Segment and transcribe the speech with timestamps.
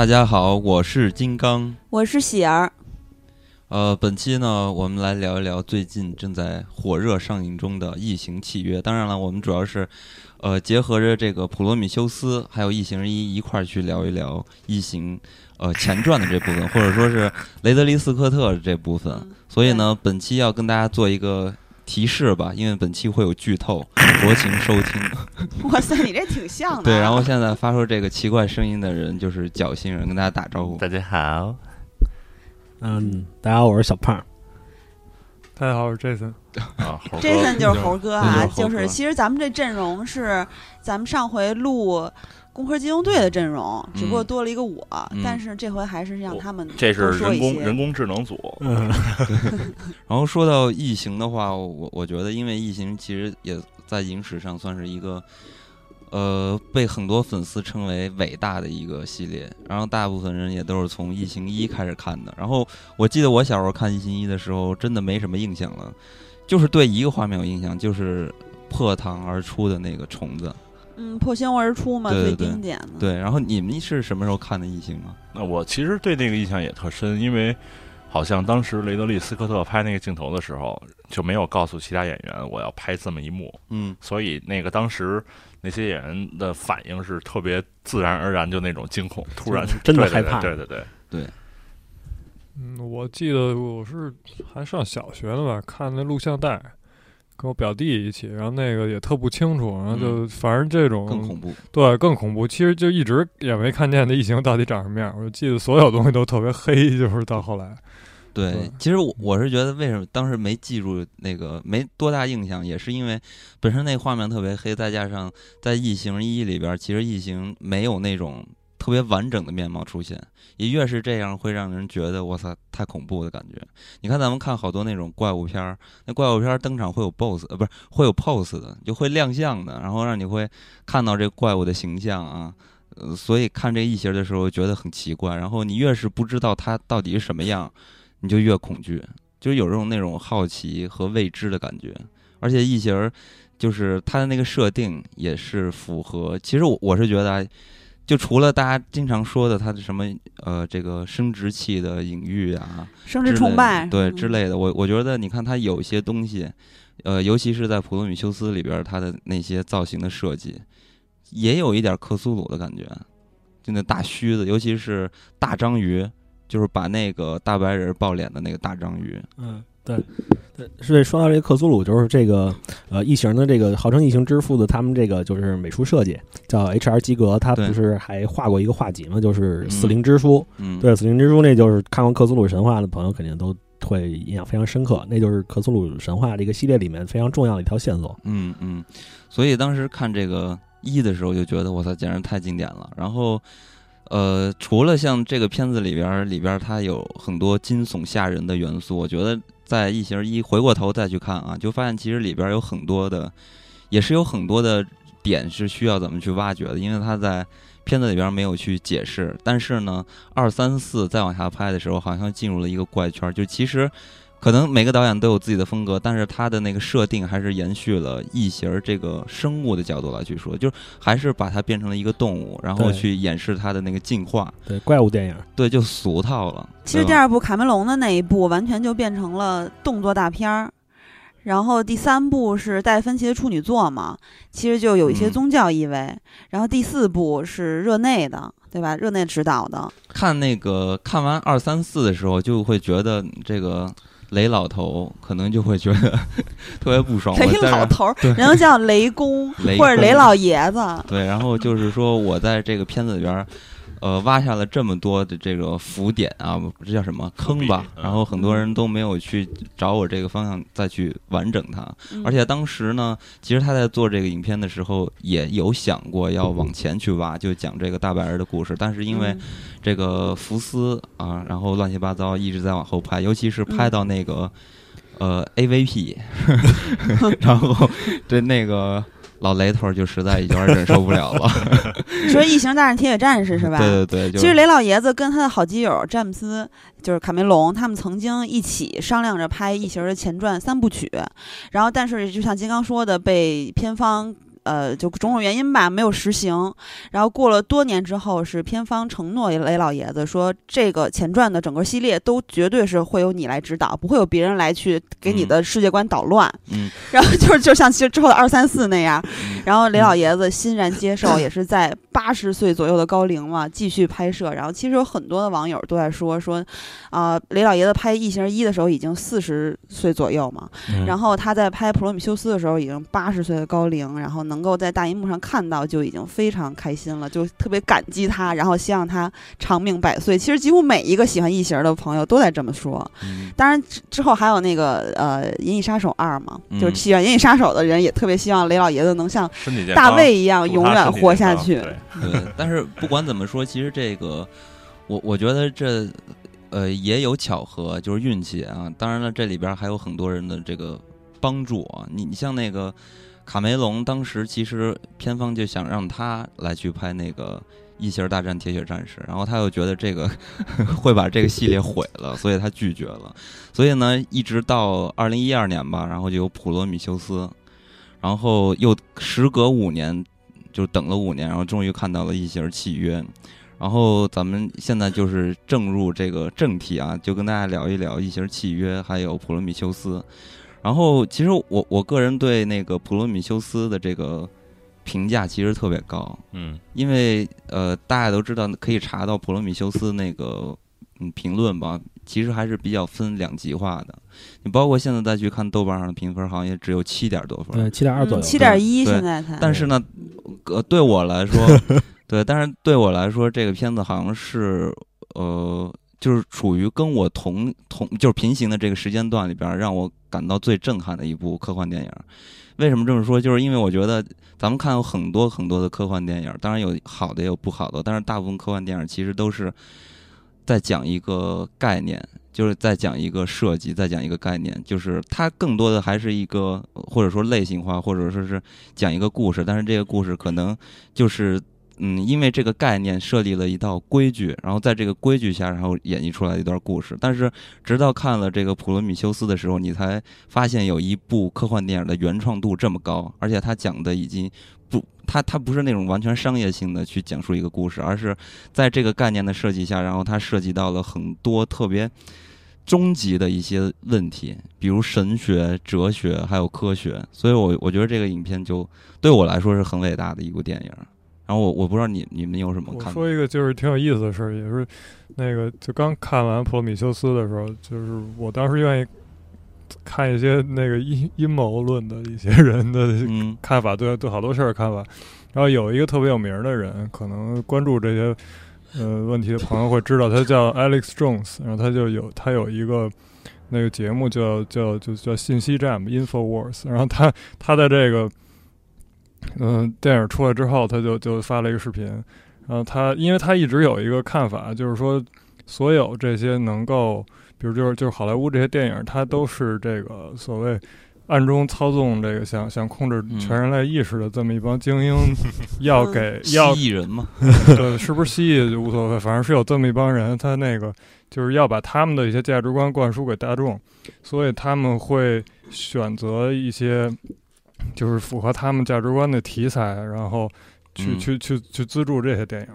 [0.00, 1.76] 大家好，我是金刚。
[1.90, 2.72] 我是喜儿。
[3.68, 8.78] 呃，本期呢，我们来聊一聊最近正在火热上映中的《异形契约》。
[8.82, 9.86] 当然了，我们主要是，
[10.38, 15.18] 呃，结合着这个《普罗米修斯》还有《异形一》一块儿去聊一聊《异形》
[15.58, 17.30] 呃前传的这部分，或者说是
[17.60, 19.30] 雷德利·斯科特这部分。
[19.50, 21.54] 所以呢，本期要跟大家做一个
[21.90, 23.84] 提示吧，因为本期会有剧透，
[24.22, 25.02] 酌情收听。
[25.72, 26.84] 哇塞，你这挺像的。
[26.84, 30.76] 对，然后现在发出这个奇怪声音的人就是侥幸人，跟大家打招呼。
[30.76, 31.56] 大家好。
[32.80, 34.24] 嗯，大家好，我是小胖。
[35.58, 36.32] 大家好，我是 Jason。
[36.76, 40.46] 啊，Jason 就是猴哥啊，就是其实咱们这阵容是
[40.80, 41.98] 咱们上回录
[42.52, 44.86] 《攻壳机动队》的阵容，只不过多了一个我，
[45.22, 48.38] 但是这回还是让他们这是人工人工智能组。
[48.60, 48.90] 嗯，
[50.08, 55.22] 然后说到异形的话，我我觉得，因为异形其实也在影史上算是一个。
[56.12, 62.34] 呃，被很多粉丝称为伟大的一个系列，然后大部分人也都是从《异形一》开始看的。
[62.36, 65.94] 然后我记得我小时候看《异形一》的时候，真的没什么印象了，
[66.48, 68.28] 就是对一个画面有印象，就是
[68.68, 70.52] 破膛而出的那个虫子。
[71.00, 73.00] 嗯，破胸而出嘛，最经典的。
[73.00, 75.16] 对，然后你们是什么时候看的《异形》啊？
[75.32, 77.56] 那我其实对那个印象也特深，因为
[78.08, 83.52] 好像当时雷德利·斯科特拍那个镜头的时候，就没有告诉其他演员我要拍这么一幕。
[83.70, 85.24] 嗯，所以那个当时。
[85.62, 90.40] 那些演员的反应是特别自然而然，就那种惊恐，突然真的害怕。
[90.40, 91.26] 对对对对。
[92.58, 94.10] 嗯，我记得我是
[94.50, 96.58] 还上小学呢吧，看那录像带，
[97.40, 102.46] 跟我表弟一起，然后那个也特不清楚，然后就反正这种更恐怖，对，更恐怖。
[102.46, 107.74] 其实就一直也没看见那异形到底长什么样，我就记得所有东西都特别黑， 就是到后来。
[108.34, 113.18] 对，其实我我是觉得，为什么当时没记住那个没多大印象，也是因为
[113.58, 118.46] 本身那画面特别黑，再加上在《异形一》里边，其实异形没有那种
[118.80, 120.20] 特别完整的面貌出现，
[120.56, 123.60] 也越是这样，会让人觉得我操太恐怖的感觉。
[124.00, 130.48] 你看咱们看好多那种怪物片儿，那怪物片儿登场会有 BOSS，呃，不是会有 pose 的，就会亮相的，然后让你会
[130.86, 132.52] 看到这怪物的形象啊，
[132.96, 137.70] 呃，所以看这异形的时候觉得很奇怪，然后你越是不知道它到底是什么样。
[138.22, 139.02] 你就越恐惧，
[139.40, 141.94] 就有这种那种好奇和未知的感觉，
[142.38, 143.10] 而且异形
[143.58, 146.38] 就是它的那个设定也是符合。
[146.38, 147.48] 其实我我是觉得，
[148.10, 150.04] 就除了大家经常说的他的什么
[150.38, 156.50] 呃这个生殖器的隐喻啊，生殖崇拜对之类的，我我觉得你看他有些东西，
[157.04, 160.60] 呃，尤其是在《普罗米修斯》里边，他的那些造型的设计，
[161.30, 162.84] 也有一点克苏鲁的感觉，
[163.62, 166.04] 就那大须子，尤其是大章鱼。
[166.48, 169.98] 就是把那个大白人抱脸的那个大章鱼，嗯，对，
[170.56, 172.54] 对，是说到这个克苏鲁，就是这个
[172.90, 177.00] 呃异形的这个号称异形之父的他们这个就是美术设计叫 H.R.
[177.00, 180.34] 基格，他不是还画过一个画集嘛，就是《死灵之书》。
[180.58, 188.14] 嗯，对，《死灵之书》那就是看过克苏鲁神话的朋友肯定都会印象非常深刻，那就是克苏鲁神话这个系列里面非常重要的一条线索。
[188.24, 188.84] 嗯嗯，
[189.28, 192.90] 所以当时看这个一的时候就觉得我操，简直太经典了。
[192.96, 193.40] 然后。
[194.10, 203.32] 呃，除了像这个片子里边里边它有很多惊悚吓人的元素，我觉得在《异形一》回过头再去看啊，就发现其实里边有很多的，
[203.88, 204.84] 也是有很多的
[205.22, 207.46] 点是需要怎么去挖掘的，因为他在
[207.84, 209.38] 片子里边没有去解释。
[209.44, 210.04] 但是呢，
[210.34, 213.88] 二三四再往下拍的时候，好像进入了一个怪圈，就其实。
[214.40, 224.50] 可能每个导演都有自己的风格，但是他的那个设定还是延续了异形这个生物的角度来去说，就是还是把它变成了一个动物，然后去演示它的那个进化。
[224.66, 226.66] 对怪物电影，对就俗套了。
[226.86, 230.72] 其实第二部卡梅隆的那一部完全就变成了动作大片儿，
[231.42, 234.16] 然后第三部是戴芬奇的处女作嘛，
[234.50, 236.16] 其实就有一些宗教意味。
[236.48, 238.96] 然后第四部是热内的，对吧？
[238.96, 239.92] 热内指导的。
[240.08, 243.92] 看那个看完二三四的时候，就会觉得这个。
[244.30, 246.10] 雷老头可能就会觉得
[246.80, 247.38] 特别不爽。
[247.38, 250.80] 雷老头，人家叫雷公或者雷老爷子。
[251.06, 253.46] 对，然后就是说我在这个片子里边。
[254.00, 257.84] 呃，挖下了这么多的这个浮点啊，这叫什么坑吧？
[258.02, 261.86] 然后很多人都没有去找我这个方向再去完整它。
[262.24, 268.74] 而且当时呢，其实他在做这个影片的时候也有想过要往前去挖，就讲这个大白人的故事。
[268.78, 269.36] 但是因为
[269.82, 274.50] 这个福斯啊，然后乱七八糟一直在往后拍，尤其是拍到那个
[275.18, 276.16] 呃 AVP，
[277.40, 277.88] 然后
[278.26, 279.04] 对那个。
[279.40, 281.48] 老雷头就实在有点忍受不了了。
[282.30, 283.78] 说《异形大战铁血战士》是吧？
[283.78, 284.40] 对对对。
[284.40, 286.68] 其实雷老爷子跟他的好基友詹姆斯，
[287.02, 291.10] 就是卡梅隆，他们曾经一起商量着拍《异形》的前传三部曲。
[291.72, 296.72] 然后，但是就像金刚说的，被片方呃，就种种原因吧，没有实行。
[297.10, 306.52] 然后过了多年之后，是片方承诺雷老爷子说，这个前传的整个系列都绝对是会由你来指导，不会有别人来去给你的世界观捣乱。
[306.70, 314.52] 嗯，然后就是就像其实之后的二三四那样，嗯然后雷老爷子欣然接受，也是在八十岁左右的高龄嘛，继续拍摄。
[314.52, 316.64] 然后其实有很多的网友都在说说，
[317.10, 330.38] 啊、雷老爷子拍《异形一》的时候已经四十岁左右嘛，嗯然后他在拍《普罗米修斯》的时候已经八十岁的高龄，然后能够在大荧幕上看到就已经非常开心了，就特别感激他，然后希望他长命百岁。
[330.38, 333.08] 其实几乎每一个喜欢异形的朋友都在这么说。
[333.22, 339.48] 嗯当然之之后还有那个呃《银翼杀手二》嘛，嗯就是喜欢《银翼杀手》的人也特别希望雷老爷子能像
[339.94, 341.76] 大卫一样永远活下去。
[341.76, 344.48] 对对，但是不管怎么说，其实这个，
[345.06, 346.08] 我我觉得这
[346.70, 348.90] 呃也有巧合，就是运气啊。
[348.96, 351.00] 当然了，这里边还有很多人的这个
[351.40, 352.06] 帮助啊。
[352.10, 352.94] 你你像那个
[353.44, 357.62] 卡梅隆，当时其实片方就想让他来去拍那个。
[358.02, 360.26] 异形大战铁血战士，然后他又觉得这个
[360.96, 363.36] 会把这个系列毁了，所以他拒绝了。
[363.74, 367.46] 所以呢，一直到二零一二年吧，然后就有普罗米修斯，
[368.22, 370.24] 然后又时隔五年，
[370.72, 373.20] 就等了五年，然后终于看到了《异形契约》。
[373.78, 380.18] 然后咱们现在就是正入这个正题啊，就跟大家聊一聊《异形契约》还有《普罗米修斯》。
[380.82, 384.48] 然后其实我我个人对那个《普罗米修斯》的这个
[385.02, 390.76] 评价其实特别高，嗯因为呃大家都知道可以查到《普罗米修斯》那个
[391.18, 391.98] 嗯评论吧，
[392.30, 394.16] 其实还是比较分两极化的。
[394.62, 397.76] 你包括现在再去看豆瓣上的评分，好像也只有七点多分。
[397.76, 400.00] 对，七点二左右，七点一现在才，但是呢，
[400.66, 401.58] 呃，对我来说，
[402.28, 404.94] 对，但是对我来说，这个片子好像是
[405.34, 412.10] 呃，就是处于跟我同同就是平行的这个时间段里边儿，让我感到最震撼的一部科幻电影。
[412.76, 413.40] 为什么这么说？
[413.40, 414.24] 就是因为我觉得
[414.56, 419.70] 咱们看有很多很多的科幻电影，当然有好的也有不好的，但是大部分科幻电影其实都是
[420.70, 422.22] 在讲一个概念，
[422.52, 428.62] 就是在讲一个设计，在讲一个概念，就是它更多的还是一个或者说类型化，或者说是
[428.94, 430.76] 讲一个故事，但是这个故事可能
[431.12, 431.60] 就是。
[432.02, 437.14] 嗯，因为这个概念设立了一道规矩，然后在这个规矩下，然后演绎出来一段故事。
[437.20, 437.52] 但是，
[437.84, 444.50] 直到看了这个《普罗米修斯》的时候，你才发现有一部科幻电影的原创度这么高，而且它讲的已经
[444.90, 448.36] 不，它它不是那种完全商业性的去讲述一个故事，而是
[448.72, 452.10] 在这个概念的设计下，然后它涉及到了很多特别
[452.84, 457.24] 终极的一些问题，比如神学、哲学还有科学。
[457.32, 458.88] 所以我我觉得这个影片就
[459.20, 460.90] 对我来说是很伟大的一部电影。
[461.46, 463.20] 然后我我不知道你你们有什么看法？
[463.20, 464.86] 我说一个就是挺有意思的事儿，也是
[465.34, 469.06] 那个就刚看完《普罗米修斯》的时候，就是我当时愿意
[470.10, 475.04] 看一些那个阴阴谋论的一些人的嗯看法，对对好多事儿的看法。
[475.52, 478.36] 然后有一个特别有名儿的人，可能关注这些
[478.98, 483.08] 呃问题的朋友会知道，他叫 Alex Jones，然后他就有他有一个
[483.68, 488.28] 那个节目叫叫就叫信息站 Info Wars，然后他他在这个
[489.58, 492.04] 嗯、电影出来之后，他就就发了一个视频，
[492.66, 495.24] 然后他因为他一直有一个看法，就是说
[495.66, 497.24] 所有这些能够，
[497.60, 500.80] 比如就是就是好莱坞这些电影，它都是这个所谓。
[501.26, 505.14] 暗中操纵这个想想控制嗯全人类意识的这么一帮精英，
[505.78, 507.28] 要给蜥要蜴人嘛，
[507.76, 510.92] 对，是不是蜥蜴就无所谓，反正是有这么一帮人，他那个
[511.30, 513.80] 就是要把他们的一些价值观灌输给大众，
[514.24, 515.40] 所以他们会
[515.70, 517.08] 选择一些
[517.94, 520.50] 就是符合他们价值观的题材，然后
[520.96, 522.68] 去、嗯去去去资助这些电影。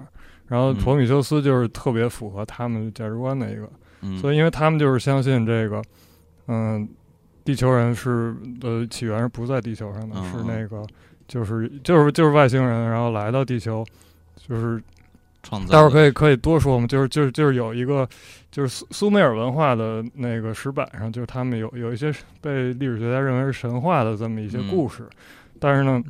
[0.48, 3.70] 然后嗯《普罗米修斯》就是特别符合他们价值观的一个，
[4.06, 5.82] 嗯，所以因为他们就是相信这个，
[6.48, 6.88] 嗯，
[7.44, 10.86] 地球人是呃起源是不在地球上的，嗯是那个
[11.28, 13.84] 就是就是就是外星人，然后来到地球，
[14.36, 14.82] 就是
[15.42, 18.08] 创造待会儿可以可以多说嘛，就是就是就是有一个
[18.52, 24.68] 就是苏苏美尔文化的那个石板上，就是他们有有一些被历史学家认为是神话的这么一些嗯。
[24.70, 25.08] 故事，
[25.60, 26.04] 但是呢，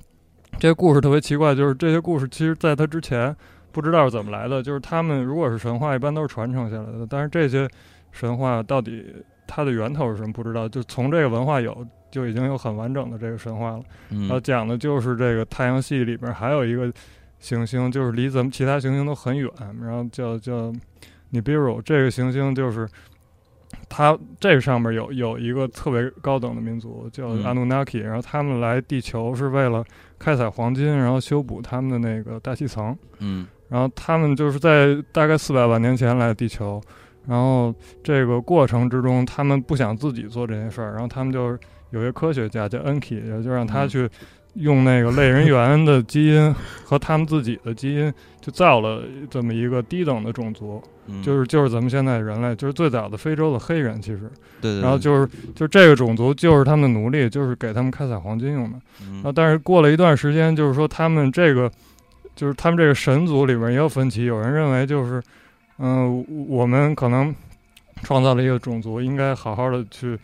[0.60, 3.36] 这些故事特别奇怪，就是这些故事其实在它之前
[3.76, 7.68] 不知道是怎么来的，就是他们如果是神话，一般都是传承下来的，但是这些
[8.14, 9.14] 神话到底
[9.46, 13.84] 它的源头是什么不知道，就从这个文化有就已经有很完整的这个神话了。
[14.12, 16.90] 嗯然后讲的就是这个太阳系里边还有一个
[17.40, 19.52] 行星，就是离咱们其他行星都很远，
[19.82, 20.72] 然后叫叫
[21.34, 22.88] Nibiru，这个行星就是
[23.90, 29.84] 它这个上面有有一个特别高等的民族叫嗯 Anunnaki，、然后他们来地球是为了
[30.18, 32.98] 开采黄金，然后修补他们的那个大气层。
[33.20, 36.82] 嗯然后他们就是在大概四百万年前来地球，
[37.28, 44.10] 然后这个过程之中，他们不想自己做这些事儿，然后他们就是有一个科学家叫 Enki，也就让他嗯去
[44.54, 46.54] 用那个类人猿的基因
[46.86, 54.32] 和他们自己的基因，就造了这么一个低等的种族，嗯就是就是咱们现在人类，就是最早的非洲的黑人，其实，
[54.62, 58.80] 对对，对然后就是就这个种族就是他们的奴隶，就是给他们开采黄金用的。
[59.02, 61.70] 嗯啊，但是过了一段时间，就是说他们这个，
[62.36, 65.22] 就是他们这个神族里边也有分歧，有人认为就是，
[65.78, 67.34] 嗯、我们可能
[68.04, 70.20] 创造了一个种族，应该好好的去，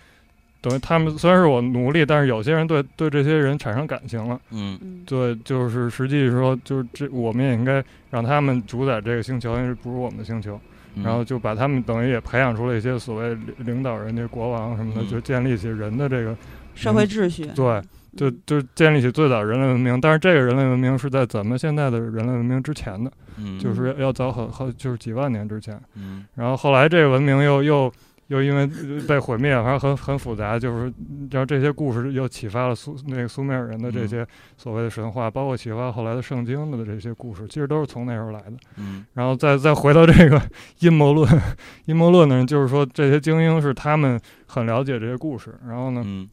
[0.59, 4.77] 等于他们虽然是我奴隶，但是有些人对对这些人产生感情了，嗯。
[4.81, 5.03] 嗯。
[5.05, 10.59] 对，就是实际说就是这我们也应该让他们主宰这个星球，因为不是我们的星球，
[10.95, 11.03] 嗯。
[11.03, 15.07] 然后就把他们等于也培养出了一些所谓领领导人、这国王什么的，嗯。
[15.07, 16.35] 就建立起人的这个
[16.75, 17.81] 社会秩序，对。
[18.15, 18.41] 就嗯。
[18.45, 23.57] 就建立起最早人类文明，但是这个人类文明是在咱们现在的人类文明之前的，嗯。
[23.59, 25.79] 就是要要早很很，就是几万年之前。
[25.95, 26.25] 嗯。
[26.35, 27.91] 然后后来这个文明又又
[28.27, 30.93] 又因为呃被毁灭，反正很很复杂，就是
[31.31, 34.25] 然后这些故事又启发了苏那个苏美尔人的这些
[34.57, 38.53] 所谓的神话，包括启发后来的圣经的这些故事，其实都是从那时候来的。
[38.77, 39.05] 嗯。
[39.15, 40.41] 然后再再回到这个
[40.79, 41.29] 阴谋论，
[41.87, 46.29] 阴谋论呢就是说这些精英是他们很了解这些故事，然后呢，嗯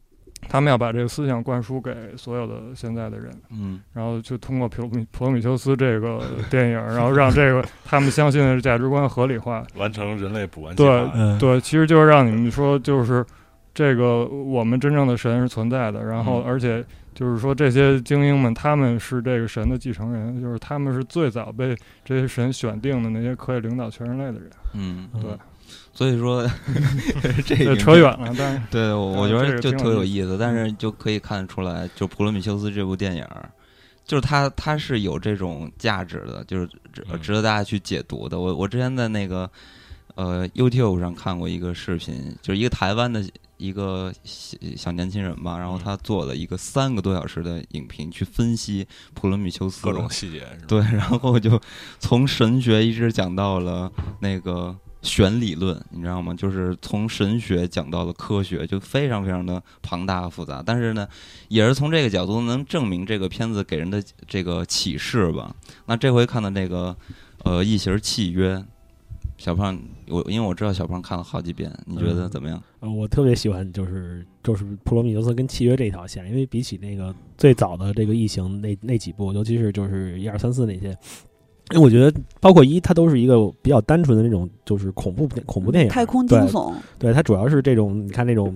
[0.47, 3.31] 他们要把这个思想灌输给所有的现在的人。
[3.51, 3.81] 嗯。
[3.93, 9.63] 然后就通过普罗米普罗米修斯这个电影，然后让这个他们相信的价值观合理化。
[9.75, 13.25] 完成人类补完计对对，其实就是让你们说，就是
[13.73, 16.45] 这个我们真正的神是存在的，然后嗯。
[16.45, 24.49] 而且就是说这些精英们他们是这个神的继承人，就是他们是最早被这些神选定的那些可以领导全人类的人。
[24.73, 25.31] 嗯，对，
[25.99, 26.49] 所以说
[27.45, 33.51] 这这个扯远了，但是 对，我我觉得就挺有意特有意思，但是就可以看得出来，就《普罗米修斯》这部电影儿，
[34.05, 36.69] 就是它它是有这种价值的，就是
[37.21, 38.39] 值得大家去解读的。
[38.39, 39.51] 我我之前在那个
[40.15, 43.21] 呃 YouTube 上看过一个视频，就是一个台湾的
[43.57, 50.47] 一个小小年轻人吧，然后嗯他做了一个三个多小时的影评，去分析普罗米修斯各种细节？
[50.65, 51.59] 对，然后就
[51.99, 53.91] 从神学一直讲到了
[54.21, 56.33] 那个玄理论，你知道吗？
[56.33, 60.61] 就是从神学讲到了科学，就非常非常的庞大复杂。
[60.65, 61.07] 但是呢，
[61.47, 65.55] 也是从这个角度能证明这个片子给人的这个启示吧。
[65.85, 66.95] 那这回看的这个
[67.43, 68.55] 呃《异形契约》，
[69.37, 69.79] 小胖，
[70.09, 72.61] 我因为我知道小胖看了好几遍，你觉得嗯怎么样？
[72.81, 80.97] 呃，我特别喜欢就是就是普罗米修斯跟契约这条线，因为比起那个最早的这个异形那那几部，尤其是就是一二三四那些，
[81.71, 88.53] 因为我觉得包括一，它都是一个比较单纯的那种就是恐怖片恐怖电影，太空惊对悚，对，它主要是这种你看那种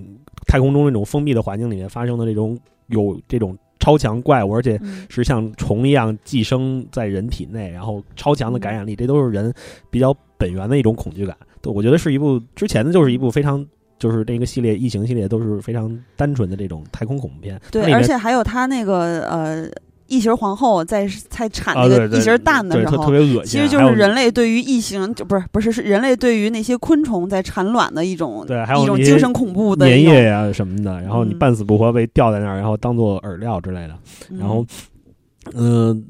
[0.48, 9.54] 太空中那种封闭的环境里面发生的这种有这种超强怪物，而且嗯是像虫一样寄生在人体内，然后超强的感染力，这都是人
[9.90, 11.36] 比较本源的一种恐惧感。
[11.62, 13.66] 对我觉得是一部之前的就是一部非常。
[14.00, 19.66] 就是这个系列异形系列都是非常单纯的这种太空恐怖片，对，而且还有它那个呃
[20.14, 33.96] 异形皇后在在产啊那个异形蛋的时候，特特别恶心啊，其实就是人类对于异形，就不是不是是人类对于那些昆虫在产卵的一种对还有一种精神恐怖的粘液呀、什么的，然后你嗯半死不活被吊在那儿，然后当做饵料之类的。
[34.38, 34.66] 然后，
[35.54, 36.04] 嗯、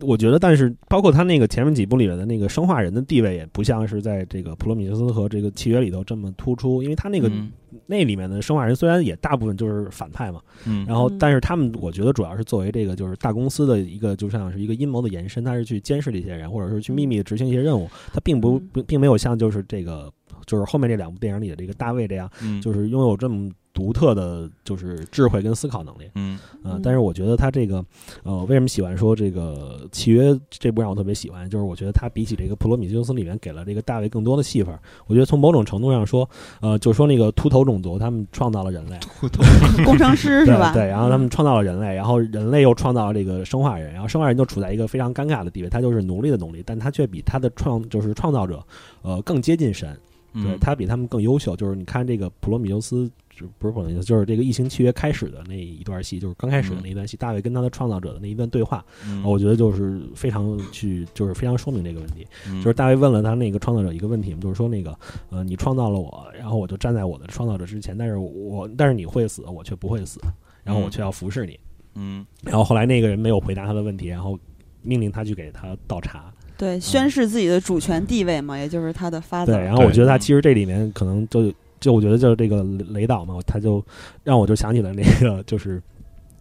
[0.00, 7.52] 我觉得，但是包括他那个前面几部里面的那个生化人的地位，也不像是在这个普罗米修斯和这个契约里头这么突出，因为他那个、嗯。
[7.84, 11.18] 那里面的生化人虽然也大部分就是反派嘛，嗯，然后嗯。
[11.18, 20.10] 但是他们我觉得主要是作为这个就是大公司的一个就像是一个阴谋的延伸，他是去监视这些人，或者是去秘密执行一些任务，他并不并没有像就是这个
[20.46, 22.58] 就是后面这两部电影里的这个大卫这样，嗯。
[22.62, 26.10] 就是拥有这么独特的就是智慧跟思考能力。
[26.16, 26.36] 嗯
[26.82, 27.82] 但是我觉得他这个，
[28.24, 34.80] 呃，为什么喜欢说这个契约这部让我特别喜欢，就是我觉得他比起这个普罗米修斯里面给了这个大卫更多的戏份儿。
[35.06, 36.28] 我觉得从某种程度上说，
[36.60, 39.42] 呃，就说那个秃头种族他们创造了人类，秃 头
[39.84, 40.72] 工程师是吧？
[40.72, 48.62] 对对，然后他们创造了人类，然后人类又创造了这个生化人，然后生化人就处在一个非常尴尬的地位，他就是奴隶的奴隶，但他却比他的创就是创造者，
[49.02, 49.96] 呃，更接近神，
[50.34, 51.54] 对嗯他比他们更优秀。
[51.54, 62.26] 就是你看这个普罗米修斯，就不是普罗米修斯，就是这个异形契约开始的那一段戏，就是刚开始的那一段戏，大卫跟他的创造者的那一段对话，嗯我觉得就是非常去，就是非常说明这个问题。
[62.48, 64.98] 嗯就是大卫问了他那个创造者一个问题，就是说那个
[65.30, 70.20] 呃，你创造了我，然后我就站在我的创造者之前，但是我但是你会死，我却不会死，
[70.64, 71.58] 然后我嗯却要服侍你。
[71.94, 74.38] 嗯然后后来那个人没有回答他的问题，然后
[74.82, 76.32] 命令他去给他倒茶。
[76.56, 83.84] 对，宣示自己的主权地位嘛，也就是他的发对，然后我觉得他嗯其实这里面可能就就我觉得就是这个雷导嘛，他就
[84.24, 85.82] 让我就想起了那个就是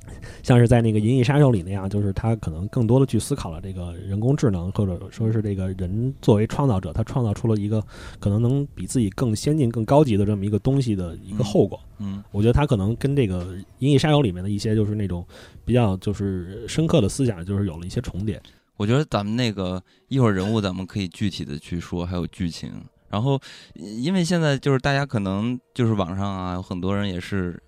[0.41, 7.83] 像是在那个《银翼杀手》里那样，就是他可能更多的去思考了这个人工智能，或者说是这个人作为创造者，他创造出了一个
[8.19, 11.77] 可能能比自己更先进、更高级的这么一个东西的一个后果。
[11.99, 13.45] 嗯，我觉得他可能跟这个
[13.79, 15.25] 《银翼杀手》里面的一些就是那种
[15.65, 18.41] 比较就是深刻的思想，就是有了一些重叠。
[18.77, 22.71] 我觉得咱们那个一会儿人物咱们可以具体的去说，还有剧情。
[23.09, 23.39] 然后，
[23.75, 27.61] 因为现在就是大家可能就是网上啊，有很多人也是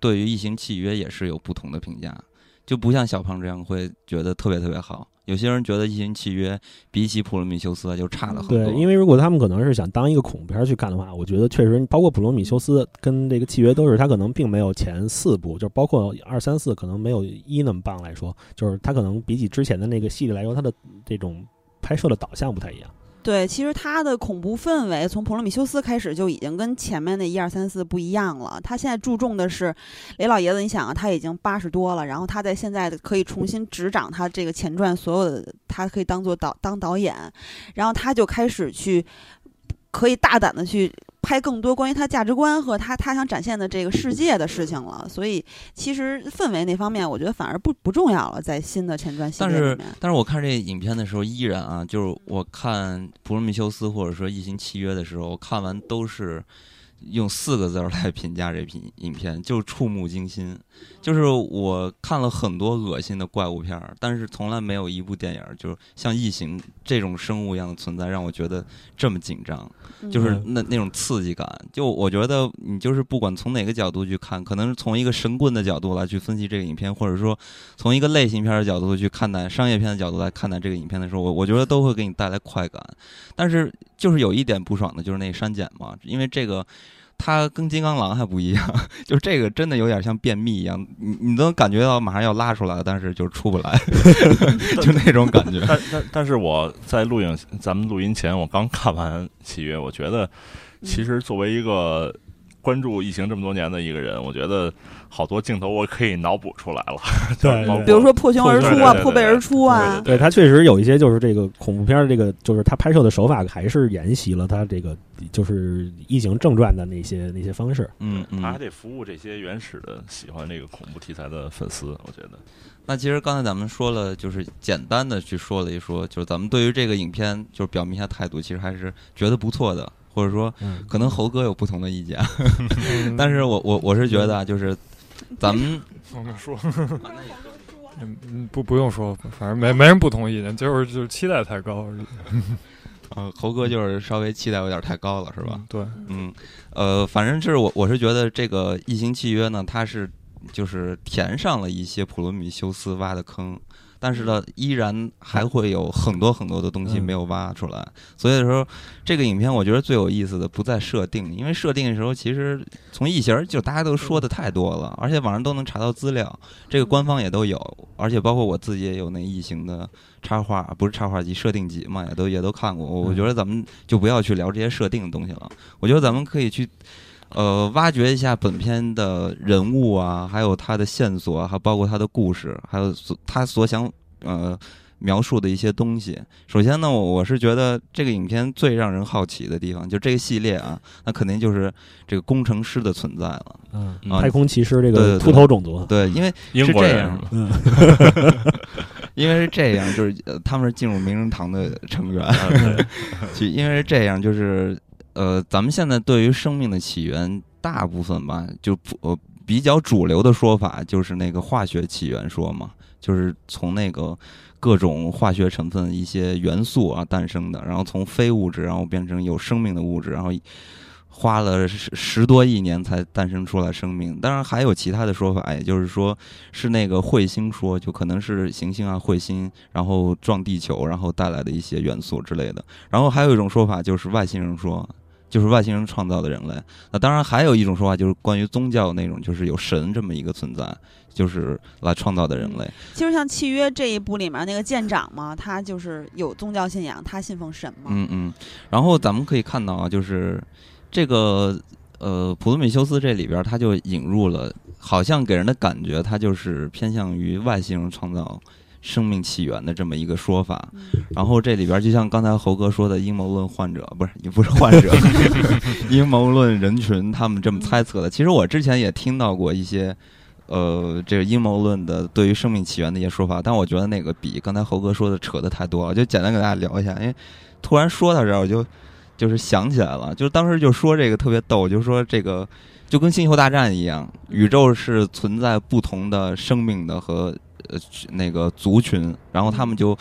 [0.00, 2.16] 对于《异形契约》也是有不同的评价，
[2.64, 5.08] 就不像小胖这样会觉得特别特别好。
[5.26, 6.54] 有些人觉得《异形契约》
[6.90, 8.64] 比起《普罗米修斯》就差了很多。
[8.64, 20.72] 对，因为如果他们可能是想当一个恐怖片去看的话，我觉得确实，包括《普罗米修斯》跟这个《契约》都是，它可能并没有前四部，就包括二三四，可能没有一那么棒来说，就是它可能比起之前的那个系列来说，它的
[21.04, 21.44] 这种
[21.82, 22.88] 拍摄的导向不太一样。
[23.26, 28.60] 对，其实它的恐怖氛围从《普罗米修斯》开始就已经跟前面的一二三四不一样了。
[28.62, 29.74] 他现在注重的是
[30.18, 37.16] 雷老爷子，你想啊，他已经八十多了，然后他在现在可以重新执掌他这个前传所有的，他可以当做导当导演，
[37.74, 39.04] 然后他就开始去
[39.90, 40.92] 可以大胆的去。
[41.26, 49.76] 拍更多关于他价值观和他他想展现的这个世界的事情了，所以其实氛围那方面，我觉得反而不不重要了，在新的前传系列里面。
[49.76, 56.44] 但是，但是我看这影片的时候，依然啊，就是我看《普罗米修斯》或者说《异形契约》的时候，我看完都是。
[57.10, 60.58] 用四个字来评价这片影片，就是触目惊心。
[61.00, 68.64] 就是我看了很多恶心的怪物片儿，但是从来没有一部电影，就是像异形这种生物一样的存在，让我觉得
[68.96, 69.70] 这么紧张。
[70.10, 71.48] 就是那那种刺激感。
[71.72, 77.38] 就我觉得，你就是不管从哪个角度去看，可能是从一个神棍的角度来去分析这个影片，或者说
[77.76, 82.82] 从一个类型片的角度去看待商业片的角度来看待这个影片的时候，我我觉得都会给你带来快感。
[83.34, 86.66] 但是就是有一点不爽的，就是那删减嘛，因为这个。
[87.18, 88.64] 它跟金刚狼还不一样，
[89.04, 93.80] 就是这个真的有点像便秘一样，你你都能感觉到马上要拉出来了，但是就出不来，
[94.82, 95.64] 就那种感觉。
[95.66, 100.28] 但但但是我在录影，咱们录音前我刚看完契约，我觉得
[100.82, 102.14] 其实作为一个。
[102.66, 104.72] 关注异形这么多年的一个人，我觉得
[105.08, 106.96] 好多镜头我可以脑补出来了。
[107.40, 110.00] 对，比如说破胸而出啊，破背而出啊。
[110.04, 114.96] 对他确实有一些，就是这个恐怖片的这个，就是他拍摄的手法还是沿袭了他这个
[115.30, 117.88] 就是异形正传的那些那些方式。
[118.00, 121.96] 嗯嗯，他还得服务这些原始的喜欢这个恐怖题材的粉丝。
[122.04, 122.30] 我觉得，
[122.84, 129.92] 那其实刚才咱们说了，就是简单的去说了一说，就是咱们对于这个影片就是表明一下态度，其实还是觉得不错的。
[130.16, 130.52] 或者说，
[130.88, 132.18] 可能猴哥有不同的意见，
[133.18, 134.74] 但是我我我是觉得，就是
[135.38, 135.78] 咱们
[136.38, 136.58] 说，
[138.00, 142.06] 嗯不不用说，反正没没人不同意见，就是就是期待太高而已。
[143.10, 145.60] 呃，猴哥就是稍微期待有点太高了，是吧？
[145.68, 146.32] 对，嗯，
[146.70, 150.10] 呃，反正就是我我是觉得这个异形契约呢，它是
[150.50, 153.58] 就是填上了一些普罗米修斯挖的坑。
[153.98, 157.86] 但是呢，依然还会有很多很多的东西没有挖出来。
[158.16, 158.66] 所以说，
[159.04, 167.58] 这个影片我觉得最有意思的不在设定，因为设定的时候其实从异形就大家都说的太多了，而且网上都能查到资料，这个官方也都有，
[167.96, 169.88] 而且包括我自己也有那异形的
[170.22, 172.86] 插画，不是插画集，设定集嘛，也都也都看过。
[172.86, 175.48] 我觉得咱们就不要去聊这些设定的东西了，
[175.80, 176.68] 我觉得咱们可以去。
[177.30, 183.90] 呃，挖掘一下本片的人物啊，还有他的线索，还包括他的故事，还有所他所想
[184.22, 184.58] 呃
[185.00, 186.18] 描述的一些东西。
[186.46, 191.70] 首先呢，我我是觉得这个影片最让人好奇的地方，就这个系列啊，那肯定就是
[192.06, 193.56] 这个工程师的存在了。
[193.72, 196.32] 嗯，太空骑士这个秃头种族，对，因为
[196.64, 197.50] 是这样，嗯，
[199.14, 202.24] 因为是这样，就是呃他们是进入名人堂的成员，
[203.34, 204.78] 就因为是这样，就是。
[205.16, 214.14] 呃，咱们现在对于生命的起源，大部分吧，就呃比较主流的说法就是那个化学起源说嘛，就是从那个
[214.60, 220.30] 各种化学成分一些元素啊诞生的，然后从非物质，然后变成有生命的物质，然后
[221.08, 224.20] 花了十十多亿年才诞生出来生命。
[224.20, 226.14] 当然还有其他的说法，也就是说
[226.52, 232.62] 是那个彗星说，就可能是行星啊彗星，然后撞地球，然后带来的一些元素之类的。
[232.90, 234.86] 然后还有一种说法就是外星人说。
[235.36, 236.54] 就是外星人创造的人类。
[236.90, 240.66] 那当然还有一种说法，就是关于宗教那种，就是有神这么一个存在，
[241.12, 242.66] 就是来创造的人类。
[242.94, 247.90] 其实像契约这一部里面那个舰长嘛，他就是有宗教信仰，他信奉神嘛。
[247.90, 248.32] 嗯嗯。
[248.70, 250.42] 然后咱们可以看到啊，就是
[250.90, 251.60] 这个
[251.98, 258.40] 呃普罗米修斯这里边，他就引入了，好像给人的感觉，他就是偏向于外星人创造。
[258.80, 260.68] 生命起源的这么一个说法，
[261.10, 264.94] 然后这里边就像刚才猴哥说的阴谋论患者，不是也不是患者，
[265.90, 268.08] 阴谋论人群他们这么猜测的。
[268.08, 269.96] 其实我之前也听到过一些
[270.46, 277.14] 呃这个阴谋论的对于生命起源的一些说法，但我觉得那个比刚才猴哥说的扯的太多了，就简单给大家聊一下，因为
[277.60, 278.64] 突然说到这儿，我就
[279.16, 282.46] 就是想起来了，就是当时就说这个特别逗，就说这个
[282.88, 287.34] 就跟星球大战一样，宇宙是存在不同的生命的和
[287.68, 287.78] 呃
[288.12, 289.96] 那个族群，然后他们就。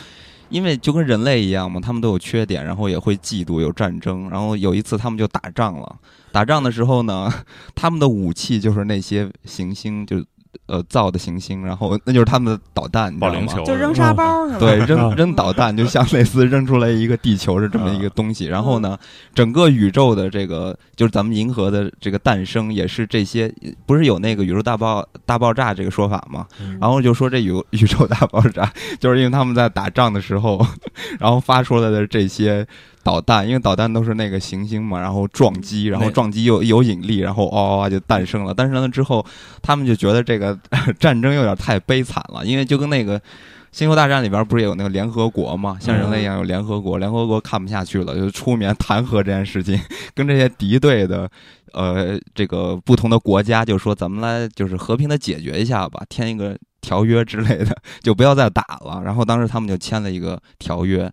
[0.48, 4.30] 因为就跟人类一样嘛，他们都有缺点，然后也会嫉妒，有战争。
[4.30, 5.96] 然后有一次他们就打仗了，
[6.32, 7.34] 打仗的时候呢，
[7.74, 10.24] 他们的武器就是那些行星，就。
[10.68, 14.60] 呃，造的行星，然后那就是他们的导弹，保龄球，就扔沙包是吧？
[14.60, 18.46] 对，扔扔导弹，就像类似扔出来一个地球是这么一个东西。
[18.46, 18.98] 然后呢，
[19.34, 23.54] 整个宇宙的这个，就是咱们银河的这个诞生，也是这些，
[23.86, 26.46] 不是有那个宇宙大爆大爆炸这个说法吗？
[26.80, 30.66] 然后就说这宇 宇宙大爆炸，就是因为他们在打仗的时候，
[31.20, 32.66] 然后发出来的这些。
[33.06, 38.52] 导弹，因为导弹都是那个行星嘛，然后撞击，然后撞击又有引力，然后哇哇哇就诞生了。
[38.52, 39.24] 但是呢，之后
[39.62, 40.58] 他们就觉得这个
[41.00, 43.20] 战争有点太悲惨了，因为就跟那个
[43.72, 49.80] 《星球大战》里边不是有那个联合国嘛，像人类一样有联合国，联合国看不下去了，就出面弹劾这件事情，
[50.16, 51.30] 跟这些敌对的
[51.74, 56.58] 呃这个不同的国家就说咱们来就是和平的解决一下吧，添一个。
[56.86, 61.12] 条约之类的 就不要再打了，然后当时他们就签了一个条约，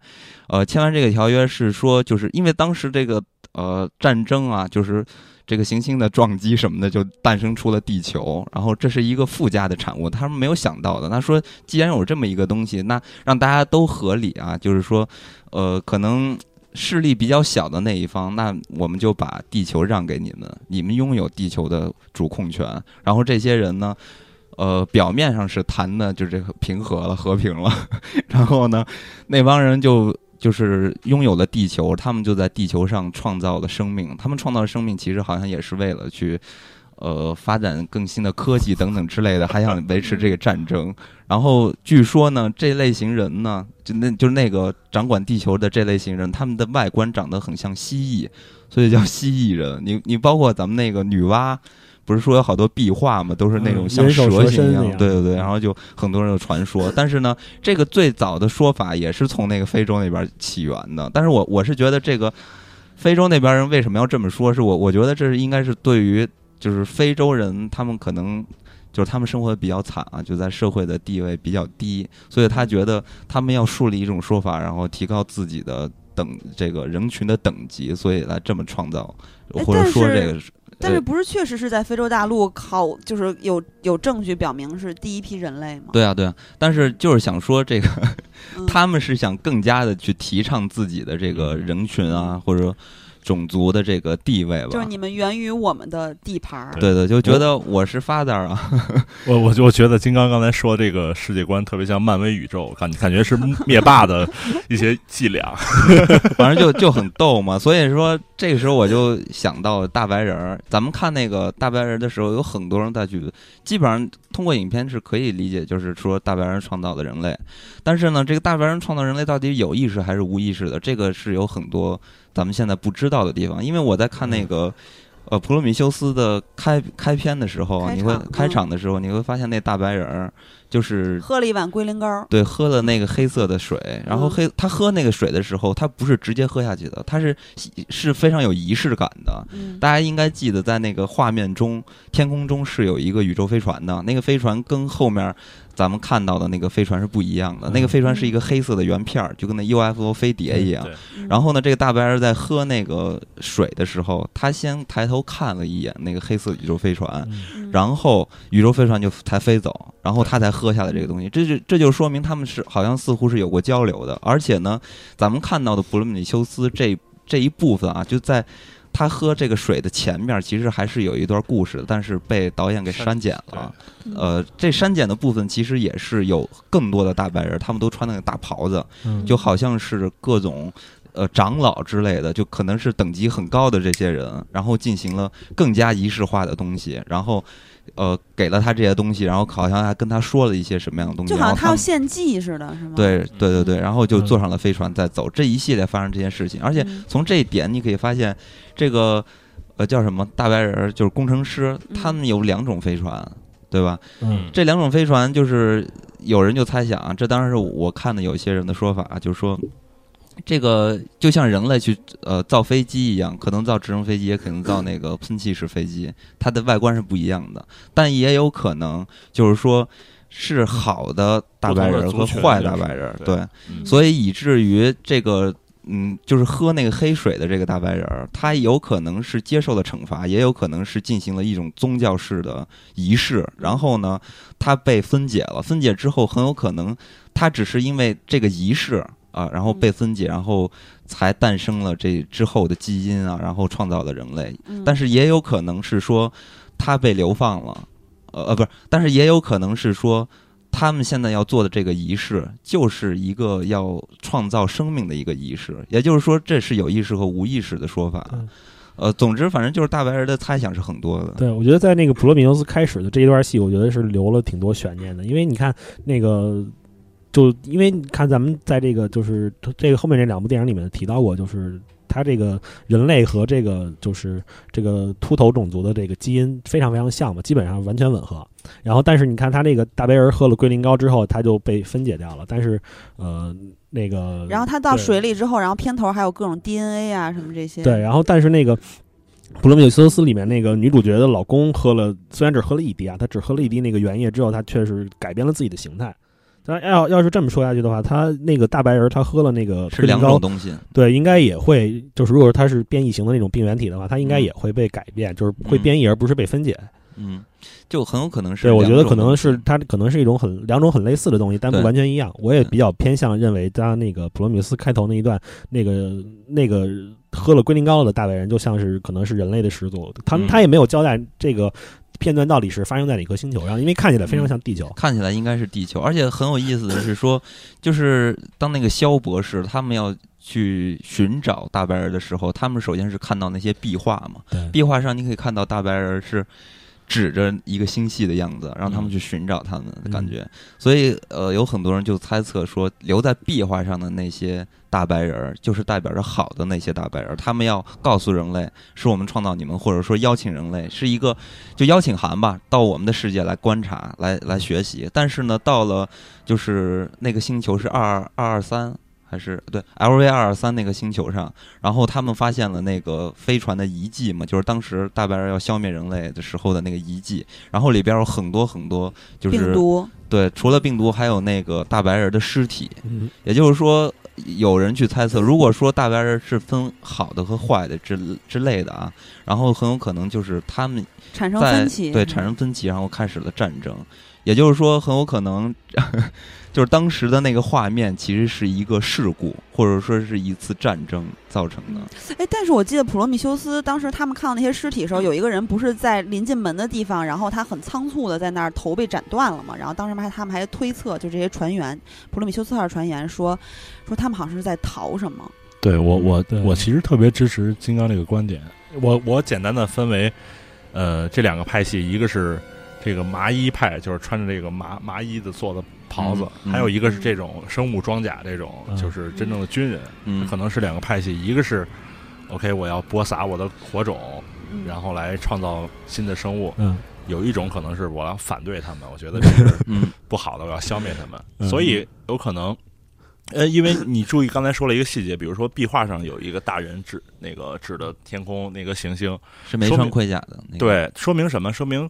[0.48, 3.22] 呃，签完这个条约是说，就是因为当时这个
[3.54, 5.02] 呃战争啊，就是
[5.46, 11.08] 这个行星的撞击什么的，就诞生出了地球，然后这是一个附加的产物，他们没有想到的。
[11.08, 15.08] 他说，既然有这么一个东西，那让大家都合理啊，就是说，
[15.52, 16.38] 呃，可能
[16.74, 22.66] 势力比较小的那一方，那我们就把地球让给你们，你们拥有地球的主控权，
[23.02, 23.96] 然后这些人呢。
[24.58, 27.72] 呃，表面上是谈的，就是这个平和了、和平了，
[28.28, 28.84] 然后呢，
[29.28, 34.14] 那帮人就就是拥有了地球，他们就在地球上创造了生命。
[34.18, 36.38] 他们创造的生命其实好像也是为了去，
[36.96, 40.94] 呃，发展更新的科技等等之类的，还想维持这个战争。
[41.26, 48.28] 然后据说呢，这类型人呢，就那就是那个掌管地球的这类型人，他们的外观长得很像蜥蜴，
[48.68, 49.80] 所以叫蜥蜴人。
[49.82, 51.56] 你你包括咱们那个女娲。
[52.04, 56.92] 不是说有好多壁画嘛，都是那种像蛇形一样，对对对，然后就很多人有传说。
[56.96, 61.08] 但是呢，这个最早的说法也是从那个非洲那边起源的。
[61.14, 62.32] 但是我我是觉得这个
[62.96, 64.52] 非洲那边人为什么要这么说？
[64.52, 66.26] 是我我觉得这是应该是对于
[66.58, 68.44] 就是非洲人，他们可能
[68.92, 79.14] 就是他们生活的比较惨啊，就在社会的地位比较低，所以他觉得他们要树立一种说法，然后提高自己的等这个人群的等级，所以来这么创造
[79.64, 80.40] 或者说这个。
[80.82, 85.86] 但是不是确实是在非洲大陆考，就是有有证据表明是第一批人类吗？
[85.92, 86.34] 对啊，对啊。
[86.58, 87.88] 但是就是想说这个，
[88.66, 92.74] 他们是想更加的去提倡自己的这个人群啊，或者。
[93.22, 96.72] 种族的这个地位吧，就是你们源于我们的地盘儿。
[96.80, 98.70] 对对，就觉得我是 father 啊。
[99.26, 104.28] 我我我觉得金刚刚才说这个世界观特别像漫威宇宙，感感觉是灭霸的
[104.68, 105.54] 一些伎俩，
[106.36, 107.58] 反正就就很逗嘛。
[107.58, 110.60] 所以说这个时候我就想到大白人儿。
[110.68, 113.22] 咱们看那个大白人的时候，有很多人在去，
[113.64, 117.38] 基本上通过影片是可以理解，就是说大白人创造的人类。
[117.82, 120.80] 但是呢，这个大白人创造人类到底有意识还是无意识的？
[120.80, 122.00] 这个是有很多。
[122.34, 124.72] 咱们现在不知道的地方，因为我在看那个，
[125.26, 130.32] 呃，普罗米修斯的开开篇的时候，你会开场的时候，你会发现那大白人儿
[130.72, 137.36] 就是喝了一碗龟苓膏，对，喝了那个黑色的水，然后黑他喝那个水的时候，他不是直接喝下去的，他是
[137.90, 139.46] 是非常有仪式感的。
[139.78, 145.34] 大家应该记得，在那个画面中，天空中是有一个宇宙飞船的，那个飞船跟后面。
[145.74, 150.86] 咱们看到的那个飞船是不一样的，那个飞船是一个黑色的圆片儿，就跟那 UFO 飞碟一样。
[151.28, 157.26] 然后呢，这个大白人在喝那个水的时候，他先抬头看了一眼那个黑色宇宙飞船，
[157.72, 161.28] 然后宇宙飞船就才飞走，然后他才喝下了这个东西。
[161.28, 164.18] 这就这就说明他们是好像似乎是有过交流的。
[164.22, 164.80] 而且呢，
[165.16, 168.44] 咱们看到的普罗米修斯这这一部分啊，就在。
[168.92, 173.74] 他喝这个水的前面其实还是有一段故事，但是被导演给删减了。
[174.14, 178.84] 呃，这删减的部分其实也是有更多的大白人，他们都穿那个大袍子，
[179.24, 180.72] 就好像是各种
[181.12, 187.42] 呃长老之类的，就可能是等级很高的这些人，然后进行了更加仪式化的东西，然后。
[187.94, 192.92] 呃，给了他这些东西，然后好像还跟他说了一些什么样的东西，就好像他要献祭似的，是吗？
[192.96, 198.34] 对对对对，然后就坐上了飞船再走，这一系列发生这件事情，而且从这一点你可以发现，
[198.74, 199.24] 这个
[199.76, 203.30] 呃叫什么大白人就是工程师，他们有两种飞船，
[203.68, 203.98] 对吧？
[204.20, 205.86] 嗯，这两种飞船就是
[206.20, 209.58] 有人就猜想啊，这当然是我看的有些人的说法，就是说
[210.44, 217.64] 这个就像人类去呃造飞机一样，可能造直升飞机，也可能造那个喷气式飞机，它的外观是不一样的。
[217.94, 219.88] 但也有可能就是说
[220.28, 223.46] 是好的大白人和坏大白人，对，
[223.84, 225.54] 所以以至于这个。
[225.84, 232.64] 嗯，就是喝那个黑水的这个大白人儿，他有可能是接受了惩罚，也有可能是进行了一种宗教式的
[232.94, 233.44] 仪式。
[233.58, 234.16] 然后呢，
[234.60, 236.96] 他被分解了，分解之后很有可能
[237.34, 240.70] 他只是因为这个仪式啊，然后被分解，然后
[241.04, 244.56] 才诞生了这之后的基因啊，然后创造了人类。
[244.84, 246.32] 但是也有可能是说
[246.78, 247.88] 他被流放了，
[248.32, 250.28] 呃呃，不是，但是也有可能是说。
[250.74, 258.26] 他们现在要做的这个仪式，就是一个要创造生命的一个仪式，也就是说，这是有意识和无意识的说法。
[258.96, 261.34] 呃，总之，反正就是大白人的猜想是很多的。
[261.36, 266.64] 对，我觉得在那个普罗米修斯开始的这一段戏，我觉得是留了挺多悬念的，因为你看那个，
[267.32, 271.80] 就因为你看咱们在这个就是这个后面这两部电影里面提到过，就是。
[272.08, 278.46] 他这个人类和这个就是这个秃头种族的这个基因非常非常像嘛，基本上完全吻合。
[278.82, 282.44] 然后，但是你看他那个大白人喝了龟苓膏之后，他就被分解掉了。
[282.46, 282.78] 但是，
[283.16, 283.56] 呃，
[283.88, 287.82] 那个然后他到水里之后，然后片头还有各种 DNA 啊什么这些。
[287.82, 288.76] 对，然后但是那个
[289.62, 296.14] 《普罗米修斯》里面那个女主角的老公喝了，虽然只喝了一滴啊，他只喝了一滴那个原液之后，他确实改变了自己的形态。
[296.64, 306.78] 咱要要是这么说下去的话，他那个大白人他喝了那个是两种东西，对，应该也会就是，如果他是变异型的那种病原体的话，他应该也会被改变，就是会变异而不是被分解。
[307.16, 307.44] 嗯，
[307.88, 308.62] 就很有可能是。
[308.62, 312.32] 对，我觉得可能是它可能是一种很两种很类似的东西，但不完全一样。
[312.38, 316.12] 我也比较偏向认为，他那个普罗米斯开头那一段，那个
[316.46, 316.88] 那个
[317.32, 320.10] 喝了龟苓膏的大白人，就像是可能是人类的始祖。
[320.24, 321.72] 他他也没有交代这个。
[322.18, 323.80] 片段到底是发生在哪颗星球上？
[323.80, 326.00] 因为看起来非常像地球，看起来应该是地球。
[326.00, 327.42] 而且很有意思的是说，
[327.80, 336.46] 就是当那个肖博士他们要去寻找大白人的时候，他们首先是看到那些壁画嘛，壁画上你可以看到大白人是。
[337.12, 340.48] 指着一个星系的样子，让他们去寻找他们的感觉。
[340.78, 347.36] 所以，呃，有很多人就猜测说，留在壁画上的那些大白人儿，就是代表着好的那些大白人儿。
[347.36, 351.36] 他们要告诉人类，是我们创造你们，或者说邀请人类，是一个
[351.76, 355.06] 就邀请函吧，到我们的世界来观察，来来学习。
[355.12, 356.08] 但是呢，到了
[356.46, 358.96] 就是那个星球是二二二二三。
[359.32, 372.90] 还是对 L V 二二三那个星球上，然后他们发现了那个飞船的遗迹嘛，就是当时大白人要消灭人类的时候的那个遗迹，然后里边有很多很多，就是病毒，对，除了病毒，还有那个大白人的尸体。
[373.44, 374.12] 也就是说，
[374.44, 379.10] 有人去猜测，如果说大白人是分好的和坏的之之类的啊，
[379.46, 383.96] 然后很有可能就是他们产生分歧，对，产生分歧，然后开始了战争。
[384.44, 385.74] 也就是说，很有可能。
[386.72, 392.00] 就是当时的那个画面，其实是一个事故，或者说是一次战争造成的。
[392.38, 399.76] 哎，但是我记得普罗米修斯当时他们看到那些尸体的时候，有一个人不是在临近门的地方，然后他很仓促的在那儿头被斩断了嘛？
[399.76, 401.94] 然后当时还他们还推测，就这些船员，
[402.30, 403.58] 普罗米修斯号船员说，
[404.08, 405.52] 说他们好像是在逃什么？
[405.82, 408.62] 对我，我我其实特别支持金刚这个观点。
[409.02, 410.32] 我我简单的分为，
[410.94, 412.58] 呃，这两个派系，一个是
[413.04, 415.82] 这个麻衣派，就是穿着这个麻麻衣的做的。
[416.14, 421.88] 袍子，还有一个是这种生物装甲，这种就是真正的军人，可能是两个派系，一个是
[422.50, 424.44] OK，我要播撒我的火种，
[424.86, 426.74] 然后来创造新的生物，
[427.28, 429.74] 有一种可能是我要反对他们，我觉得这是
[430.28, 432.76] 不好的，我要消灭他们，所以有可能，
[433.54, 441.72] 呃，因为你注意刚才说了一个细节，比如说壁画上有一个大人指那个指的天空那个行星是没穿盔甲的，对，说明什么？
[441.72, 442.06] 说明。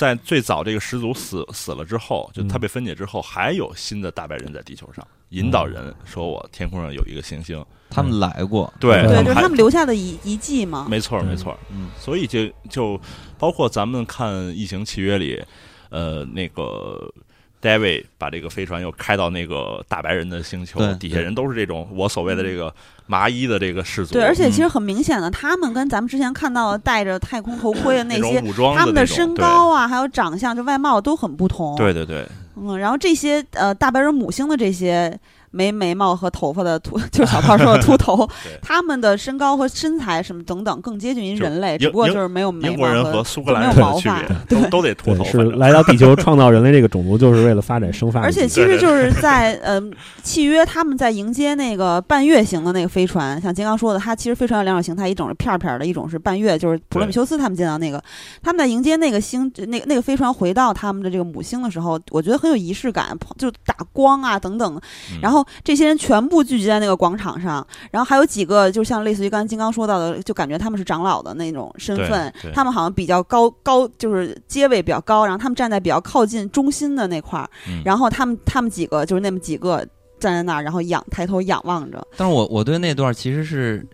[0.00, 10.86] 在最早这个始祖死死了之后，就他被分解之后，还有新的大白人在地球上引导人说：“我天空上有一个行星，他们来过。”对，对，就是他们留下的遗遗迹嘛。
[10.88, 11.54] 没错，没错。
[11.70, 12.98] 嗯，所以就就
[13.38, 15.44] 包括咱们看《异形契约》里，
[15.90, 17.12] 呃，那个。
[17.62, 22.74] David 把这个飞船又开到那个大白人的星球，底下人都是这种我所谓的这个
[23.06, 24.14] 麻衣的这个氏族。
[24.14, 28.42] 对，而且其实很明显的，他们跟咱们之前看到的戴着太空头盔的那些，
[28.76, 31.76] 他们的身高啊，还有长相，就外貌都很不同。
[31.76, 32.26] 对对对。
[32.56, 35.18] 嗯，然后这些呃大白人母星的这些。
[35.50, 38.28] 没眉毛和头发的秃， 就是小胖说的秃头，
[38.62, 45.24] 他们的身高和身材什么等等更接近于人类，只不过就是没有眉毛和苏格兰人的区别，都都得秃头。
[45.24, 48.20] 是来到地球 创造人类这个种族，就是为了发展生发。
[48.20, 49.80] 而且其实就是在呃
[50.22, 58.00] 契约，他们在迎接那个半月形的那个飞船，像金刚说的，它其实飞船有两种形态，一种是片片的，一种是半月，就是普罗米修斯他们见到那个，
[58.40, 64.80] 他们在迎接那个星，那那个飞船回到他们的这个母星的时候，我觉得很有仪式感，就打光啊等等，
[65.20, 65.39] 然后。
[65.40, 77.82] 后这些人全部聚集在那个广场上，然后还有几个就像类似于刚才金刚说到的，就感觉他们是长老的那种身份他们好像比较高高，就是阶位比较高，然后他们站在比较靠近中心的那块儿，嗯。
[77.84, 79.78] 然后他们他们几个就是那么几个
[80.18, 83.86] 站在那儿，然后仰抬头仰望着，但是我我对那段其实是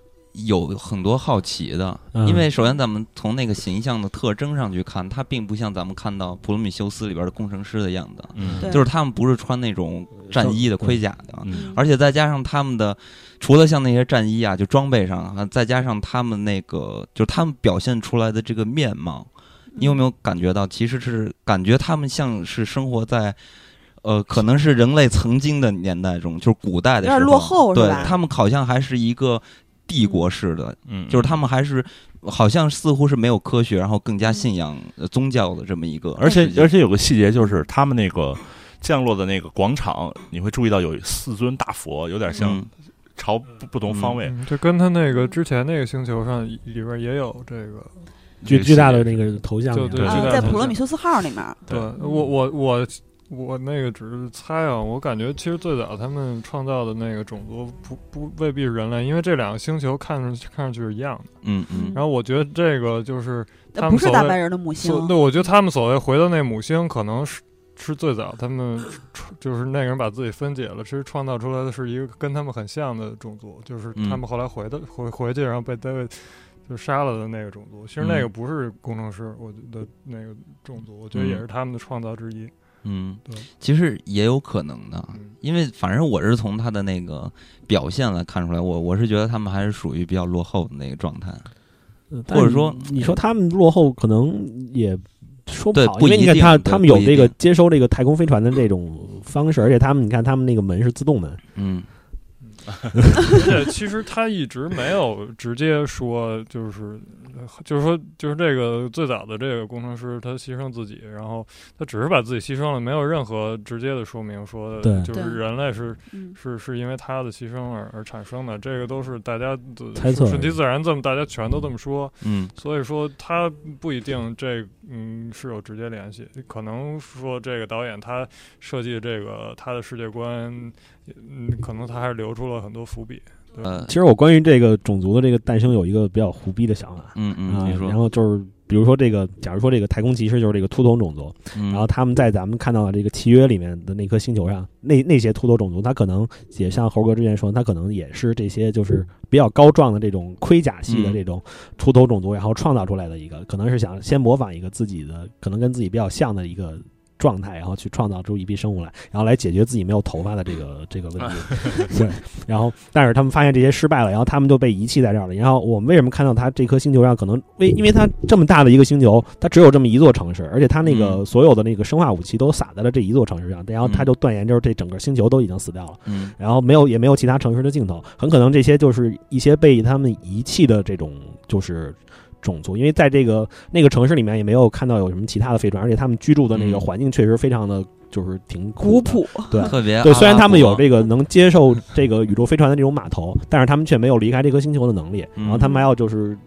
[0.45, 2.29] 有很多好奇的，嗯。
[2.29, 8.61] 因为首先咱们从那个形象的特征上去看，它并不像咱们看到《普罗米修斯》里边的工程师的样子，嗯。
[8.71, 11.73] 就是他们不是穿那种战衣的盔甲的，嗯。
[11.75, 12.97] 而且再加上他们的，
[13.41, 19.27] 除了像那些战衣啊，就装备上啊，再加上他们那个，就是他们表现出来的这个面貌，
[19.77, 23.35] 你有没有感觉到，其实是感觉他们像是生活在。
[24.03, 29.43] 呃，可能是人类曾经的年代中，就是古代的时候，有点落后是对他们好像还是一个
[29.87, 31.85] 帝国式的，嗯，就是他们还是
[32.23, 38.35] 好像似乎是没有科学，然后更加信仰呃宗教的这么一个，而且而且有个细节就是他们那个
[38.81, 42.67] 降落的那个广场，你会注意到有四尊大佛，有点像嗯。
[43.19, 44.27] 朝不不同方位。
[44.27, 47.83] 嗯，这跟他那个之前那个星球上里边也有这个。
[48.45, 52.87] 巨巨大的那个头像对在普罗米修斯号里面，对我我我
[53.29, 61.25] 我那个只是猜啊，我感觉其实最早他们创造的那个种族不不未必是人类，因为这两个星球看上去看上去是一样的。
[61.43, 67.43] 嗯嗯然后我觉得这个就是他呃们所谓不是大白人的母星所，对，我觉得他们所谓回到那母星，可能是
[67.75, 68.81] 是最早他们
[69.41, 76.11] 就是那个人把自己分解了，其实创造出来的是一个跟他们很像的种族，就是嗯他们后来回的回回去，然后被 David
[76.69, 77.85] 就杀了的那个种族。
[77.87, 82.45] 其实那个嗯不是工程师，我觉得那个种族，我觉得嗯也是他们的创造之一。
[82.45, 82.51] 嗯
[83.25, 85.21] 对，其实也有可能的，嗯。
[85.41, 87.31] 因为反正我是从他的那个
[87.67, 91.31] 表现来看出来，我我是觉得他们还是属于比较落后的那个状态。
[92.11, 94.33] 嗯或者说你说他们落后，可能
[94.73, 94.97] 也
[95.49, 101.83] 说不好，因为你看他他们有这个接收这个太空飞船的这种方式，而且他们你看他们那个门是自动门，嗯
[102.67, 106.99] 而 且其实他一直没有直接说，就是
[107.65, 111.47] 就是说就是这个最早的这个工程师他牺牲自己，然后
[111.79, 115.03] 他只是把自己牺牲了，没有任何直接的说明说对。
[115.03, 122.49] 就是人类是嗯，是是因为他的牺牲而而产生的，这个都是大家的猜测顺其自然，这么大家全都这么说，嗯。
[122.57, 123.51] 所以说他
[123.81, 128.27] 不一定这嗯是有直接联系，可能说这个导演他
[128.59, 130.73] 设计这个他的世界观，
[131.29, 133.21] 嗯，可能他还是留出了很多伏笔。
[133.55, 151.43] 对呃其实我关于这个种族的这个诞生有一个比较胡逼的想法嗯啊嗯，你，说，然后就是比如说这个，假如说这个太空骑士就是这个秃头种族，嗯然后他们在咱们看到的这个契约里面的那颗星球上，那那些秃头种族，他可能也像猴哥之前说，他可能也是这些就是比较高壮的这种盔甲系的嗯这种
[151.79, 156.79] 秃头种族，然后创造出来的一个，可能是想先模仿一个自己的，可能跟自己比较像的一个。
[157.19, 161.35] 状态，然后去创造出一批生物来，然后来解决自己没有头发的这个 这个问题。
[161.99, 162.09] 对，
[162.47, 165.35] 然后但是他们发现这些失败了，然后他们就被遗弃在这儿了。
[165.35, 175.95] 然后我们为什么看到它这颗星球上可能为因为它这么大的一个星球，它只有这么一座城市，而且它那个嗯所有的那个生化武器都撒在了这一座城市上，然后他就断言就是这整个星球都已经死掉了。
[176.07, 181.13] 嗯然后没有也没有其他城市的镜头，很可能这些就是一些被他们遗弃的这种
[181.49, 181.95] 就是
[182.47, 186.81] 种族，因为在这个那个城市里面也没有看到有什么其他的飞船，而且他们居住的那个嗯。
[186.81, 189.03] 环境确实非常的就是挺古。
[189.03, 196.39] 朴，对特别对，虽然他们有这个能接受这个宇宙飞船的这种码头，但是他们却没有离开这颗星球的能力，然后他们还要就是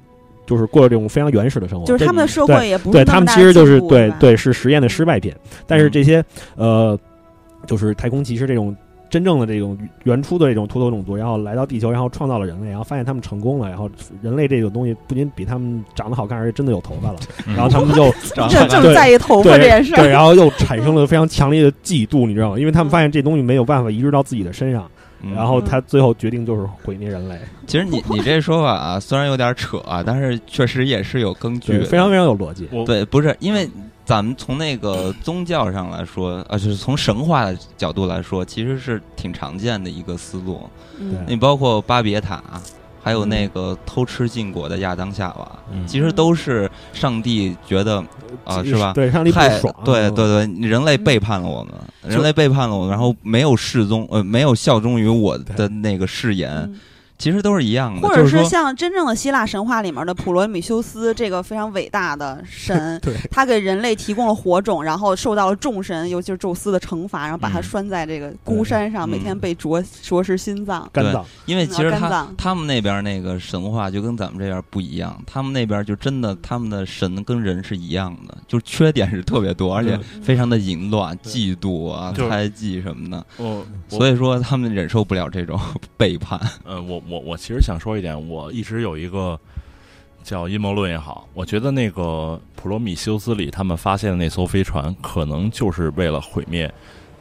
[0.46, 5.34] 就是过着这种非常原始的生活，就是他们的社会也不对他们其实就是对对是实验的失败品，
[5.68, 5.92] 但是嗯。
[5.92, 6.24] 这些
[6.56, 6.98] 呃，
[7.68, 8.76] 就是太空骑士这种
[9.10, 13.90] 真正的这种原初的这种秃头种族，然后来到地球，然后创造了人类，然后发现他们成功了，然后
[14.22, 17.56] 人类这个东西不仅比他们长得好看，而且真的有头发了，嗯。
[17.56, 19.94] 然后他们就 长这这么在意头发这件事。
[19.96, 22.60] 对，儿，然后又产生了非常强烈的嫉妒，你知道吗？
[22.60, 24.90] 因为他们发现这东西没有办法移植到自己的身上，
[25.24, 25.34] 嗯。
[25.34, 32.68] 然后他最后决定就是毁灭人类，其实你 你这说法啊，虽然有点扯啊，但是确实也是有根据非常非常有逻辑。
[32.86, 33.68] 对，不是因为
[34.10, 40.68] 咱们从那个宗教上来说，啊，就是从神话的角度来说，其实是挺常见的一个思路。
[40.98, 42.42] 嗯你包括巴别塔，
[43.04, 45.86] 还有那个偷吃禁果的亚当夏娃，嗯。
[45.86, 48.04] 其实都是上帝觉得
[48.46, 48.94] 啊，是吧？
[48.94, 51.72] 对，上帝不太爽，对对对，人类背叛了我们，
[52.02, 56.80] 人类背叛了我们，然后没有侍宗，呃，没有效忠于我的那个誓言，嗯
[57.20, 63.00] 其实都是一样的，或者是像真正的希腊神话里面的普罗米修斯这个非常伟大的神，
[63.30, 70.90] 他给人类提供了火种，然后受到了众神，尤其是宙斯的惩罚，然后把他嗯拴在这个孤山上，嗯每天被啄啄食心脏。
[70.94, 85.60] 肝脏，因为嗯其实他他们那边那个神话就跟咱们这边不一样，他们那边就真的他们的神跟人是一样的，就是缺点是特别多，而且嗯非常的淫乱、嫉妒啊、猜忌什么的，我所以说他们忍受不了这种
[85.98, 86.40] 背叛。
[86.64, 89.40] 呃，我我我其实想说一点，我一直有一个
[90.24, 96.72] 叫阴谋论也好，我觉得那个普罗米修斯里他们发现的那艘飞船，可能就是为了毁灭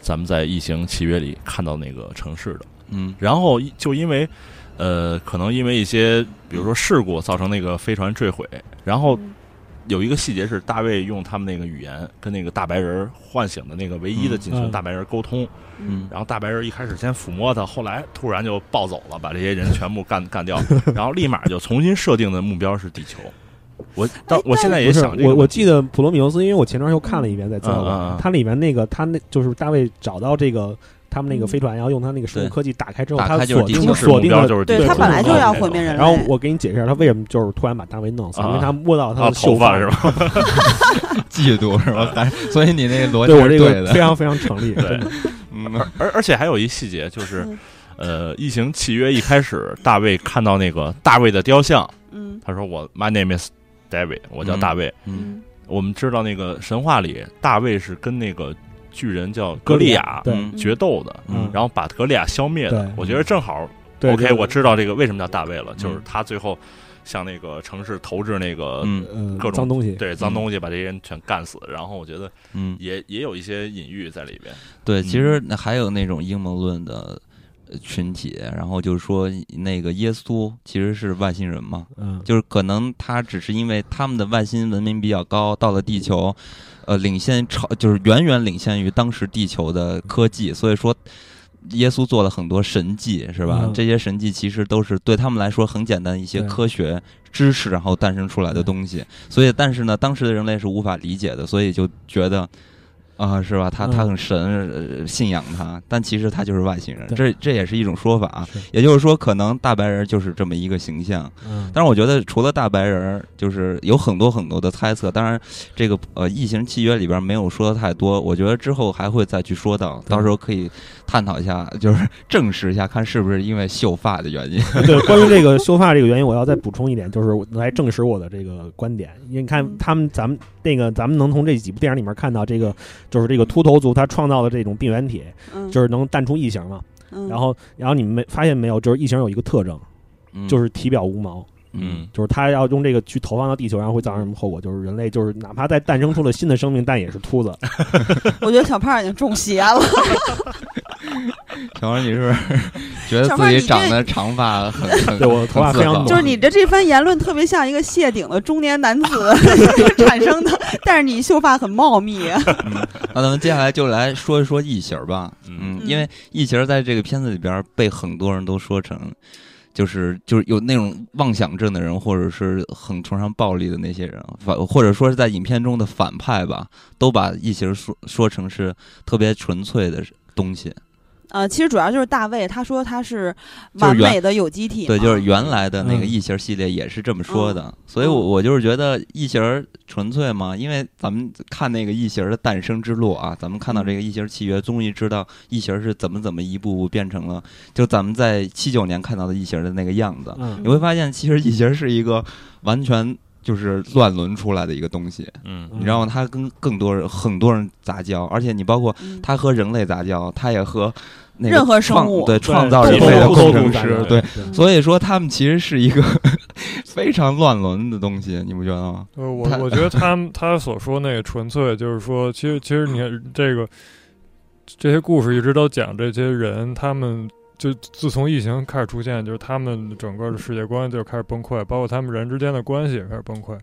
[0.00, 2.60] 咱们在异形契约里看到那个城市的。
[2.90, 4.28] 嗯然后就因为
[4.76, 8.48] 呃，可能因为一些比如说事故造成那个飞船坠毁，
[8.84, 9.34] 然后嗯
[9.88, 14.70] 有一个细节是大卫用他们那个语言跟那个大白人唤醒的那个唯一的嗯仅存嗯。
[14.70, 15.46] 大白人沟通，
[15.78, 16.08] 嗯。
[16.10, 20.62] 然后大白人一开始先抚摸他，后来突然就暴走了，把这些人全部干干掉，
[20.94, 23.18] 然后立马就重新设定的目标是地球。
[23.94, 30.76] 我到哎我现在也想我我记得普罗米修斯，因为我前段又看了一遍，在资料它里面那个他那就是大卫找到这个
[31.10, 31.48] 他们那个嗯。
[31.48, 35.98] 飞船，然后用他那个生物科技打开之后，打他锁定锁定了就是对他本来就要毁灭人类。
[35.98, 38.48] 然后我给你解释一下，他为什么就是突然把大卫弄死，啊。
[38.48, 40.14] 因为他摸到他啊的秀头发是吧？
[41.30, 42.12] 嫉妒是吧？
[42.14, 43.82] 还所以你那个逻辑对我这是对的。
[43.84, 45.00] 个非常非常成立，对。
[45.52, 45.72] 嗯。
[45.74, 47.46] 而而而且还有一细节就是
[47.96, 52.40] 嗯，呃，异形契约一开始，大卫看到那个大卫的雕像，嗯。
[52.44, 53.50] 他说我 My name is
[53.90, 54.60] David，我叫嗯。
[54.60, 54.92] 大卫。
[55.06, 55.42] 嗯嗯。
[55.66, 58.54] 我们知道那个神话里，大卫是跟那个
[58.98, 61.48] 巨人叫格利亚嗯决斗的，嗯。
[61.52, 62.84] 然后把格利亚消灭的。
[62.84, 62.92] 对。
[62.96, 63.68] 我觉得正好
[64.00, 64.36] 对 OK，对。
[64.36, 65.76] 我知道这个为什么叫大卫了，嗯。
[65.76, 66.58] 就是他最后
[67.04, 69.06] 向那个城市投掷那个嗯。
[69.14, 71.56] 呃各种脏东西，对脏东西，把这些人全干死。
[71.68, 74.52] 然后我觉得嗯，也也有一些隐喻在里边。
[74.84, 75.02] 对，嗯。
[75.04, 77.20] 其实还有那种阴谋论的
[77.70, 86.34] 呃群体，然后就是说那个耶稣其实是外星人嘛，嗯，就是可能他只是因为他们的外星文明比较高，到了地球，
[86.88, 90.94] 呃，领先超就是远远领先于当时地球的科技，所以说。
[91.72, 93.62] 耶稣做了很多神迹，是吧？
[93.64, 99.04] 嗯这些神迹其实都是对他们来说很简单一些科学知识，然后诞生出来的东西。
[99.28, 102.48] 所以，但是呢，当时的人类是无法理解的，所以就觉得
[103.18, 103.68] 啊、是吧？
[103.68, 107.06] 他嗯他很神、呃，信仰他，但其实他就是外星人。
[107.14, 108.48] 这这也是一种说法啊。
[108.72, 111.30] 也就是说，可能大白人就是这么一个形象。
[111.46, 115.10] 嗯，但是我觉得除了大白人，就是有很多很多的猜测。
[115.10, 115.38] 当然，
[115.74, 120.70] 这个呃异形契约里边没有说的太多，我觉得之后还会再去说到，到时候可以
[121.04, 124.62] 探讨一下，就是证实一下，看是不是因为秀发的原因。
[124.86, 129.10] 对，关于这 个秀发这个原因，我要再补充一点，就是来证实我的这个观点。
[129.28, 132.74] 因为你看嗯他们，咱们那个，咱们能从这几部电影里面看到，这个
[133.10, 135.22] 就是这个秃头族他创造的这种病原体，
[135.54, 136.82] 嗯，就是能淡出异形嘛。
[137.10, 137.28] 嗯。
[137.28, 139.78] 然后，然后你们没发现没有，就是异形有一个特征，
[140.32, 140.46] 嗯。
[140.48, 144.60] 就是体表无毛，嗯就是他要用这个去投放到地球，然后会造成什么后果？
[144.60, 147.52] 就是人类就是哪怕再诞生出了新的生命，但也是秃子。
[148.40, 149.80] 我觉得小胖已经中邪了。
[151.80, 152.34] 小胖，你是不是
[153.08, 159.34] 觉得自己长得长发很很对我头发非常就是你的这番言论特别像一个谢顶的中年男子
[159.96, 162.28] 产生的， 但是你秀发很茂密。
[162.28, 165.30] 嗯，那咱们接下来就来说一说异形吧。
[165.48, 168.98] 嗯嗯，嗯因为异形在这个片子里边被很多人都说成，
[169.74, 176.66] 就是就是有那种妄想症的人，或者是很崇尚暴力的那些人，反或者说是在影片中的反派吧，
[176.98, 178.74] 都把异形说说成是
[179.06, 180.04] 特别纯粹的
[180.34, 180.74] 东西。
[181.30, 183.34] 呃，其实主要就是大卫，他说他是
[183.74, 197.42] 完美的有机体，对，就是原来的那个嗯异形系列也是这么说的，嗯所以我嗯我就是觉得异形纯粹嘛，因为咱们看那个异形的诞生之路啊，咱们看到这个异形契约，终于知道异形是怎么怎么一步步变成了，
[197.74, 200.34] 就咱们在七九年看到的异形的那个样子。
[200.38, 202.24] 嗯你会发现，其实异形是一个
[202.62, 203.16] 完全
[203.48, 205.66] 就是乱伦出来的一个东西，嗯。
[205.72, 206.06] 你知道吗？
[206.12, 209.18] 它跟更多人很多人杂交，而且你包括嗯。
[209.22, 210.92] 它和人类杂交，他也和
[211.38, 212.26] 那个任何生物。
[212.26, 212.40] 创对对。
[212.40, 214.22] 创造人类的都工程师对。
[214.36, 216.02] 嗯所以说，他们其实是一个
[216.84, 219.06] 非常乱伦的东西，你不觉得吗？
[219.16, 223.66] 呃，我我觉得他们 他所说那个纯粹就是说，其实其实你看这个
[224.66, 227.26] 这些故事一直都讲这些人，他们
[227.58, 233.58] 就自从异形开始出现，就是他们整个的世界观就开始崩溃，包括他们人之间的关系也开始崩溃，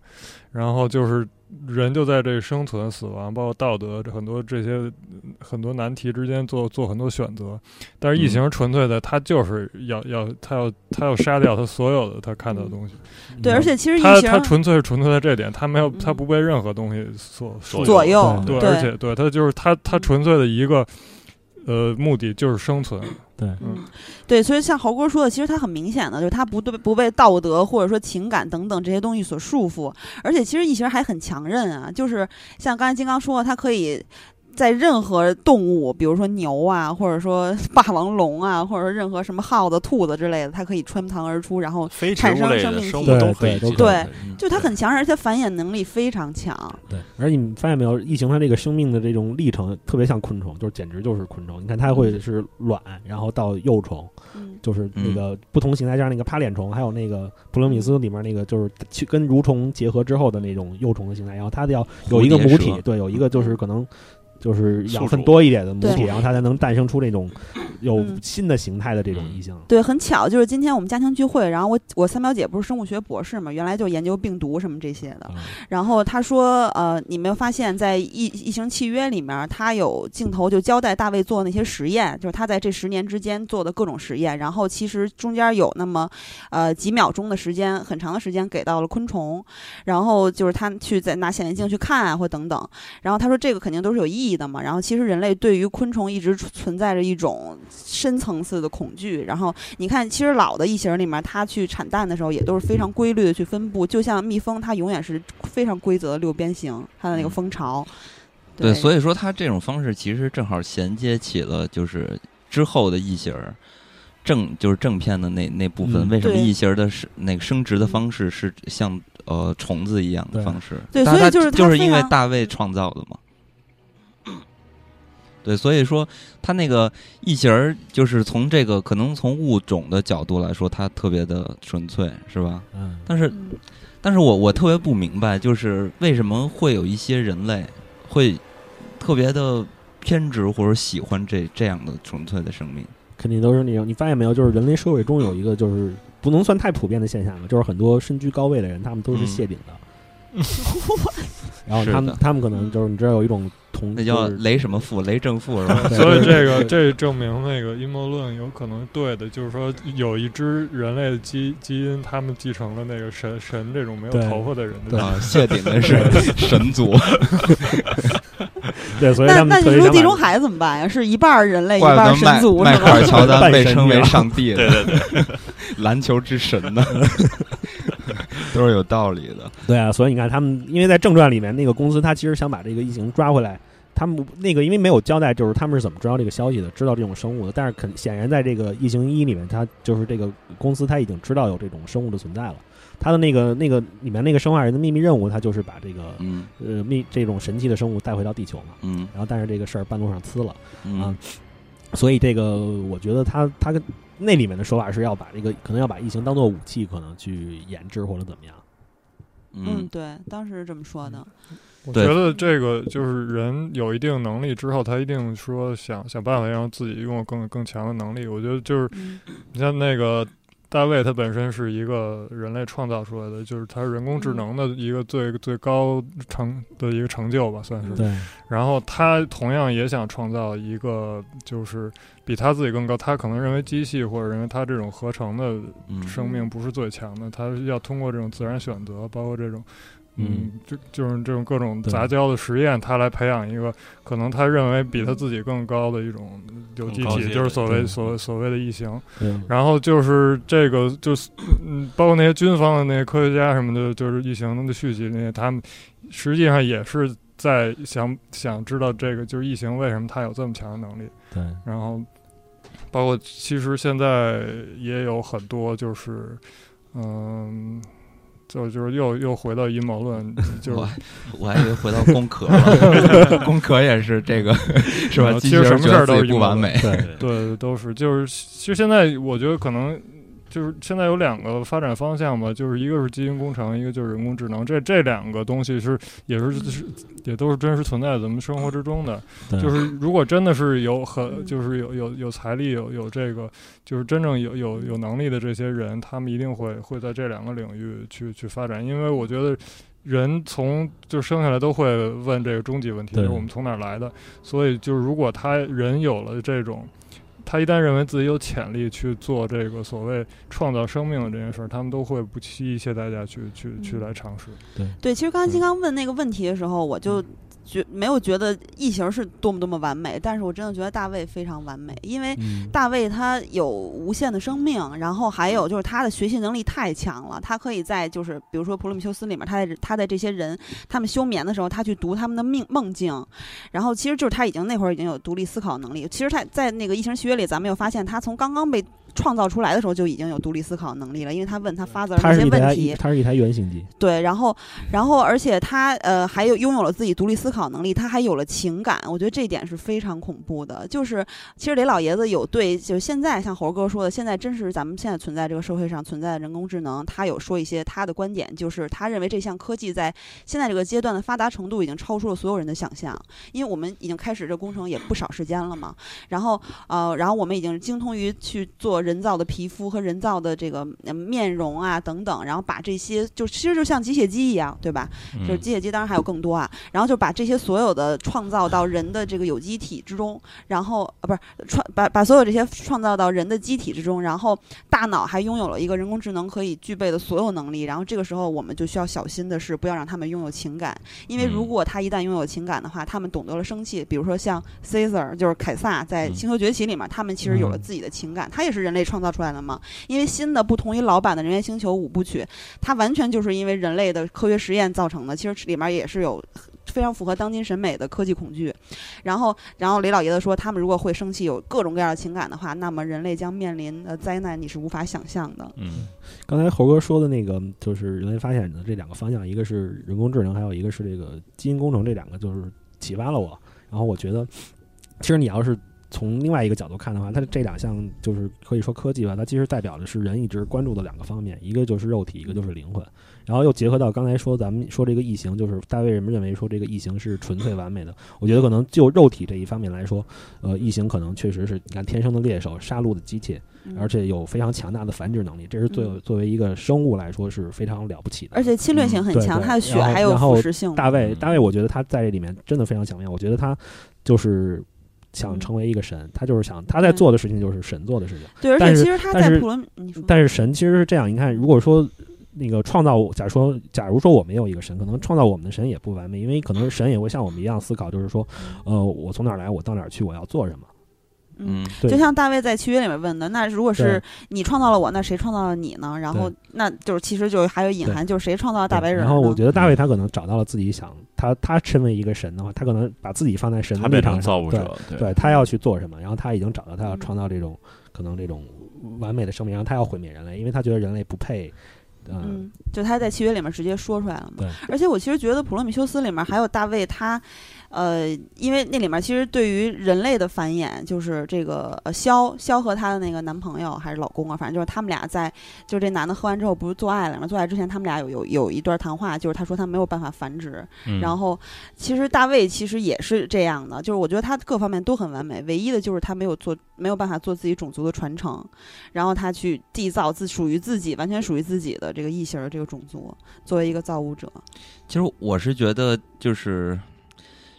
[0.52, 1.26] 然后就是
[1.68, 4.92] 人就在这生存、死亡，包括道德这很多这些
[5.40, 7.58] 很多难题之间做做很多选择。
[7.98, 12.96] 但是异形纯粹的，他就是要要他要他要杀掉他所有的他看到的东西。
[13.42, 20.86] 对，而且其实异他他纯粹是纯粹在这点，他没有嗯他不被任何东西所所左右，对，对而且对他就是他他纯粹的一个
[21.66, 23.02] 呃目的就是生存，
[23.36, 23.78] 对，嗯，
[24.28, 29.94] 对，所以像豪哥说的，其实他很明显的就是他不对不被道德或者说情感等等这些东西所束缚，
[30.24, 34.04] 而且其实异形还很强韧啊，就是像刚才金刚说的，他可以。
[34.56, 43.06] 在任何动物，比如说牛啊，或者说 霸王龙啊，或者说任何什么耗子、兔子之类的，它可以穿堂而出，然后产生生命体。
[43.20, 43.60] 都可以。
[43.76, 44.06] 对，
[44.38, 46.56] 就它很强，而且繁衍能力非常强。
[46.90, 51.62] 对，而且你发现没有，异形它这个生命的这种历程特别像昆虫，就是简直就是昆虫。
[51.62, 54.08] 你看它会是卵，然后到幼虫，
[54.62, 61.36] 就是那个不同形态，像那个趴脸虫，还有那个普罗米斯里面那个，就是去跟蠕虫结合之后的那种幼虫的形态。
[61.36, 63.86] 然后它要有一个母体，对，有一个就是可能。
[64.46, 67.28] 就是养分多一点的母体，然后它才能诞生出这种
[67.82, 69.58] 有新的形态的这种异形。
[69.68, 75.32] 对，很巧，就是今天我们家庭聚会，然后我我三表姐不是生物学博士嘛，原来就研究病毒什么这些的。
[75.70, 84.38] 然后她说，呃，你没有发现，在异异形契约里面，他有镜头就交代大卫做那些实验，就是他在这十年之间做的各种实验。
[84.38, 86.08] 然后其实中间有那么
[86.52, 89.44] 呃几秒钟的时间，很长的时间给到了昆虫，
[89.86, 92.70] 然后就是他去再拿显微镜去看啊，或等等。
[93.02, 94.35] 然后他说，这个肯定都是有意义。
[94.36, 99.24] 的嘛，然后其实人类对于昆虫一直存在着一种深层次的恐惧。
[99.24, 107.86] 然后你看，其实老的异形里面，它去产蛋的时候也都是非常规律的去分布，就像蜜蜂，它永远是非常规则的六边形，它的那个蜂巢。
[108.58, 112.18] 对，所以说它这种方式其实正好衔接起了就是
[112.50, 113.34] 之后的异形
[114.24, 120.80] 正就是正片的那那部分，为什么异形的是那个生殖的方式是像呃虫子一样的方式？
[120.92, 123.18] 对，所以就是就是因为大卫创造的嘛。
[125.46, 126.08] 对，所以说
[126.42, 126.92] 它那个
[127.22, 132.64] 异形儿，就是从这个可能从物种的角度来说，它特别的纯粹，是吧？
[132.74, 132.98] 嗯。
[133.06, 133.32] 但是，
[134.02, 137.64] 但是我我特别不明白，就是为什么会有一些人类
[138.10, 138.36] 会
[139.00, 139.64] 特别的
[140.00, 142.84] 偏执或者喜欢这这样的纯粹的生命？
[143.16, 144.34] 肯定都是那种，你发现没有？
[144.34, 149.74] 就是人类社会中有一个，就是不能算太普遍的现象嘛，就是很多身居高位的人，他们都是谢顶的。
[151.66, 155.82] 然后他们他们可能就是你知道有一种同那叫雷什么父雷正父是吧？
[155.92, 166.00] 所以这个这证明那个阴谋论有可能对的，就是说有一支人类的基基因，他们继承了那个神神这种没有头发的人的谢顶的是
[166.38, 166.96] 神族。
[169.00, 170.88] 对，所以那那你说地中海怎么办呀？
[170.88, 175.26] 是一半人类，一半神族，迈克尔乔丹被称为上帝，对对对，
[175.78, 176.84] 篮球之神呢。
[178.54, 183.60] 都是有道理的，对啊，所以你看他们，因为在正传里面，那个公司他其实想把这个异形抓回来，
[183.94, 187.52] 他们那个因为没有交代，就是他们是怎么知道这个消息的，知道这种生物的。
[187.56, 192.56] 但是肯显然在这个异形一里面，他就是这个公司他已经知道有这种生物的存在了。
[192.98, 196.14] 他的那个那个里面那个生化人的秘密任务，他就是把这个
[196.64, 198.74] 呃秘这种神奇的生物带回到地球嘛。
[198.84, 200.56] 嗯，然后但是这个事儿半路上呲了
[201.02, 201.14] 啊，
[201.94, 202.58] 所以这个
[202.90, 203.82] 我觉得他他跟。
[204.18, 208.56] 那里面的说法是要把这个可能要把异形当做武器，可能去研制或者怎么样。
[209.52, 211.28] 嗯，对，当时是这么说的。
[211.84, 218.26] 我觉得这个就是人有一定能力之后，他一定说想想办法让自己拥有更更强的能力。
[218.26, 218.90] 我觉得就是
[219.52, 220.26] 你像那个。
[220.76, 227.96] 大卫他本身是一个人类创造出来的，就是他人工智能的一个最最高成的一个成就吧，算是。
[227.96, 228.14] 对。
[228.50, 231.90] 然后他同样也想创造一个，就是
[232.26, 232.98] 比他自己更高。
[232.98, 235.58] 他可能认为机器或者认为他这种合成的
[236.06, 239.64] 生命不是最强的，他要通过这种自然选择，包括这种。
[240.18, 246.42] 嗯，就就是这种各种杂交的实验，他来培养一个可能他认为比他自己更高的一种
[246.78, 249.02] 有机体，就是所谓所谓所谓的异形。
[249.48, 251.30] 然后就是这个，就是
[251.66, 255.62] 嗯，包括那些军方的那些科学家什么的，就是异形的续集那些，他们
[256.10, 261.10] 实际上也是在想想知道这个就是异形为什么它有这么强的能力。
[261.34, 261.44] 对。
[261.66, 262.02] 然后
[262.90, 264.46] 包括其实现在
[264.78, 266.38] 也有很多就是
[266.94, 267.82] 嗯。
[268.48, 270.80] 就就是又又回到阴谋论， 就是
[271.40, 274.54] 我还以为回到工壳了， 工壳也是这个
[275.12, 275.38] 是吧？
[275.40, 280.00] 其实什么事儿都不完美，对对，都是就是，其实现在我觉得可能。
[280.56, 284.66] 就是现在有两个发展方向吧，就是一个是基因工程，一个就是人工智能。
[284.66, 286.86] 这这两个东西是也是是
[287.26, 289.22] 也都是真实存在咱们生活之中的。
[289.52, 293.52] 就是如果真的是有很就是有有有财力有有这个
[293.84, 298.82] 就是真正有有有能力的这些人，他们一定会会在这两个领域去去发展。
[298.86, 299.58] 因为我觉得
[300.04, 304.10] 人从就生下来都会问这个终极问题，就是我们从哪儿来的。
[304.42, 306.88] 所以就是如果他人有了这种。
[307.46, 314.48] 他一旦认为自己有潜力去做这个所谓创造生命的这件事儿，他们都会不惜一切代价去去去来尝试。
[314.76, 314.88] 对。
[315.00, 317.24] 对，其实刚刚金刚问那个问题的时候，我就
[317.66, 330.58] 觉没有觉得异形是多么多么完美，但是我真的觉得大卫非常完美，因为嗯大卫他有无限的生命，然后还有就是他的学习能力太强了，他可以在就是比如说《普罗米修斯》里面，他在他在这些人
[330.88, 333.26] 他们休眠的时候，他去读他们的命梦境，
[333.72, 336.08] 然后其实就是他已经那会儿已经有独立思考能力。
[336.10, 338.84] 其实他在那个《异形契约》里，咱们又发现他从刚刚被
[339.16, 344.56] 创造出来的时候就已经有独立思考能力了，因为他问他发子它那些问题，他是一台原型机，对，然后，
[344.92, 350.88] 然后，而且他呃还有拥有了自己独立思考能力，他还有了情感，我觉得这一点是非常恐怖的。
[350.88, 360.14] 就是其实雷老爷子有对，就是现在像猴哥说的，现在真是咱们现在存在这个社会上存在的人工智能，他有说一些他的观点，就是他认为这项科技在
[360.46, 363.18] 现在这个阶段的发达程度已经超出了所有人的想象，
[363.54, 365.96] 因为我们已经开始这工程也不少时间了嘛。
[366.30, 375.08] 然后呃，然后我们已经精通于去做人造的皮肤和人造的这个呃面容啊等等，然后把这些就其实就像机械机一样，对吧？
[375.40, 376.70] 嗯就是机械机，当然还有更多啊。
[376.92, 384.58] 然后就把这些所有的创造到人的这个有机体之中，然后啊不是创把把所有这些创造到人的机体之中，然后
[384.90, 387.84] 大脑还拥有了一个人工智能可以具备的所有能力。
[387.84, 394.04] 然后这个时候我们就需要小心的是，不要让他们拥有情感，因为如嗯果他一旦拥有情感的话，他们懂得了生气。
[394.06, 399.80] 比如说像 Caesar 就是凯撒在《嗯星球崛起》里面，他们其实有了嗯自己的情感，他也是人类创造出来的嘛。
[400.08, 402.44] 因为新的不同于老版的《人猿星球》五部曲，
[402.82, 405.36] 它完全就是因为人类的科学实验造成的。
[405.36, 406.44] 其实里面也是有
[406.88, 408.74] 非常符合当今审美的科技恐惧。
[409.24, 415.70] 然后，然后雷老爷子说，他们如果会生气，有各种各样的情感的话，那么人类将面临的灾难你是无法想象的。
[415.78, 416.08] 嗯
[416.48, 423.60] 刚才猴哥说的那个就是人类发现的这两个方向，一个是人工智能，还有一个是这个基因工程，这两个就是启发了我。
[423.90, 424.46] 然后我觉得，
[425.22, 425.78] 其实你要是
[426.16, 433.06] 从另外一个角度看的话，它这两项就是可以说科技吧，它其实代表的是人一直关注的两个方面，一个就是肉体，一个就是灵魂。
[433.46, 438.16] 然后又结合到刚才说咱们说这个异形，就是大卫人们认为说这个异形是纯粹完美的。
[438.40, 440.26] 我觉得可能就肉体这一方面来说，
[440.62, 448.56] 呃，异形可能确实是你看天生的猎手，杀戮的机器，嗯而且有非常强大的繁殖能力，这是作嗯作为一个生物来说是非常了不起的。
[448.56, 450.96] 而且侵略性很强，它的血还有腐蚀性。
[450.96, 453.30] 大卫，嗯大卫，我觉得他在这里面真的非常巧妙。
[453.30, 453.78] 我觉得他
[454.24, 454.84] 就是
[455.36, 458.48] 想嗯成为一个神，他就是想他在做的事情就是神做的事情。
[458.62, 459.86] 对，而但是且其实他在普罗米，
[460.26, 462.10] 但是神其实是这样，你看，如果说
[462.54, 468.48] 那个创造，假如说，假如说我们有一个神，可能创造我们的神也不完美，因为可能神也会像我们一样思考，就是说，
[468.86, 470.88] 呃，我从哪儿来，我到哪儿去，我要做什么。
[471.58, 476.18] 嗯，就像大卫在契约里面问的，那如果是你创造了我，那谁创造了你呢？
[476.20, 479.20] 然后那就是其实就还有隐含，就是谁创造了大白人？
[479.20, 487.78] 然后我觉得大卫他可能找到了自己想，他他身为一个神的话，他可能把自己放在神的立场上，对成造物者，对对他要去做什么，然后他已经找到他要嗯创造这种、
[488.12, 488.64] 可能这种
[489.20, 491.74] 完美的生命，然后他要毁灭人类，因为他觉得人类不配。
[492.28, 494.64] 嗯，嗯，就他在契约里面直接说出来了嘛。
[494.64, 497.40] 对，而且我其实觉得《普罗米修斯》里面还有大卫他，
[497.96, 498.28] 呃，
[498.58, 505.52] 因为那里面其实对于人类的繁衍，就是这个呃肖肖和她的那个男朋友还是老公啊，反正就是他们俩在，
[505.88, 507.48] 就这男的喝完之后不是做爱了吗？
[507.48, 511.58] 做爱之前他们俩有有有一段谈话，就是他说他没有办法繁殖，嗯然后
[511.96, 518.62] 其实大卫其实也是这样的，就是我觉得他各方面都很完美，唯一的就是他没有做没有办法做自己种族的传承，
[519.14, 523.34] 然后他去缔造自属于自己完全属于自己的这个异形儿这个种族，
[523.64, 524.52] 作为一个造物者。
[525.08, 527.00] 其实我是觉得，就是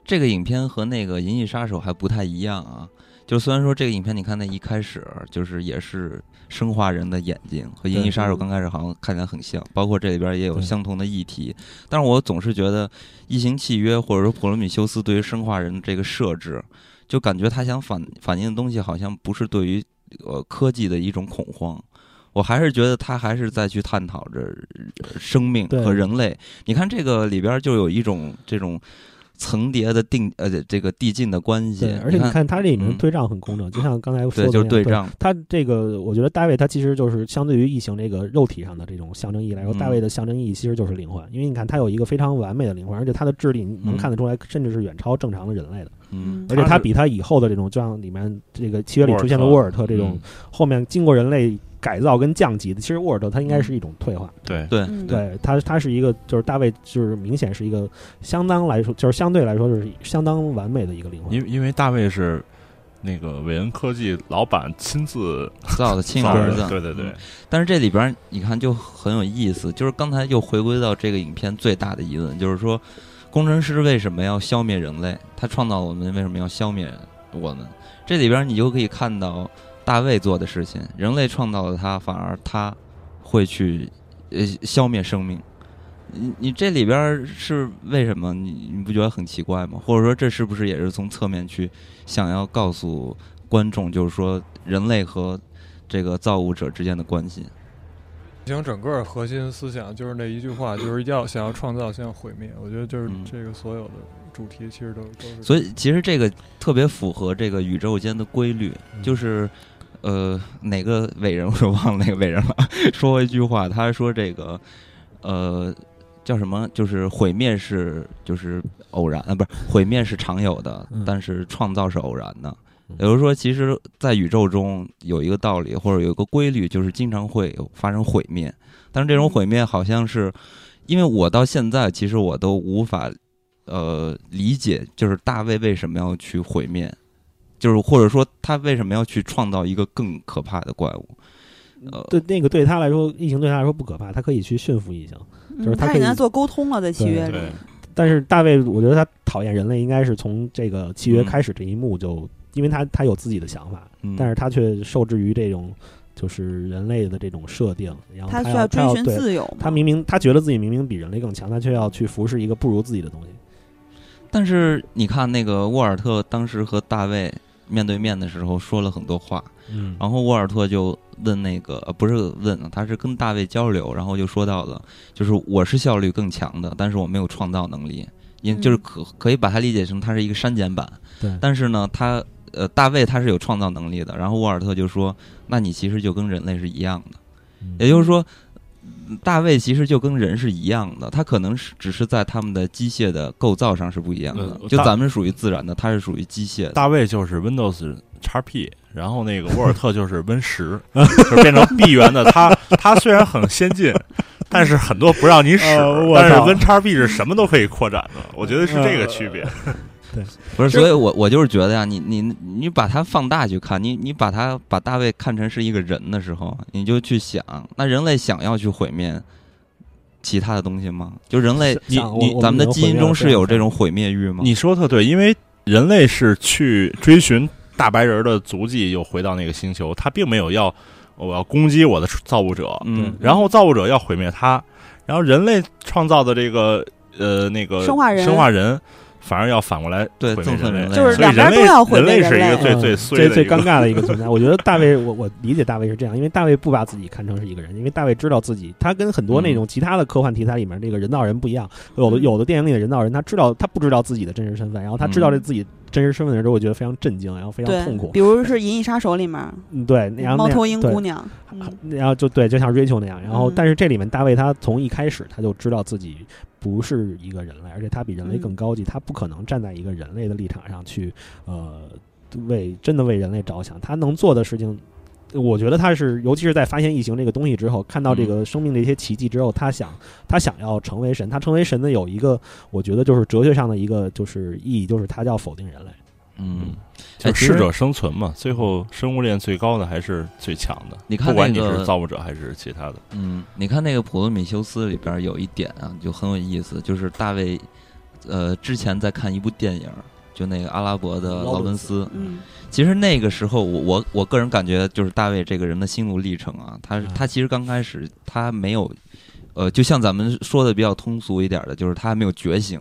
[0.07, 2.89] 这个影片和那个《银翼杀手》还不太一样啊。
[3.27, 11.53] 就虽然说这个影片，你看那一开始就是也是生化人的眼睛，和《银翼杀手》刚开始好像看起来很像，包括这里边也有相同的议题。
[11.89, 12.89] 但是我总是觉得
[13.27, 16.63] 《异形契约》或者说《普罗米修斯》对于生化人这个设置，
[17.09, 19.85] 就感觉他想反反映的东西好像不是对于
[20.25, 21.83] 呃科技的一种恐慌。
[22.33, 24.57] 我还是觉得他还是在去探讨着
[25.03, 26.39] 呃生命和人类。
[26.67, 28.81] 你看这个里边就有一种这种
[29.37, 31.87] 层叠的定呃这个递进的关系。
[31.87, 32.97] 对，，而且你看它这里面嗯。
[32.99, 46.47] 对仗很工整，就像刚才说，的对对仗，他这个，我觉得大卫他其实就是相对于异形这个肉体上的这种象征意义来说，嗯大卫的象征意义其实就是灵魂，因为你看他有一个非常完美的灵魂，而且他的智力能嗯看得出来，甚至是远超正常的人类的，嗯。
[46.49, 50.21] 而且他比他以后的这种，就像里面这个契约里出现的沃尔特这种嗯。
[50.51, 51.57] 后面经过人类
[51.87, 54.67] 改造跟降级的，其实沃尔特他应该是一种退化，对。
[54.69, 55.07] 对嗯。
[55.07, 55.39] 对。
[55.41, 57.89] 他他是一个就是大卫就是明显是一个
[58.23, 62.45] 相当来说就是相对来说就是相当完美的一个灵魂，因为因为大卫是
[63.03, 67.05] 那个韦恩科技老板亲自造的亲儿子，对对对。
[67.05, 67.15] 嗯，
[67.49, 72.81] 但是这里边你看就很有意思，就是刚才又回归到这个影片最大的疑问，就是说
[73.31, 75.17] 工程师为什么要消灭人类？
[75.37, 76.93] 他创造我们为什么要消灭
[77.31, 77.65] 我们？
[78.05, 79.49] 这里边你就可以看到
[79.87, 82.77] 大卫做的事情，人类创造了他，反而他
[83.23, 83.89] 会去
[84.31, 85.41] 呃消灭生命。
[86.13, 88.35] 你你这里边是为什么？
[88.35, 89.81] 你你不觉得很奇怪吗？
[89.85, 91.71] 或者说这是不是也是从侧面去
[92.05, 93.17] 想要告诉
[93.49, 95.39] 观众，就是说人类和
[95.89, 97.47] 这个造物者之间的关系？
[98.45, 102.53] 异形整个核心思想就是那一句话，就是要想要创造，先要毁灭。
[102.61, 103.95] 我觉得就是这个所有的
[104.33, 105.43] 主题其实都都是。
[105.43, 106.31] 所以其实这个
[106.61, 108.73] 特别符合这个宇宙间的规律，
[109.03, 109.51] 就是
[110.03, 112.57] 呃哪个伟人我忘了哪个伟人了，
[112.95, 114.61] 说过一句话，他说这个
[115.23, 115.75] 呃。
[116.27, 116.69] 叫什么？
[116.75, 122.53] 就是毁灭是就是偶然啊，不是毁灭是常有的，但是创造是偶然的。
[122.99, 128.53] 也就是说，其实，在宇宙中有一个道理或者有一个规律，就是经常会有发生毁灭。
[128.91, 130.33] 但是这种毁灭好像是，
[130.87, 133.09] 因为我到现在其实我都无法
[133.67, 136.93] 呃理解，就是大卫为什么要去毁灭，
[137.59, 141.09] 就是或者说他为什么要去创造一个更可怕的怪物。
[141.93, 145.17] 呃，对那个对他来说，异形对他来说不可怕，他可以去驯服异形。
[145.59, 147.39] 就是他已经做沟通了，在契约里。
[147.95, 153.89] 但是大卫，我觉得他讨厌人类，应该是从这个契约开始这一幕就，因为他他有自己的想法，
[154.19, 155.73] 但是他却受制于这种
[156.15, 159.49] 就是人类的这种设定，然后他需要追寻自由。
[159.59, 163.29] 他明明他觉得自己明明比人类更强，他却要去服侍一个不如自己的东西。
[164.31, 167.33] 但是你看那个沃尔特当时和大卫
[167.69, 170.99] 面对面的时候说了很多话，嗯，然后沃尔特就。
[171.25, 174.79] 问那个不是问，他是跟大卫交流，然后就说到了，
[175.15, 178.07] 就是我是效率更强的，但是我没有创造能力，
[178.43, 180.87] 因就是可可以把它理解成它是一个删减版。
[181.19, 187.19] 对，但是呢，他呃大卫他是有创造能力的，然后沃尔特就说，那你其实就跟人类是一样的，
[187.79, 188.23] 也就是说，
[189.23, 196.71] 大卫其实就跟人是一样的，他可能是只是在他们的机械的构造上是不一样的，就咱们属于自然的，他是属于机械。
[196.73, 197.97] 大卫就是 Windows。
[198.19, 200.81] 叉 P，然后那个沃尔特就是 Win 十，
[201.31, 202.25] 就变成闭源的。
[202.25, 203.95] 他他虽然很先进，
[204.49, 205.65] 但是很多不让你使。
[206.15, 209.47] 但是 Win 叉 P 是什么都可以扩展的，我觉得是这个区别。
[210.15, 210.25] 对，
[210.57, 217.45] 不是，所以我我就是觉得呀，你你你把它放大去看，你你把它把大卫看成是一个人的时候，你就去想，
[217.77, 219.21] 那人类想要去毁灭
[220.23, 221.13] 其他的东西吗？
[221.29, 224.41] 就人类，你你咱们的基因中是有这种毁灭欲吗？
[224.43, 227.49] 你说特对，因为人类是去追寻。
[227.79, 230.75] 大白人的足迹又回到那个星球，他并没有要
[231.15, 234.65] 我要攻击我的造物者，嗯，然后造物者要毁灭他，
[235.05, 236.83] 然后人类创造的这个
[237.19, 238.81] 呃那个生化人，生化人
[239.27, 244.29] 反而要反过来对憎恨人类，就是两边都要毁灭人类，是一个最最最最尴尬的一个存在。
[244.29, 255.67] 我觉得大卫，我我理解大卫是这样，因为大卫不把自己看成是一个人，因为大卫知道自己，他跟很多那种其他的科幻题材里面那个人造人不一样，有的有的电影里的人造人，他知道他不知道自己的真实身份，然后他知道这自己。
[255.97, 258.11] 真实身份的时候，我觉得非常震惊，然后非常痛苦。
[258.13, 261.27] 比如是《银翼杀手》里面，嗯，对，然后猫头鹰姑娘，
[261.89, 263.19] 然后就对，就像 Rachel 那样。
[263.23, 266.19] 然后，但是这里面大卫他从一开始他就知道自己
[266.61, 271.11] 不是一个人类，而且他比人类更高级，他不可能站在一个人类的立场上去，
[271.47, 271.81] 呃，
[272.47, 273.81] 为真的为人类着想。
[273.81, 274.79] 他能做的事情。
[275.37, 279.95] 我觉得他是，尤其是在发现异形这个东西之后，看到这个生命的一些奇迹之后，他想，
[280.27, 281.29] 他想要成为神。
[281.29, 285.91] 他成为神的有一个，我觉得就是哲学上的一个就是意义，就是他要否定人类。
[286.39, 286.75] 嗯，
[287.17, 288.31] 就适者生存嘛。
[288.37, 290.97] 最后生物链最高的还是最强的。
[291.07, 292.97] 你看，不管你是造物者还是其他的。
[293.13, 297.59] 嗯，你看那个《普罗米修斯》里边有一点啊，就很有意思，就是大卫，
[298.29, 299.89] 呃，之前在看一部电影，
[300.37, 302.09] 就那个阿拉伯的劳伦斯。
[302.13, 302.39] 嗯。
[302.71, 308.93] 其实那个时候，我我我个人感觉，就是大卫这个人的心路历程啊，他他其实刚开始他没有，
[309.55, 312.79] 呃，就像咱们说的比较通俗一点的，就是他还没有觉醒。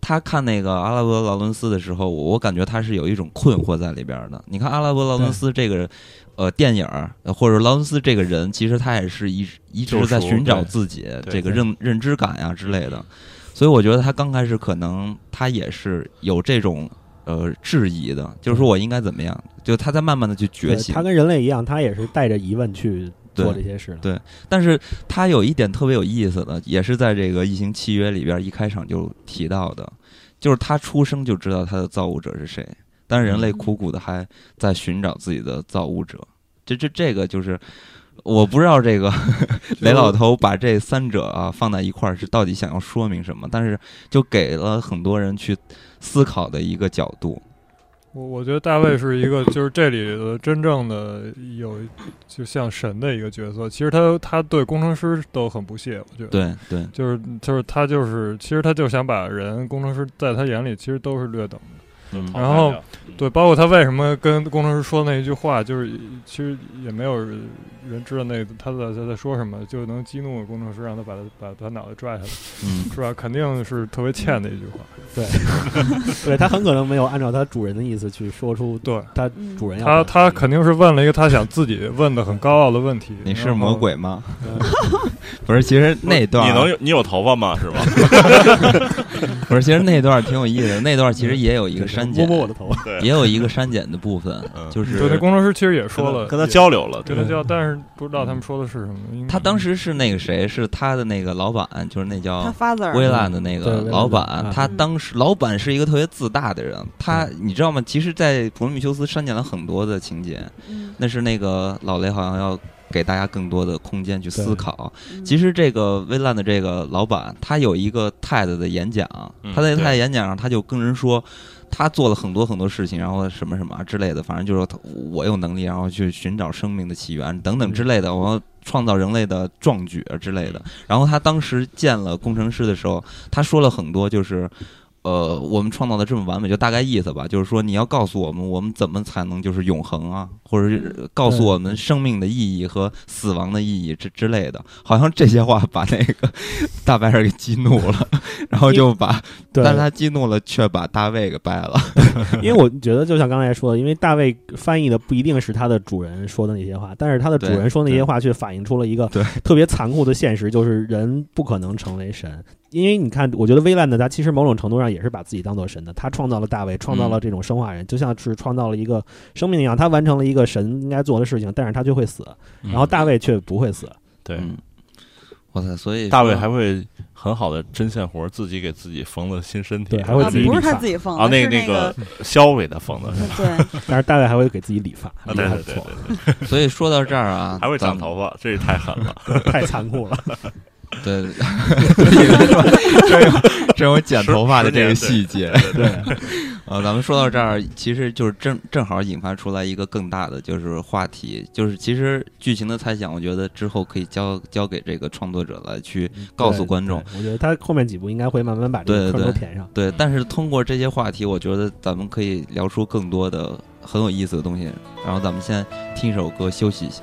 [0.00, 4.42] 他看那个阿拉伯劳伦斯的时候，我感觉他是有一种困惑在里边的。
[4.46, 5.88] 你看阿拉伯劳伦斯这个
[6.36, 6.86] 呃电影，
[7.24, 13.04] 或者劳伦斯这个人，其实他也是一一直在寻找自己这个认认知感呀之类的。
[13.58, 16.88] 所以我觉得他刚开始可能他也是有这种。
[17.24, 19.44] 呃，质疑的，就是说我应该怎么样？
[19.62, 20.94] 就他在慢慢的去觉醒。
[20.94, 23.98] 他跟人类一样，他也是带着疑问去做这些事。
[24.00, 29.86] 对，但是他有一点特别有意思的，也是在这个异形契约里边一开场就提到的，
[30.40, 32.66] 就是他出生就知道他的造物者是谁，
[33.06, 36.18] 但是人类苦苦的还在寻找自己的造物者。
[36.64, 37.60] 这这这个就是。
[38.28, 39.12] 我不知道这个
[39.80, 43.78] 雷老头把这三者啊放在一块儿是到底想要说明什么，但是
[44.10, 45.56] 就给了很多人去
[46.00, 47.40] 思考的一个角度。
[48.12, 51.24] 我我觉得大卫是一个，就是这里的真正的
[51.58, 51.78] 有
[52.26, 53.68] 就像神的一个角色。
[53.68, 56.28] 其实他他对工程师都很不屑，我觉得。
[56.28, 61.77] 对对，就是就是他就是，其实他就想把人工程师在他眼里其实都是略等的。
[62.12, 62.74] 嗯然后
[63.16, 65.90] 对，包括他为什么跟工程师说那一句话，就是
[66.24, 67.40] 其实也没有人
[68.04, 72.28] 知道那他在他在说什么，就能激怒工程师，让他把他把把脑袋拽下来，
[72.64, 73.12] 嗯，是吧？
[73.16, 74.78] 肯定是特别欠的一句话。
[75.14, 75.26] 对，
[76.24, 83.14] 对他很可能没有按照他主人的意思去说出对他嗯主人要他，他肯定是问了一个他想自己问的很高傲的问题。
[83.24, 84.22] 你是魔鬼吗？
[84.46, 84.58] 嗯
[85.44, 87.56] 不是，其实那段你能你有头发吗？
[87.58, 87.80] 是吗？
[89.48, 90.80] 不是，其实那段挺有意思的。
[90.82, 99.26] 那段其实也有一个删摸减，摸我的头，对，也有一个删减的部分，嗯就是对，那工程师其实也说了，跟他交流了，对跟他交，但是不知道他们说的是什么。
[99.28, 107.82] 他当时是那个谁，是他的那个老板，就是那他叫 father 微烂的那个老板他当时老板是一个特别自大的人，他你知道吗？
[107.84, 112.58] 其实，在《普罗米修斯》删减了很多的情节，嗯那是那个老雷好像要
[112.90, 114.92] 给大家更多的空间去思考。
[115.12, 119.08] 嗯其实这个微烂的这个老板，他有一个 TED 的演讲，
[119.42, 121.22] 嗯他在对 TED 演讲上他就跟人说。
[121.70, 124.66] 他做了很多很多事情，然后什么什么之类的，反正就是
[125.10, 130.62] 我有能力，然后去寻找生命的起源等等之类的，我要创造人类的壮举之类的。
[130.86, 134.48] 然后他当时见了工程师的时候，他说了很多，就是。
[135.08, 144.62] 呃，我们创造的这么完美，就大概意思吧，就是说你要告诉我们，我们怎么才能就是永恒啊，或者是告诉我们生命的意义和死亡的意义之之类的。
[144.84, 146.30] 好像这些话把那个
[146.84, 148.06] 大白人给激怒了，
[148.50, 149.18] 然后就把，
[149.50, 151.80] 但是他激怒了，却把大卫给掰了。
[152.44, 162.44] 因为我觉得，就像刚才说的，因为大卫翻译的不一定是他的主人说的那些话，但是他的主人说那些话却反映出了一个对特别残酷的现实，就是人不可能成为神。
[162.70, 169.02] 因为你看，我觉得微烂的他其实某种程度上也是把自己当做神的，他创造了大卫，创造了这种生化人，就像是创造了一个
[169.34, 172.26] 生命一样，他完成了一个神应该做的事情，但是他就会死，
[172.62, 173.90] 然后大卫却不会死。
[174.22, 174.58] 对，嗯，
[175.52, 183.34] 哇塞，所以大卫还会很好的针线活，自己给自己缝了新身体，对还会啊不是他自己缝的，啊，那个那个肖伟的缝的是吧？
[183.38, 189.14] 对， 但是大卫还会给自己理发， 啊，对对对，所以说到这儿啊，还会长头发，这也太狠了。
[189.46, 190.18] 太残酷了。
[191.04, 191.26] 对，
[193.08, 193.30] 这有
[193.76, 195.52] 这有剪头发的这个细节。
[195.74, 195.86] 对，
[196.64, 207.02] 呃，咱们说到这儿，其实就是正正好引发出来一个更大的就是话题，就是其实剧情的猜想，我觉得之后可以交交给这个创作者来去告诉观众。
[207.16, 209.68] 我觉得他后面几部应该会慢慢把这个对对对都填上。
[209.72, 214.70] 对，但是通过这些话题，我觉得咱们可以聊出更多的很有意思的东西。
[215.04, 215.64] 然后咱们先
[215.94, 217.02] 听一首歌休息一下。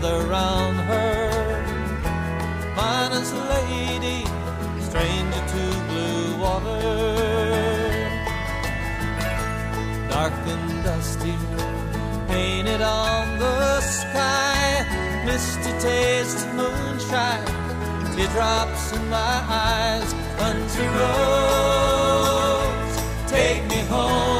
[0.00, 1.30] gather round her.
[2.76, 4.24] Finest lady,
[4.80, 6.80] stranger to blue water
[10.08, 11.34] dark and dusty,
[12.28, 14.86] painted on the sky.
[15.26, 17.44] Misty taste of moonshine,
[18.14, 20.14] teardrops in my eyes.
[20.38, 22.94] Country roads,
[23.26, 24.37] take me home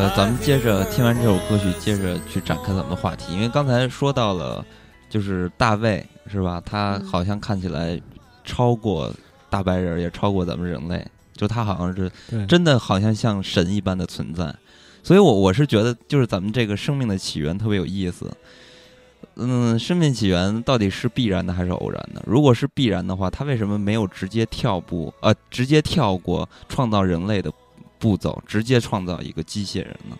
[0.00, 3.34] 呃，咱们接着听完这首歌曲，接着去展开咱们的话题。
[3.34, 4.64] 因为刚才说到了，
[5.10, 6.58] 就是大卫是吧？
[6.64, 8.00] 他嗯好像看起来
[8.42, 9.12] 超过
[9.50, 12.10] 大白人，也超过咱们人类，就他好像是
[12.46, 14.50] 真的好像像神一般的存在。
[15.02, 18.34] 所以我我是觉得，就是咱们这个生命的起源特别有意思。
[19.34, 22.22] 嗯，生命起源到底是必然的还是偶然的？
[22.24, 27.52] 如果是必然的话，他为什么没有直接跳步呃，直接跳过创造人类的
[28.00, 30.16] 步骤，直接创造一个机械人呢？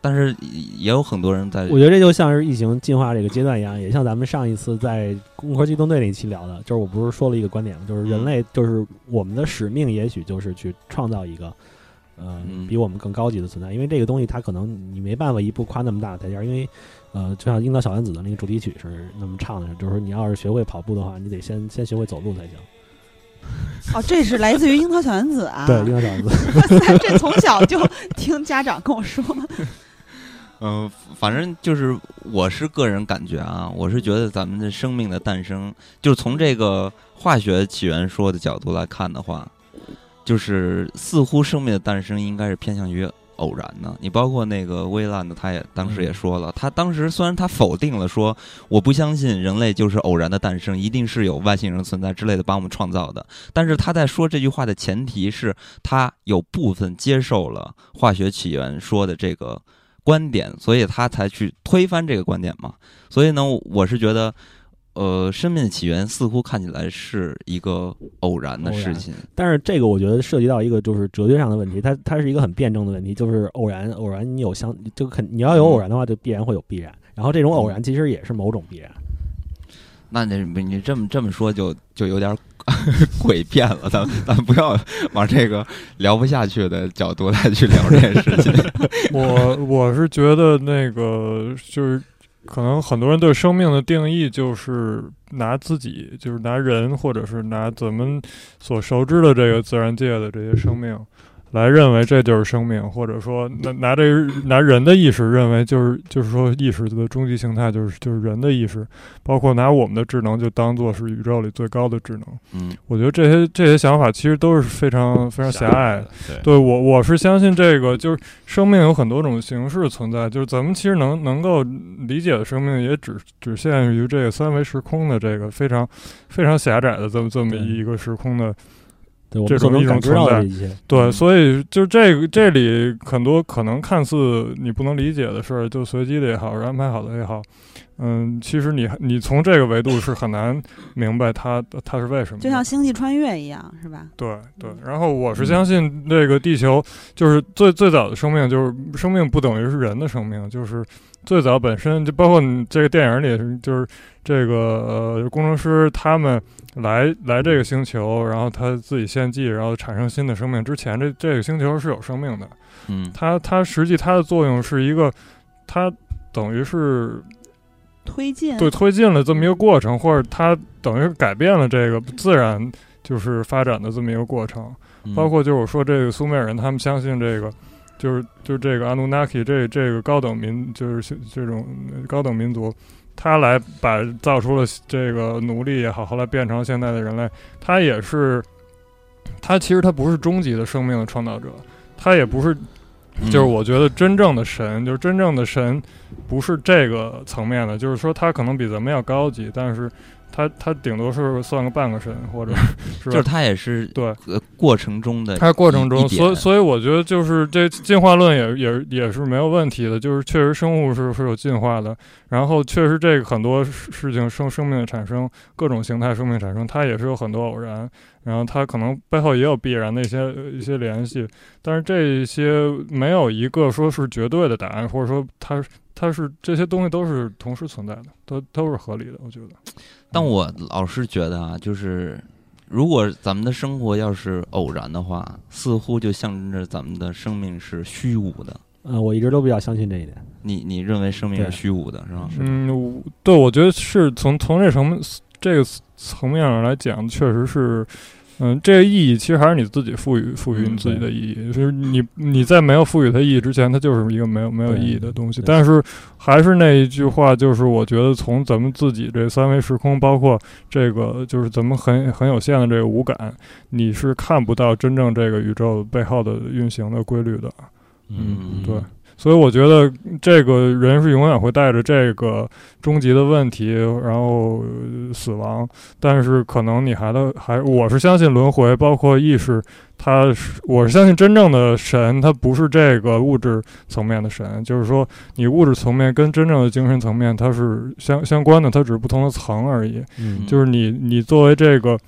[0.00, 0.36] 但是
[0.76, 7.86] 也有很多人在我觉得这就像是异形进化这个阶段一样，也像咱们上一次在《攻壳机动队》那一期聊的，就是我不是说了一个观点吗？
[7.88, 11.46] 就是人类，就是我们的使命，也许就是去创造一个
[12.16, 16.68] 呃嗯比我们更高级的存在，因为这个东西它可能你没办法一步跨那么大的台阶儿，因为
[17.12, 22.58] 呃，就像樱桃小丸子的那个主题曲是那么唱的，就是说你要是学会跑步的话，你得先先学会走路才行。
[23.94, 25.66] 哦，这是来自于樱桃小丸子啊。
[25.66, 27.86] 对，樱桃小丸子， 哇塞，这从小就
[28.16, 29.24] 听家长跟我说。
[30.60, 39.46] 嗯、 反正就是我是个人感觉啊，我是觉得咱们的生命的诞生，就是从这个化学起源说的角度来看的话，
[40.24, 43.96] 就是似乎生命的诞生应该是偏向于偶然呢。
[44.00, 48.36] 你包括那个威兰的，他也当时也说了，他当时虽然他否定了说
[48.68, 59.60] 我不相信人类就是偶然的诞生，一定是有外星人存在之类的帮我们创造的，但是他在说这句话的前提是他有部分接受了化学起源说的这个
[60.02, 62.74] 观点，所以他才去推翻这个观点嘛。
[63.08, 64.34] 所以呢，我是觉得。
[64.94, 78.90] 呃，生命的起源似乎看起来是一个偶然的事情，但是这个我觉得涉及到一个就是哲学上的问题，它它是一个很辩证的问题，就是偶然偶然你有相就肯你要有偶然的话，就必然会有必然，然后这种偶然其实也是某种必然。
[80.10, 82.36] 那你你这么这么说就就有点
[83.18, 84.78] 诡辩了，咱咱不要
[85.12, 85.66] 往这个
[85.96, 88.52] 聊不下去的角度来去聊这件事情。
[89.12, 92.00] 我我是觉得那个就是，
[92.46, 98.20] 可能很多人对生命的定义就是拿自己，就是拿人，或者是拿咱们
[98.60, 100.98] 所熟知的这个自然界的这些生命，
[101.54, 108.84] 来认为这就是生命，或者说拿拿这拿人的意识认为就是就是说意识的终极形态就是就是人的意识，
[109.22, 112.22] 包括拿我们的智能就当做是宇宙里最高的智能。
[112.54, 116.08] 嗯我觉得这些这些想法其实都是非常非常狭隘的。
[116.26, 125.88] 对，对我，我是相信这个，就是生命有很多种形式存在，就是咱们其实能能够理解的生命，也只只限于这个三维时空的这个非常
[126.28, 128.52] 非常狭窄的这么这么一个时空的。
[129.30, 137.42] 对，我这种一种们所能感知到存在的一切，对，嗯所以就这个这里很多可能看似你不能理解的事儿，就随机的也好，是安排好的也好，
[137.98, 140.60] 嗯，其实你你从这个维度是很难
[140.94, 142.40] 明白它它是为什么。
[142.40, 144.06] 就像星际穿越一样，是吧？
[144.16, 146.84] 对对嗯，然后我是相信这个地球
[147.14, 150.84] 就是最最早的生命，就是生命不等于是人的生命，就是
[151.24, 153.86] 最早本身就包括你这个电影里，就是
[154.24, 156.40] 这个呃工程师他们
[156.74, 162.48] 来来这个星球，然后他自己献祭，然后产生新的生命之前，这这个星球是有生命的，
[162.88, 165.12] 嗯它它实际它的作用是一个，
[165.66, 165.92] 它
[166.32, 167.22] 等于是
[168.04, 172.70] 推进对推进了这么一个过程，或者它等于是改变了这个自然
[173.02, 174.72] 就是发展的这么一个过程。
[175.04, 175.14] 嗯。
[175.14, 177.52] 包括就是我说这个苏美尔人，他们相信这个，
[177.98, 181.66] 就是就是这个阿努纳基这这个高等民，就是这种
[182.06, 182.72] 高等民族，
[183.16, 187.28] 他来把造出了这个奴隶也好，后来变成现在的人类，
[187.60, 188.42] 他也是，
[189.40, 191.48] 他其实他不是终极的生命的创造者，
[191.96, 192.66] 他也不是，嗯
[193.26, 195.80] 就是我觉得真正的神，就是真正的神，
[196.28, 199.90] 不是这个层面的，就是说他可能比咱们要高级，但是
[200.32, 202.52] 他他顶多是算个半个神，或者
[203.00, 204.06] 是就是他也是对。
[204.26, 211.94] 呃过程中的他过程中，所以所以我觉得就是这进化论也也也是没有问题的，就是确实生物是是有进化的，
[212.30, 217.88] 然后确实这个很多事事情生生命的产生，各种形态生命产生，它也是有很多偶然，
[218.24, 221.26] 然后它可能背后也有必然的一些一些联系，
[221.62, 225.62] 但是这些没有一个说是绝对的答案，或者说它
[225.94, 229.48] 它是这些东西都是同时存在的，都都是合理的，我觉得。
[230.10, 232.18] 但我老是觉得啊，就是
[232.68, 238.58] 如果咱们的生活要是偶然的话，似乎就象征着咱们的生命是虚无的。
[238.86, 240.14] 嗯，我一直都比较相信这一点。
[240.42, 242.28] 你你认为生命是虚无的，是吧？
[242.38, 245.00] 嗯，对，我觉得是从从这层面
[245.44, 245.62] 这个
[245.94, 247.86] 层面上来讲，确实是，
[248.38, 255.42] 嗯，这个意义其实还是你自己赋予赋予你自己的意义，就是你你在没有赋予它意义之前，它就是一个没有没有意义的东西。
[255.44, 255.82] 但是
[256.16, 260.40] 还是那一句话，就是我觉得从咱们自己这三维时空，包括
[260.70, 263.34] 这个就是咱们很很有限的这个五感，
[263.68, 267.52] 你是看不到真正这个宇宙背后的运行的规律的。
[268.08, 268.76] 嗯对
[269.24, 272.46] 所以我觉得这个人是永远会带着这个
[272.82, 273.72] 终极的问题，
[274.02, 274.62] 然后
[275.14, 275.66] 死亡。
[275.98, 279.62] 但是可能你还的还，我是相信轮回，包括意识，
[279.96, 290.04] 它是我是相信真正的神，它不是这个物质层面的神，就是说你物质层面跟真正的精神层面它是相相关的，它只是不同的层而已。
[290.18, 291.98] 嗯就是你你作为这个，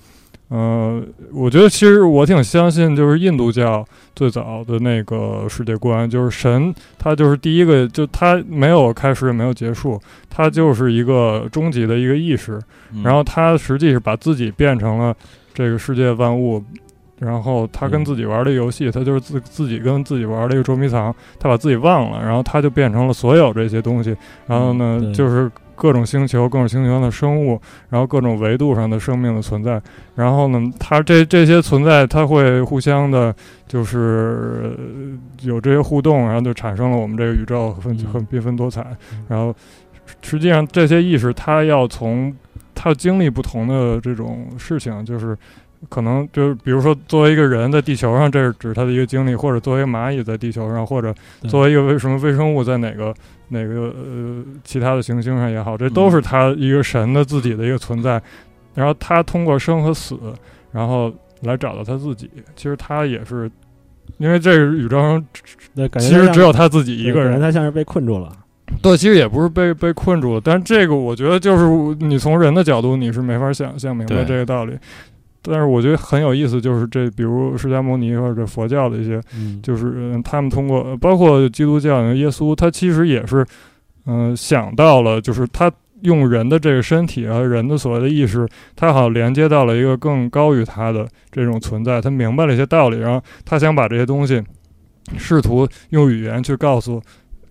[0.49, 1.01] 呃，
[1.33, 3.85] 我觉得其实我挺相信，就是印度教
[4.15, 12.57] 最早的那个世界观，就是神，他就是第一个，就他没有开始也没有结束，他就是一个终极的一个意识，
[12.93, 13.03] 嗯。
[13.03, 15.13] 然后他实际是把自己变成了
[15.53, 16.63] 这个世界万物
[17.19, 25.11] 然后他跟嗯自己玩的游戏，他就是自自己跟自己玩的一个捉迷藏，他把自己忘了，然后他就变成了所有这些东西，然后呢，对。
[25.13, 29.79] 就是各种星球、各种星球上的生物，然后各种维度上的生命的存在，
[30.15, 33.33] 然后呢，它这这些存在，它会互相的，
[33.67, 38.05] 就是呃有这些互动，然后就产生了我们这个宇宙很嗯。
[38.11, 38.81] 很缤纷多彩。
[39.13, 39.23] 嗯。
[39.29, 39.55] 然后
[40.21, 42.35] 实际上这些意识，它要从
[42.73, 45.37] 它经历不同的这种事情，就是
[45.89, 51.13] 可能就是比如说作为一个人在地球上，这是指他的一个经历，或者作为蚂蚁在地球上，或者
[51.47, 53.13] 作为一个微什么微生物在哪个
[53.49, 58.21] 哪个呃其他的行星上也好，这都是他一个神的自己的一个存在。
[58.73, 60.17] 然后他通过生和死，
[60.71, 61.11] 然后
[61.41, 62.29] 来找到他自己。
[62.55, 63.49] 其实他也是，
[64.19, 65.25] 因为这个宇宙上
[65.75, 67.41] 对，感觉其实只有他自己一个人。
[67.41, 68.31] 他像是被困住了。
[68.81, 74.77] 对，其实也不是被被困住了，但这个我觉得就是你从人的角度你是没法想象明白这个道理。
[75.49, 83.45] 但是我觉得很有意思，就是这比如释迦牟尼或者佛教的一些嗯，就是嗯他们通过呃包括基督教耶稣，他其实也是，
[84.05, 85.71] 嗯、想到了，就是他
[86.01, 94.43] 用人的这个身体和人的所谓的意识，他好像连接到了一个更高于他的这种存在，他明白了一些道理，然后他想把这些东西
[95.17, 97.01] 试图用语言去告诉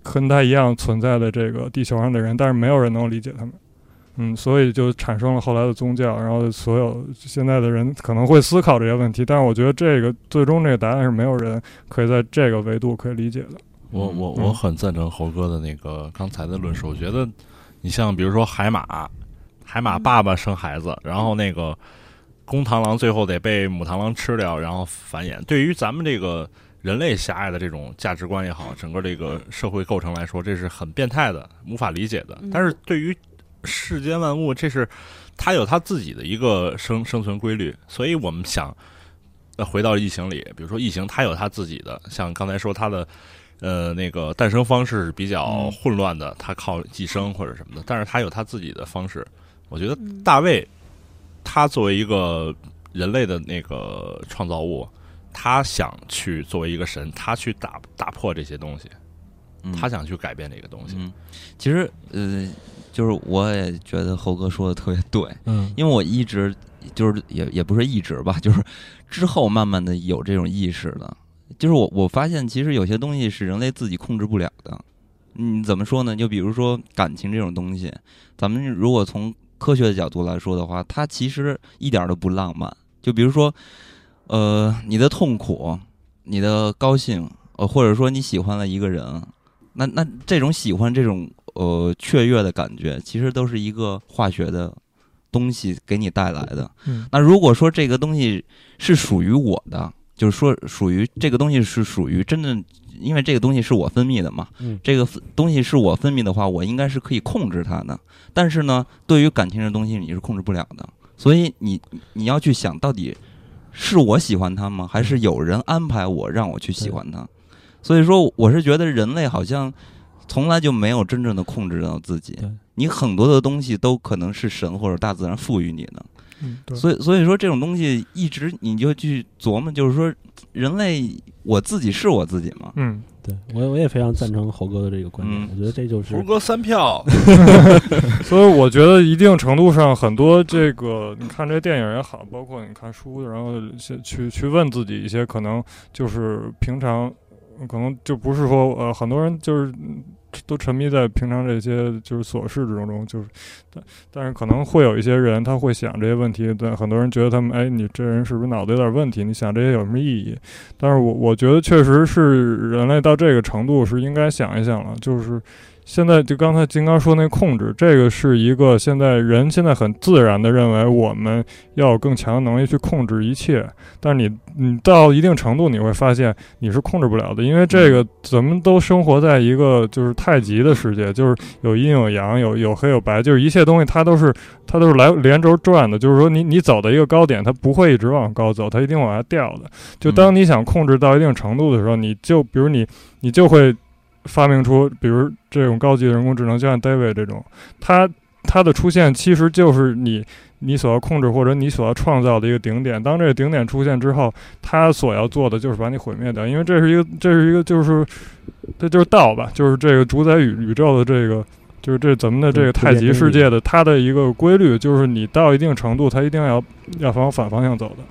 [0.02, 3.52] 跟他一样存在的这个地球上的人，但是没有人能理解他们。
[4.16, 13.58] 嗯，所以就产生了后来的宗教，然后所有现在的人可能会思考这些问题，但是我觉得这个最终这个答案是没有人可以在这个维度可以理解的。
[13.90, 16.88] 我我嗯我很赞成猴哥的那个刚才的论述。
[16.88, 17.28] 我觉得，
[17.80, 19.08] 你像比如说海马，
[19.64, 21.76] 海马爸爸生孩子，然后那个
[22.44, 25.40] 公螳螂最后得被母螳螂吃掉，然后繁衍。
[25.44, 26.48] 对于咱们这个
[26.82, 32.50] 人类狭隘的这种价值观也好，整个这个社会构成来说，这是很变态的，无法理解的嗯。
[32.50, 33.16] 但是对于
[33.66, 34.88] 世间万物，这是
[35.36, 38.74] 它有它自己的一个生生存规律，所以我们想。
[39.58, 43.08] 呃，回到异形里，比如说异形，它有它自己的，像刚才说它的
[43.60, 49.26] 呃，那个诞生方式是比较嗯混乱的，他靠寄生或者什么的，但是他有他自己的方式。
[49.70, 50.68] 我觉得嗯大卫，
[51.42, 52.54] 他作为一个
[52.92, 54.86] 人类的那个创造物，
[55.32, 58.90] 他想去作为一个神，他去打打破这些东西，
[59.62, 60.96] 嗯他想去改变这个东西。
[60.98, 61.10] 嗯，
[61.56, 62.46] 其实呃，
[62.96, 66.54] 就是我也觉得猴哥说的特别对，嗯，因为我一直
[66.94, 68.64] 就是也也不是一直吧，就是
[69.10, 71.14] 之后慢慢的有这种意识的，
[71.58, 74.80] 就是我我发现其实有些东西是人类自己控制不了的。
[75.34, 76.16] 嗯，怎么说呢？
[76.16, 77.92] 就比如说感情这种东西，
[78.38, 82.74] 咱们如果从科学的角度来说的话，它其实一点儿都不浪漫。
[83.02, 83.54] 就比如说，
[84.28, 85.78] 呃，你的痛苦、
[86.24, 89.22] 你的高兴，呃，或者说你喜欢了一个人，
[89.74, 94.72] 那那这种喜欢、这种呃雀跃的感觉，其实都是一个化学的
[95.32, 96.70] 东西给你带来的。
[96.86, 98.44] 嗯那如果说这个东西
[98.78, 102.64] 是属于我的，就是说属于这个东西是属于真正，
[103.00, 107.98] 因为这个东西是我分泌的嘛，嗯这个东西是我分泌的话，我应该是可以控制它的。
[108.32, 111.80] 但是呢，对于感情这东西你是控制不了的，所以你
[112.12, 113.16] 你要去想到底
[113.72, 114.86] 是我喜欢他吗？
[114.86, 117.26] 还是有人安排我让我去喜欢他？
[117.82, 119.72] 所以说，我是觉得人类好像
[120.28, 122.38] 从来就没有真正的控制到自己。
[122.74, 126.04] 你很多的东西都可能是神或者大自然赋予你的，
[126.42, 130.12] 嗯，所以所以说这种东西一直你就去琢磨，就是说
[130.52, 131.10] 人类
[131.42, 132.72] 我自己是我自己吗？
[132.76, 135.48] 嗯，对我我也非常赞成猴哥的这个观点，嗯。
[135.52, 137.02] 我觉得这就是猴哥三票，
[138.22, 145.64] 所以我觉得一定程度上，很多这个你看这电影也好，包括你看书，然后去去去问自己一些可能
[145.94, 147.10] 就是平常
[147.66, 150.04] 可能就不是说呃，很多人就是嗯
[150.46, 153.26] 都沉迷在平常这些就是琐事之中，就是
[153.72, 159.24] 但但是可能会有一些人他会想这些问题，但很多人觉得他们哎，你这人是不是脑子有点问题？
[159.24, 160.36] 你想这些有什么意义？
[160.76, 165.40] 但是我我觉得确实是人类到这个程度是应该想一想了，就是
[165.86, 171.42] 现在就刚才金刚说那控制，这个是一个现在人现在很自然的认为我们
[171.74, 173.64] 要有更强的能力去控制一切，
[174.00, 184.34] 但是你你到一定程度你会发现你是控制不了的，因为这个咱们都生活在一个就是太极的世界，就是有阴有阳，有有黑有白，就是一切东西它都是
[184.66, 189.70] 它都是来连轴转的，就是说你你走到一个高点，它不会一直往高走，它一定往下掉的。
[190.00, 192.84] 就当你想控制到一定程度的时候，你就比如你
[193.20, 193.72] 你就会
[194.26, 197.44] 发明出，比如这种高级的人工智能，就像 David 这种，
[197.80, 198.08] 它
[198.42, 200.24] 它的出现其实就是你
[200.58, 203.02] 你所要控制或者你所要创造的一个顶点。
[203.02, 208.04] 当这个顶点出现之后，它所要做的就是把你毁灭掉，因为这是一个这是一个就是
[208.78, 211.44] 这就是道吧，就是这个主宰宇宇宙的这个。
[211.82, 216.60] 就是这咱们的这个太极世界的它的一个规律，就是你到一定程度，它一定要
[216.98, 218.02] 要往反方向走的。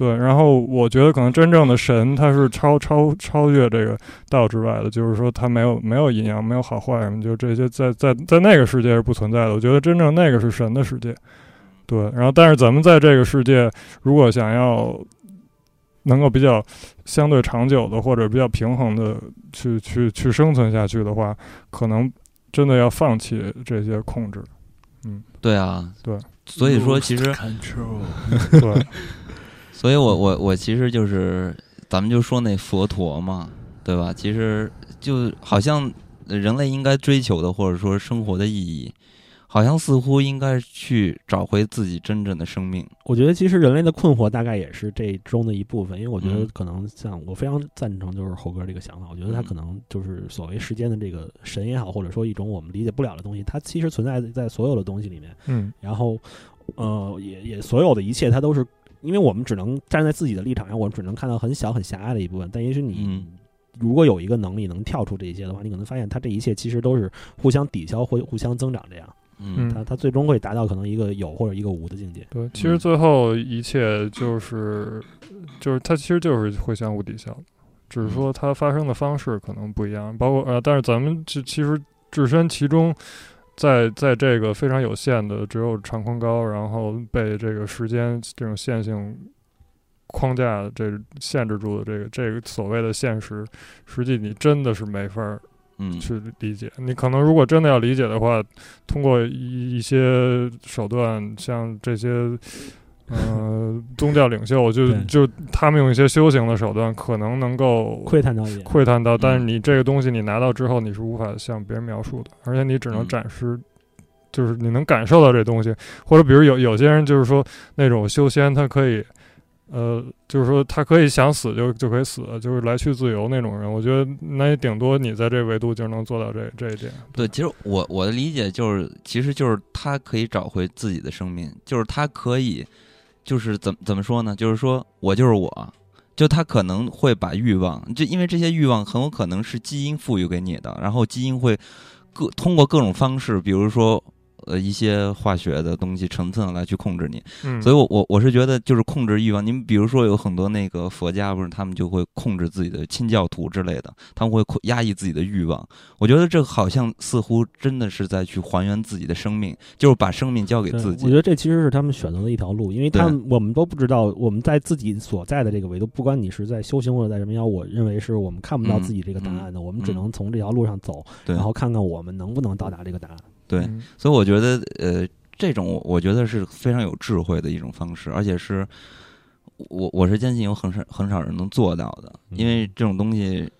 [0.00, 3.98] 对，然后我觉得可能真正的神，他是超超超越这个
[4.30, 9.52] 道之外的，就是说他没有没有阴阳，没有好坏什么，就这些在在在那个世界是不存在的。
[9.52, 11.14] 我觉得真正那个是神的世界，
[11.84, 12.00] 对。
[12.14, 13.70] 然后，但是咱们在这个世界，
[14.00, 14.98] 如果想要
[16.04, 16.64] 能够比较
[17.04, 19.16] 相对长久的或者比较平衡的
[19.52, 21.36] 去去去生存下去的话，
[21.68, 22.10] 可能
[22.50, 24.42] 真的要放弃这些控制。
[25.04, 26.16] 嗯，对啊，对。
[26.46, 27.22] 所以说，其实，
[28.58, 28.86] 对，
[29.80, 31.56] 所以我我我其实就是，
[31.88, 33.48] 咱们就说那佛陀嘛，
[33.82, 34.12] 对吧？
[34.12, 34.70] 其实
[35.00, 35.90] 就好像
[36.26, 38.92] 人类应该追求的，或者说生活的意义。
[39.46, 42.86] 好像似乎应该去找回自己真正的生命。
[43.06, 49.08] 我觉得其实人类的困惑大概也是这中的一部分，因为我觉得可能像我非常赞成就是猴哥这个想法。
[49.10, 55.34] 我觉得他可能就是所谓时间的这个神也好，或者说一种我们理解不了的东西，它其实存在在所有的东西里面。
[55.46, 56.16] 嗯，然后
[56.76, 58.64] 呃，也也所有的一切，它都是
[59.02, 62.48] 因为我们只能站在自己的立场上，我们只能看到很小很狭隘的一部分。
[62.52, 63.24] 但也许你
[63.78, 67.10] 如果有一个能力能跳出这些的话，你可能发现它这一切其实都是
[67.40, 69.08] 互相抵消或互相增长这样。
[69.42, 72.26] 嗯，他他最终会达到可能一个有或者一个无的境界。
[72.28, 75.02] 对，其实最后一切就是，
[75.58, 77.34] 就是它其实就是会相互抵消，
[77.88, 80.14] 只是说它发生的方式可能不一样。
[80.18, 82.94] 包括呃，但是咱们其其实置身其中，
[83.60, 89.14] 在在这个非常有限的只有长宽高，然后被这个时间这种线性
[90.06, 93.44] 框架这限制住的这个这个所谓的现实，
[93.84, 95.38] 实际你真的是没法。
[95.82, 98.42] 嗯，去理解你可能如果真的要理解的话，
[98.86, 102.08] 通过一一些手段，像这些，
[103.10, 109.18] 呃，宗教领袖就就他们用一些修行的手段，可能能够窥探到一窥探到。
[109.18, 113.58] 但是你这个东西你拿到之后，你是无法向别人描述的，而且你只能展示，
[114.30, 115.74] 就是你能感受到这东西。
[116.04, 119.04] 或者比如有有些人就是说那种修仙，他可以。
[119.72, 123.72] 呃，就是说他可以想死就就可以死，就是来去自由那种人。
[123.72, 126.90] 我觉得那也顶多你在这维度就能做到这这一点。
[127.12, 132.66] 对，其实我我的理解就是，其实就是他可以找回自己的生命，就是他可以，
[133.24, 134.34] 就是怎怎么说呢？
[134.34, 135.72] 就是说我就是我，
[136.16, 141.58] 就他可能会把欲望，就因为这些欲望很有可能是基因赋予给你的，然后基因会
[142.12, 144.02] 各通过各种方式，比如说。
[144.46, 147.22] 呃，一些化学的东西成分来去控制你，
[147.60, 149.44] 所以，我我我是觉得就是控制欲望。
[149.44, 155.66] 您比如说有很多那个佛家，不是他们就会控制自己的亲教徒之类的，他们会压抑自己的欲望。
[155.98, 161.04] 我觉得这好像似乎真的是在去还原自己的生命，就是把生命交给自己。
[161.04, 173.16] 我觉得这其实是他们选择的一条路，因为他们我们都不知道我们在自己所在的这个维度，不管你是在修行或者在什么样，我认为是我们看不到自己这个答案的，我们只能从这条路上走，然后看看我们能不能到达这个答案。
[173.50, 173.68] 对，
[173.98, 175.04] 所以我觉得，呃，
[175.36, 178.64] 这种我觉得是非常有智慧的一种方式，而且是
[179.56, 183.50] 我我是坚信有很少很少人能做到的，因为这种东西，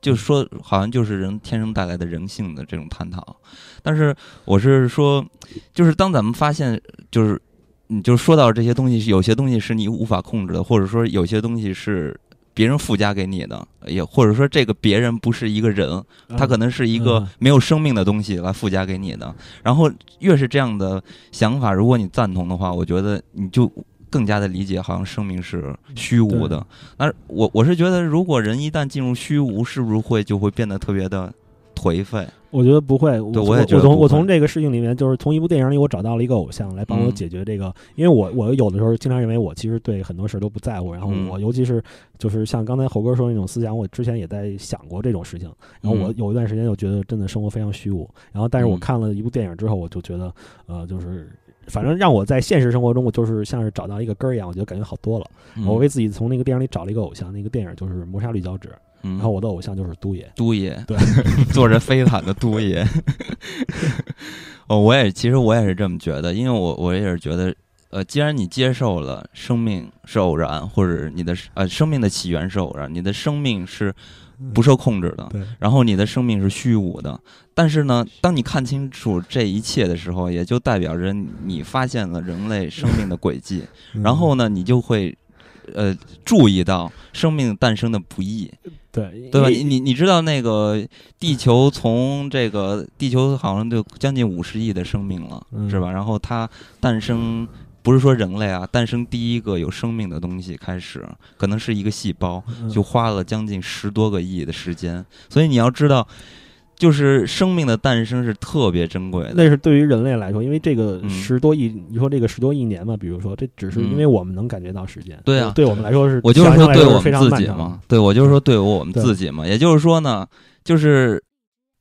[0.00, 3.36] 就说好像就是人天生带来的人性的这种探讨。
[3.82, 4.14] 但是
[4.44, 5.26] 我是说，
[5.74, 7.42] 就是当咱们发现，就是
[7.88, 12.16] 你就说到这些东西，有些东西是你无法控制的，或者说有些东西是。
[12.54, 16.02] 别人附加给你的，也或者说这个别人不是一个人，
[16.36, 19.34] 他可能是一个没有生命的东西来附加给你的。
[19.62, 23.70] 然后越是这样的想法，如果你赞同的话，我觉得你就
[24.10, 26.66] 更加的理解，好像生命是虚无的。
[26.98, 31.32] 那我我是觉得，如果人一旦进入虚无，是不是会就会变得特别的
[31.74, 32.28] 颓废？
[32.52, 37.74] 我觉得不会，我我从我从这个事情里面，就是从一部电影里，我找到了一个偶像来帮我解决这个。
[37.94, 41.82] 因为我我有的时候经常认为我其实对很多事都不在乎，然后我尤其是
[42.18, 45.50] 就是像刚才猴哥说那种思想，我之前也在想过这种事情。
[45.80, 48.06] 然后我有一段时间就觉得真的生活非常虚无。
[48.32, 50.30] 然后但是我看了一部电影之后，我就觉得
[50.66, 51.30] 呃，就是
[51.68, 55.26] 反正让我在现实生活中，我就是像是找到一个根儿一样，我觉得感觉好多了。
[55.66, 58.68] 我为自己从那个电影里找了一个偶像，那个电影就是《磨砂绿脚趾》。
[59.02, 60.96] 然后我的偶像就是都爷，都爷，对，
[61.52, 62.86] 坐着飞毯的都爷。
[64.68, 67.54] 哦，我也其实我也是这么觉得，因为我我也是觉得，
[67.90, 73.92] 呃，既然你接受了生命是偶然，或者你的呃生命的起源是偶然，你的生命是
[74.54, 77.20] 不受控制的，然后你的生命是虚无的，
[77.54, 81.12] 但是呢，当你看清楚这一切的时候，也就代表着
[81.44, 83.64] 你发现了人类生命的轨迹，
[83.94, 85.16] 然后呢，你就会。
[85.74, 88.50] 呃，注意到生命诞生的不易，
[88.92, 89.48] 对对吧？
[89.48, 90.86] 你你你知道那个
[91.18, 95.90] 地球从这个地球好像就将近五十亿的生命了，是吧？
[95.90, 96.48] 然后它
[96.78, 97.48] 诞生
[97.82, 101.04] 不是说人类啊，诞生第一个有生命的东西开始，
[101.36, 105.04] 可能是一个细胞，就花了将近十多个亿的时间。
[105.28, 106.06] 所以你要知道。
[106.82, 109.34] 就是生命的诞生是特别珍贵的。
[109.36, 115.16] 那是对于人类来说，因为这个嗯十多亿，你说这个十多亿年嘛，比如说，这只是因为我们能感觉到时间。
[115.24, 119.46] 对啊对我们来说是，我就是说对我们自己嘛，对我就是说对我们自己嘛。
[119.46, 120.26] 也就是说呢，
[120.64, 121.22] 就是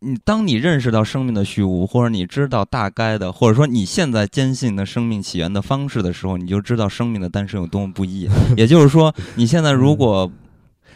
[0.01, 8.29] 你当你认识到生命的虚无，或者你知道大概的，或者说你现在坚信的生命起源的方式的时候，你就知道生命的诞生有多么不易。
[8.55, 10.31] 也就是说，你现在如果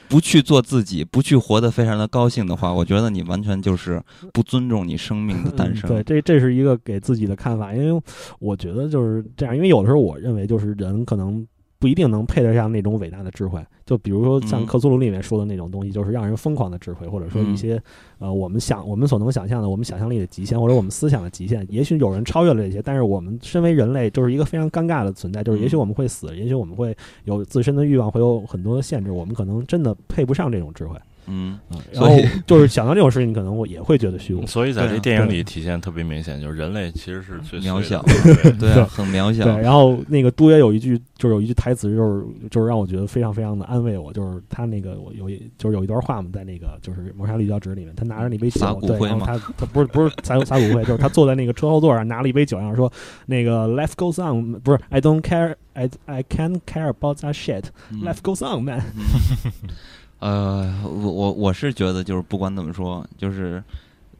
[0.07, 4.01] 不去做自己，不去活得非常的高兴的话，我觉得你完全就是
[4.33, 5.89] 不尊重你生命的诞生。
[5.89, 8.01] 对，这这是一个给自己的看法，因为
[8.39, 11.45] 我觉得就是这样，因为有的时候我认为就是人可能
[11.85, 17.79] 不一定能配得上那种伟大的智慧，就比如说像嗯克苏鲁里面说的那种东西，就是让人疯狂的智慧，或者说一嗯些、
[18.17, 21.63] 呃我们想我们所能想象的，我们想象力的极限，或者我们思想的极限。
[21.69, 30.97] 也许有人超越了这些，但是我们身为人类就是一个非常尴尬的存在，就是也许嗯我们会死，也许我们会有自身的欲望，会有很多的限制，我们可能真的配不上这种智慧。
[31.27, 34.45] 嗯，嗯，然后所以就是想到这种事情，可能我也会觉得虚无。
[34.45, 38.13] 所以在这电影里体现特别明显，就是人类其实是最渺小的
[38.59, 39.43] 对很渺小。
[39.43, 52.91] 对，然后那个都爷有一句，就是有一句台词，就是就是让我觉得非常非常的安慰我，就是他那个我有一就是有一段话嘛，在那个就是《谋杀绿胶纸》里面，他拿着那杯酒对，灰嘛然后他他不是不是撒撒骨灰，就是他坐在那个车后座上拿了一杯酒，然后说
[53.25, 57.33] 那个 Life goes on，不是 I don't care，I I can't care about that
[57.91, 58.81] 嗯 shit，Life goes on man。
[58.95, 59.69] 嗯
[60.19, 63.63] 呃，我我我是觉得，就是不管怎么说，就是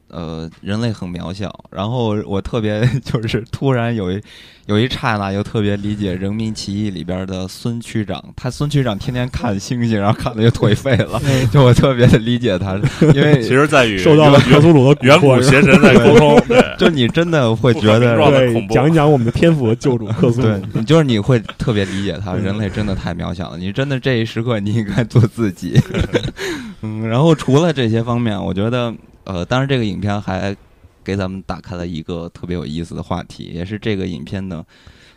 [0.10, 1.54] 呃，人类很渺小。
[1.72, 4.22] 然后我特别 就是突然有一
[4.68, 8.24] 有一刹那，又特别理解《人民起义》里边的孙区长。
[8.36, 11.22] 他孙区长天天看星星，然后看的就颓废了。
[11.52, 12.76] 就我特别的理解他，
[13.14, 16.42] 因为 其实在于受到了克苏鲁的蛊远古邪神在沟通，
[16.80, 20.62] 就你真的会觉得，对讲一讲我们的天赋和救主克苏鲁对。
[20.74, 23.58] 你就是你会特别理解他，嗯人类真的太渺小了。
[23.58, 25.80] 你真的这一时刻你应该做自己。
[26.86, 28.94] 嗯，然后除了这些方面，我觉得
[29.24, 30.56] 呃，当然这个影片还
[31.04, 34.64] 给咱们打开了一个特别有意思的话题，也是这个影片的。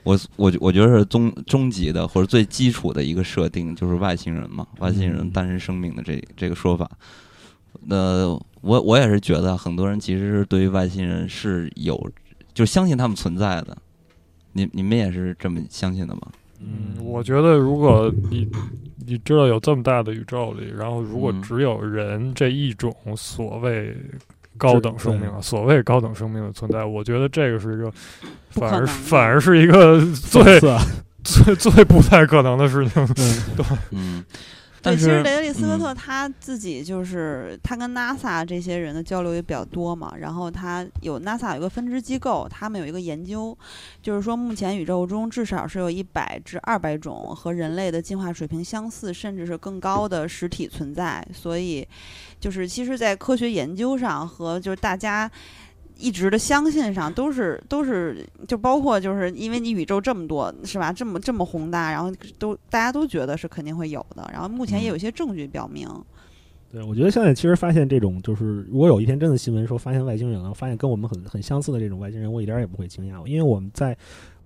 [0.04, 6.88] 我我我觉得是终终极的或者最基础的一个设定，就是外星人嘛，外星人嗯诞生生命的这这个说法。
[7.82, 8.28] 那，
[8.62, 12.10] 我我也是觉得很多人其实是对于外星人是有，
[12.54, 13.76] 就相信他们存在的。
[14.52, 16.22] 你你们也是这么相信的吗？
[16.60, 18.48] 嗯，我觉得如果你
[19.06, 21.42] 你知道有这么大的宇宙里，然后如果嗯。
[21.42, 23.96] 只有人这一种所谓
[24.56, 27.90] 高等生命啊，所谓高等生命的存在，我觉得这个是一个
[28.50, 30.60] 反而反而是一个 最
[31.24, 33.02] 最最不太可能的事情。
[33.16, 33.64] 嗯，对，
[34.80, 43.56] 但其实雷德利·斯科嗯特他自己就是、他跟 NASA 这些人的交流也比较多嘛，然后他有 NASA 有个分支机构，他们有一个研究，
[44.00, 51.86] 就是说目前宇宙中至少是有一百至二百种和人类的进化水平相似，甚至是更高的实体存在，所以
[52.38, 55.30] 就是其实，在科学研究上和就是大家。
[55.98, 65.88] 一直的相信上都是都是就包括就是因为你宇宙这么多是吧，这么这么宏大，然后都大家都觉得是肯定会有的，然后目前也有一些证据表明，
[66.70, 73.96] 对，我觉得现在其实发现这种就是，如果有一天真的新闻说发现外星人了，发现跟我们很很相似的这种外星人，我一点儿也不会惊讶，因为我们在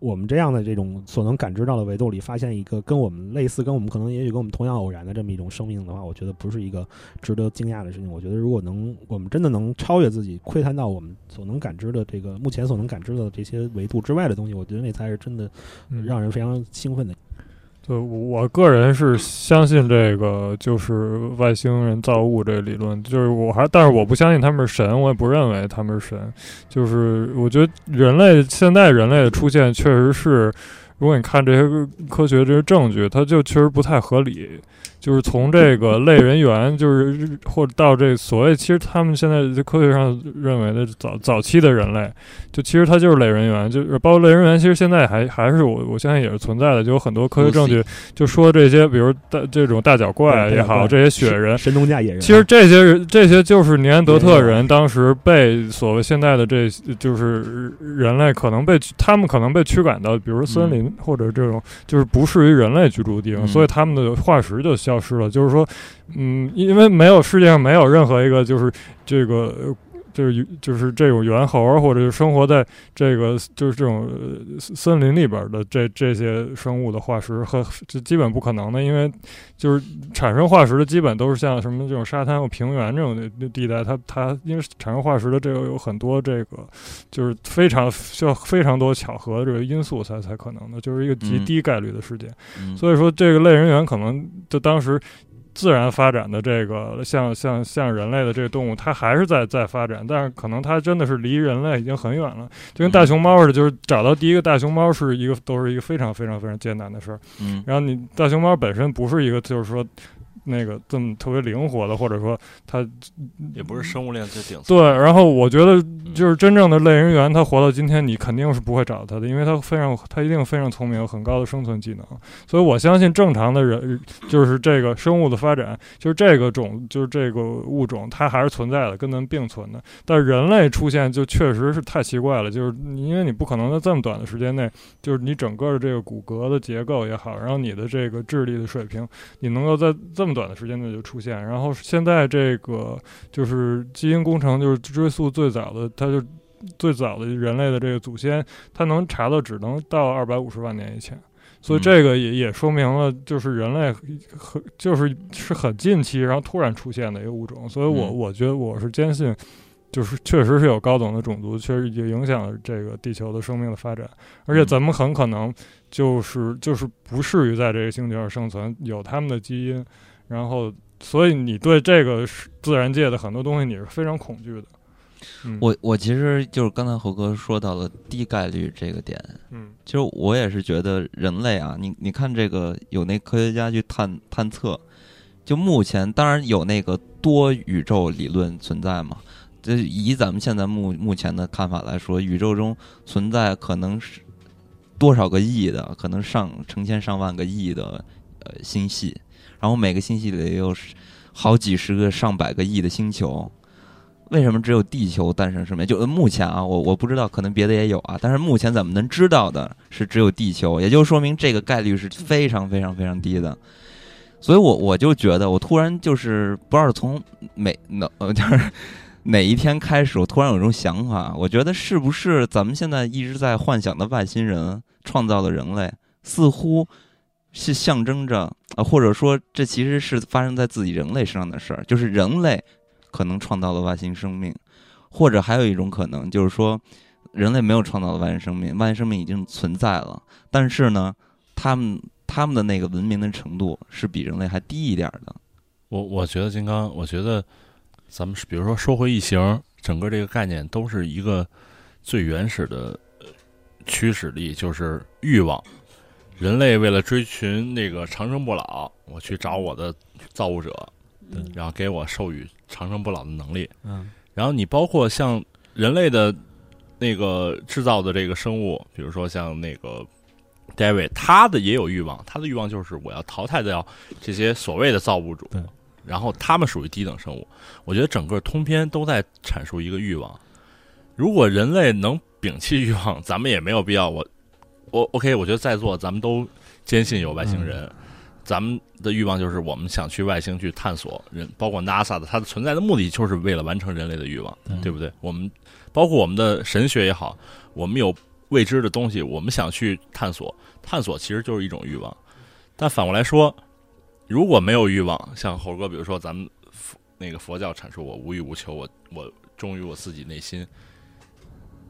[0.02, 6.84] 我们这样的这种所能感知到的维度里，发现一个跟我们类似、跟我们可能也许跟我们同样偶然的这么一种生命的话，我觉得不是一个
[7.20, 8.10] 值得惊讶的事情。
[8.10, 15.48] 我觉得如果能我们真的能超越自己，窥探到我们所能感知的这个目前所能感知的这些维度之外的东西，我觉得那才是真的
[16.04, 17.14] 让人非常兴奋的。
[17.84, 26.32] 对，我个人是相信这个就是外星人造物这个理论，就是我还，但是我不相信他们是神，我也不认为他们是神。
[26.68, 30.52] 就是我觉得人类现在人类的出现确实是，
[30.98, 34.60] 如果你看这些科学这些证据，它就确实不太合理。
[35.02, 42.08] 就是从这个类人猿，就是或者到这所谓，其实他们现在在科学上认为的早早期的人类，
[42.52, 47.82] 就其实它就是类人猿，就是包括类人猿，其实现在还还是我我相信也是存在的，就有很多科学证据
[48.14, 51.58] 就说这些，比如大这种大脚怪也好，这些雪人。
[51.58, 56.70] 神农架野人，其实这些人，这些就是尼安德特人当时被所谓现在的这，
[57.00, 63.48] 就是人类可能被他们可能被驱赶到，比如森林或者这种就是不适于人类居住的地方，嗯。
[63.48, 65.30] 所以他们的化石就消消失了。
[65.30, 65.66] 就是说，
[66.16, 68.70] 嗯，因为没有世界上没有任何一个就是
[69.06, 69.74] 这个。
[70.14, 79.10] 呃就是就是这种猿猴，或者是生活在这个就是这种呃森林里边的这这些生物的化石和这基本不可能的，因为
[79.56, 86.66] 就是产生化石的基本都是像什么这种沙滩或平原这种的地带，它它因为产生化石的这个有很多这个
[87.10, 92.30] 就是非常需要非常多巧合的这个因素才才可能的，就是一个极嗯低概率的事件。
[92.58, 95.00] 嗯所以说，这个类人猿可能就当时
[95.54, 107.20] 自然发展的这个像像像人类的这个动物，它还是在在发展，但是可能它真的是离人类已经很远了，就跟大熊猫似的，就是找到第一个大熊猫是一个都是一个非常非常非常艰难的事儿。
[107.40, 109.84] 嗯然后你大熊猫本身不是一个就是说
[110.44, 112.86] 那个这么特别灵活的，或者说它
[113.54, 114.76] 也不是生物链最顶层。
[114.76, 115.82] 对，然后我觉得
[116.14, 122.06] 就是真正的类人猿，它活到今天，你肯定是不会找到它的，因为它非常，它一定非常聪明，有很高的生存技能。
[122.46, 129.82] 所以我相信正常的人，就是这个生物的发展，就是这个种，就是这个物种，它还是存在的，跟咱们并存的。
[130.04, 134.70] 但是人类出现就确实是太奇怪了，就是因为你不可能在这么短的时间内，
[135.00, 139.06] 就是你整个的这个骨骼的结构也好，然后你的这个智力的水平，
[139.40, 141.44] 你能够在这么短的时间内就出现。
[141.44, 142.98] 然后现在这个
[143.30, 146.22] 就是基因工程，就是追溯最早的，它就
[146.78, 151.20] 最早的人类的这个祖先，它能查到只能到二百五十万年以前。
[151.60, 153.92] 所以这个也也说明了，就是人类
[154.36, 157.68] 很就是是很近期，然后突然出现的一个物种。
[157.68, 159.32] 所以我嗯我觉得我是坚信，
[159.92, 164.10] 就是确实是有高等的种族，确实也影响了这个地球的生命的发展。
[164.46, 165.54] 而且咱们很可能
[165.88, 169.84] 就是就是不适于在这个星球上生存，有他们的基因，
[170.32, 174.64] 然后所以你对这个是自然界的很多东西你是非常恐惧的。
[175.44, 179.16] 嗯，我我其实就是刚才猴哥说到了低概率这个点，
[179.50, 184.80] 嗯其实我也是觉得人类啊，你你看这个有那科学家去探探测，
[185.44, 189.18] 就目前当然有那个多宇宙理论存在嘛，
[189.62, 192.76] 这以咱们现在目目前的看法来说，宇宙中
[193.06, 194.20] 存在可能是
[194.98, 198.04] 多少个亿的，可能上成千上万个亿的
[198.40, 199.16] 呃星系，
[199.62, 200.74] 然后每个星系里也有
[201.32, 203.50] 好几十个、上百个亿的星球。
[204.30, 205.86] 为什么只有地球诞生生命？
[205.86, 208.18] 就目前啊，我我不知道，可能别的也有啊。
[208.20, 213.56] 但是目前咱们能知道的是只有地球，也就说明这个概率是非常非常非常低的。
[214.40, 217.22] 所以我我就觉得，我突然就是不知道从
[217.54, 218.72] 哪哪呃就是
[219.22, 225.92] 哪一天开始，我突然有一种想法，我觉得是不是咱们现在一直在幻想的外星人创造了人类，
[226.24, 226.88] 似乎
[227.52, 232.62] 是象征着啊，或者说这其实是发生在自己人类身上的事儿，就是人类。
[233.14, 234.54] 可能创造了外星生命，
[235.10, 236.80] 或者还有一种可能就是说，
[237.32, 241.14] 人类没有创造了外星生命，外星生命已经存在了，但是呢，
[241.54, 245.36] 他们他们的那个文明的程度是比人类还低一点的。
[245.90, 247.44] 我我觉得金刚，我觉得
[248.08, 251.46] 咱们是比如说说回异形，整个这个概念都是一个
[252.02, 252.98] 最原始的
[253.84, 255.62] 驱使力，就是欲望。
[256.42, 259.94] 人类为了追寻那个长生不老，我去找我的
[260.32, 260.74] 造物者，
[261.30, 263.70] 嗯然后给我授予长生不老的能力。
[263.84, 265.40] 嗯然后你包括像
[265.72, 266.34] 人类的
[266.98, 270.04] 那个制造的这个生物，比如说像那个
[270.76, 273.86] David，他的也有欲望，他的欲望就是我要淘汰掉
[274.20, 275.48] 这些所谓的造物主，
[276.04, 277.46] 然后他们属于低等生物。
[277.84, 280.40] 我觉得整个通篇都在阐述一个欲望。
[281.14, 284.10] 如果人类能摒弃欲望，咱们也没有必要。
[284.10, 284.26] 我
[284.92, 286.46] 我 OK，我觉得在座咱们都
[286.84, 287.90] 坚信有外星人。
[288.44, 295.12] 咱们的欲望就是我们想去外星去探索人，包括 NASA 的它的存在的目的就是为了完成人类的欲望，对对不对？
[295.20, 295.48] 我们
[295.92, 297.38] 包括我们的神学也好，
[297.72, 298.12] 我们有
[298.48, 300.52] 未知的东西，我们想去探索，
[300.82, 302.14] 探索其实就是一种欲望。
[302.74, 303.54] 但反过来说，
[304.26, 310.66] 如果没有欲望，像猴哥，比如说咱们佛那个佛教阐述我无欲无求，我我忠于我自己内心，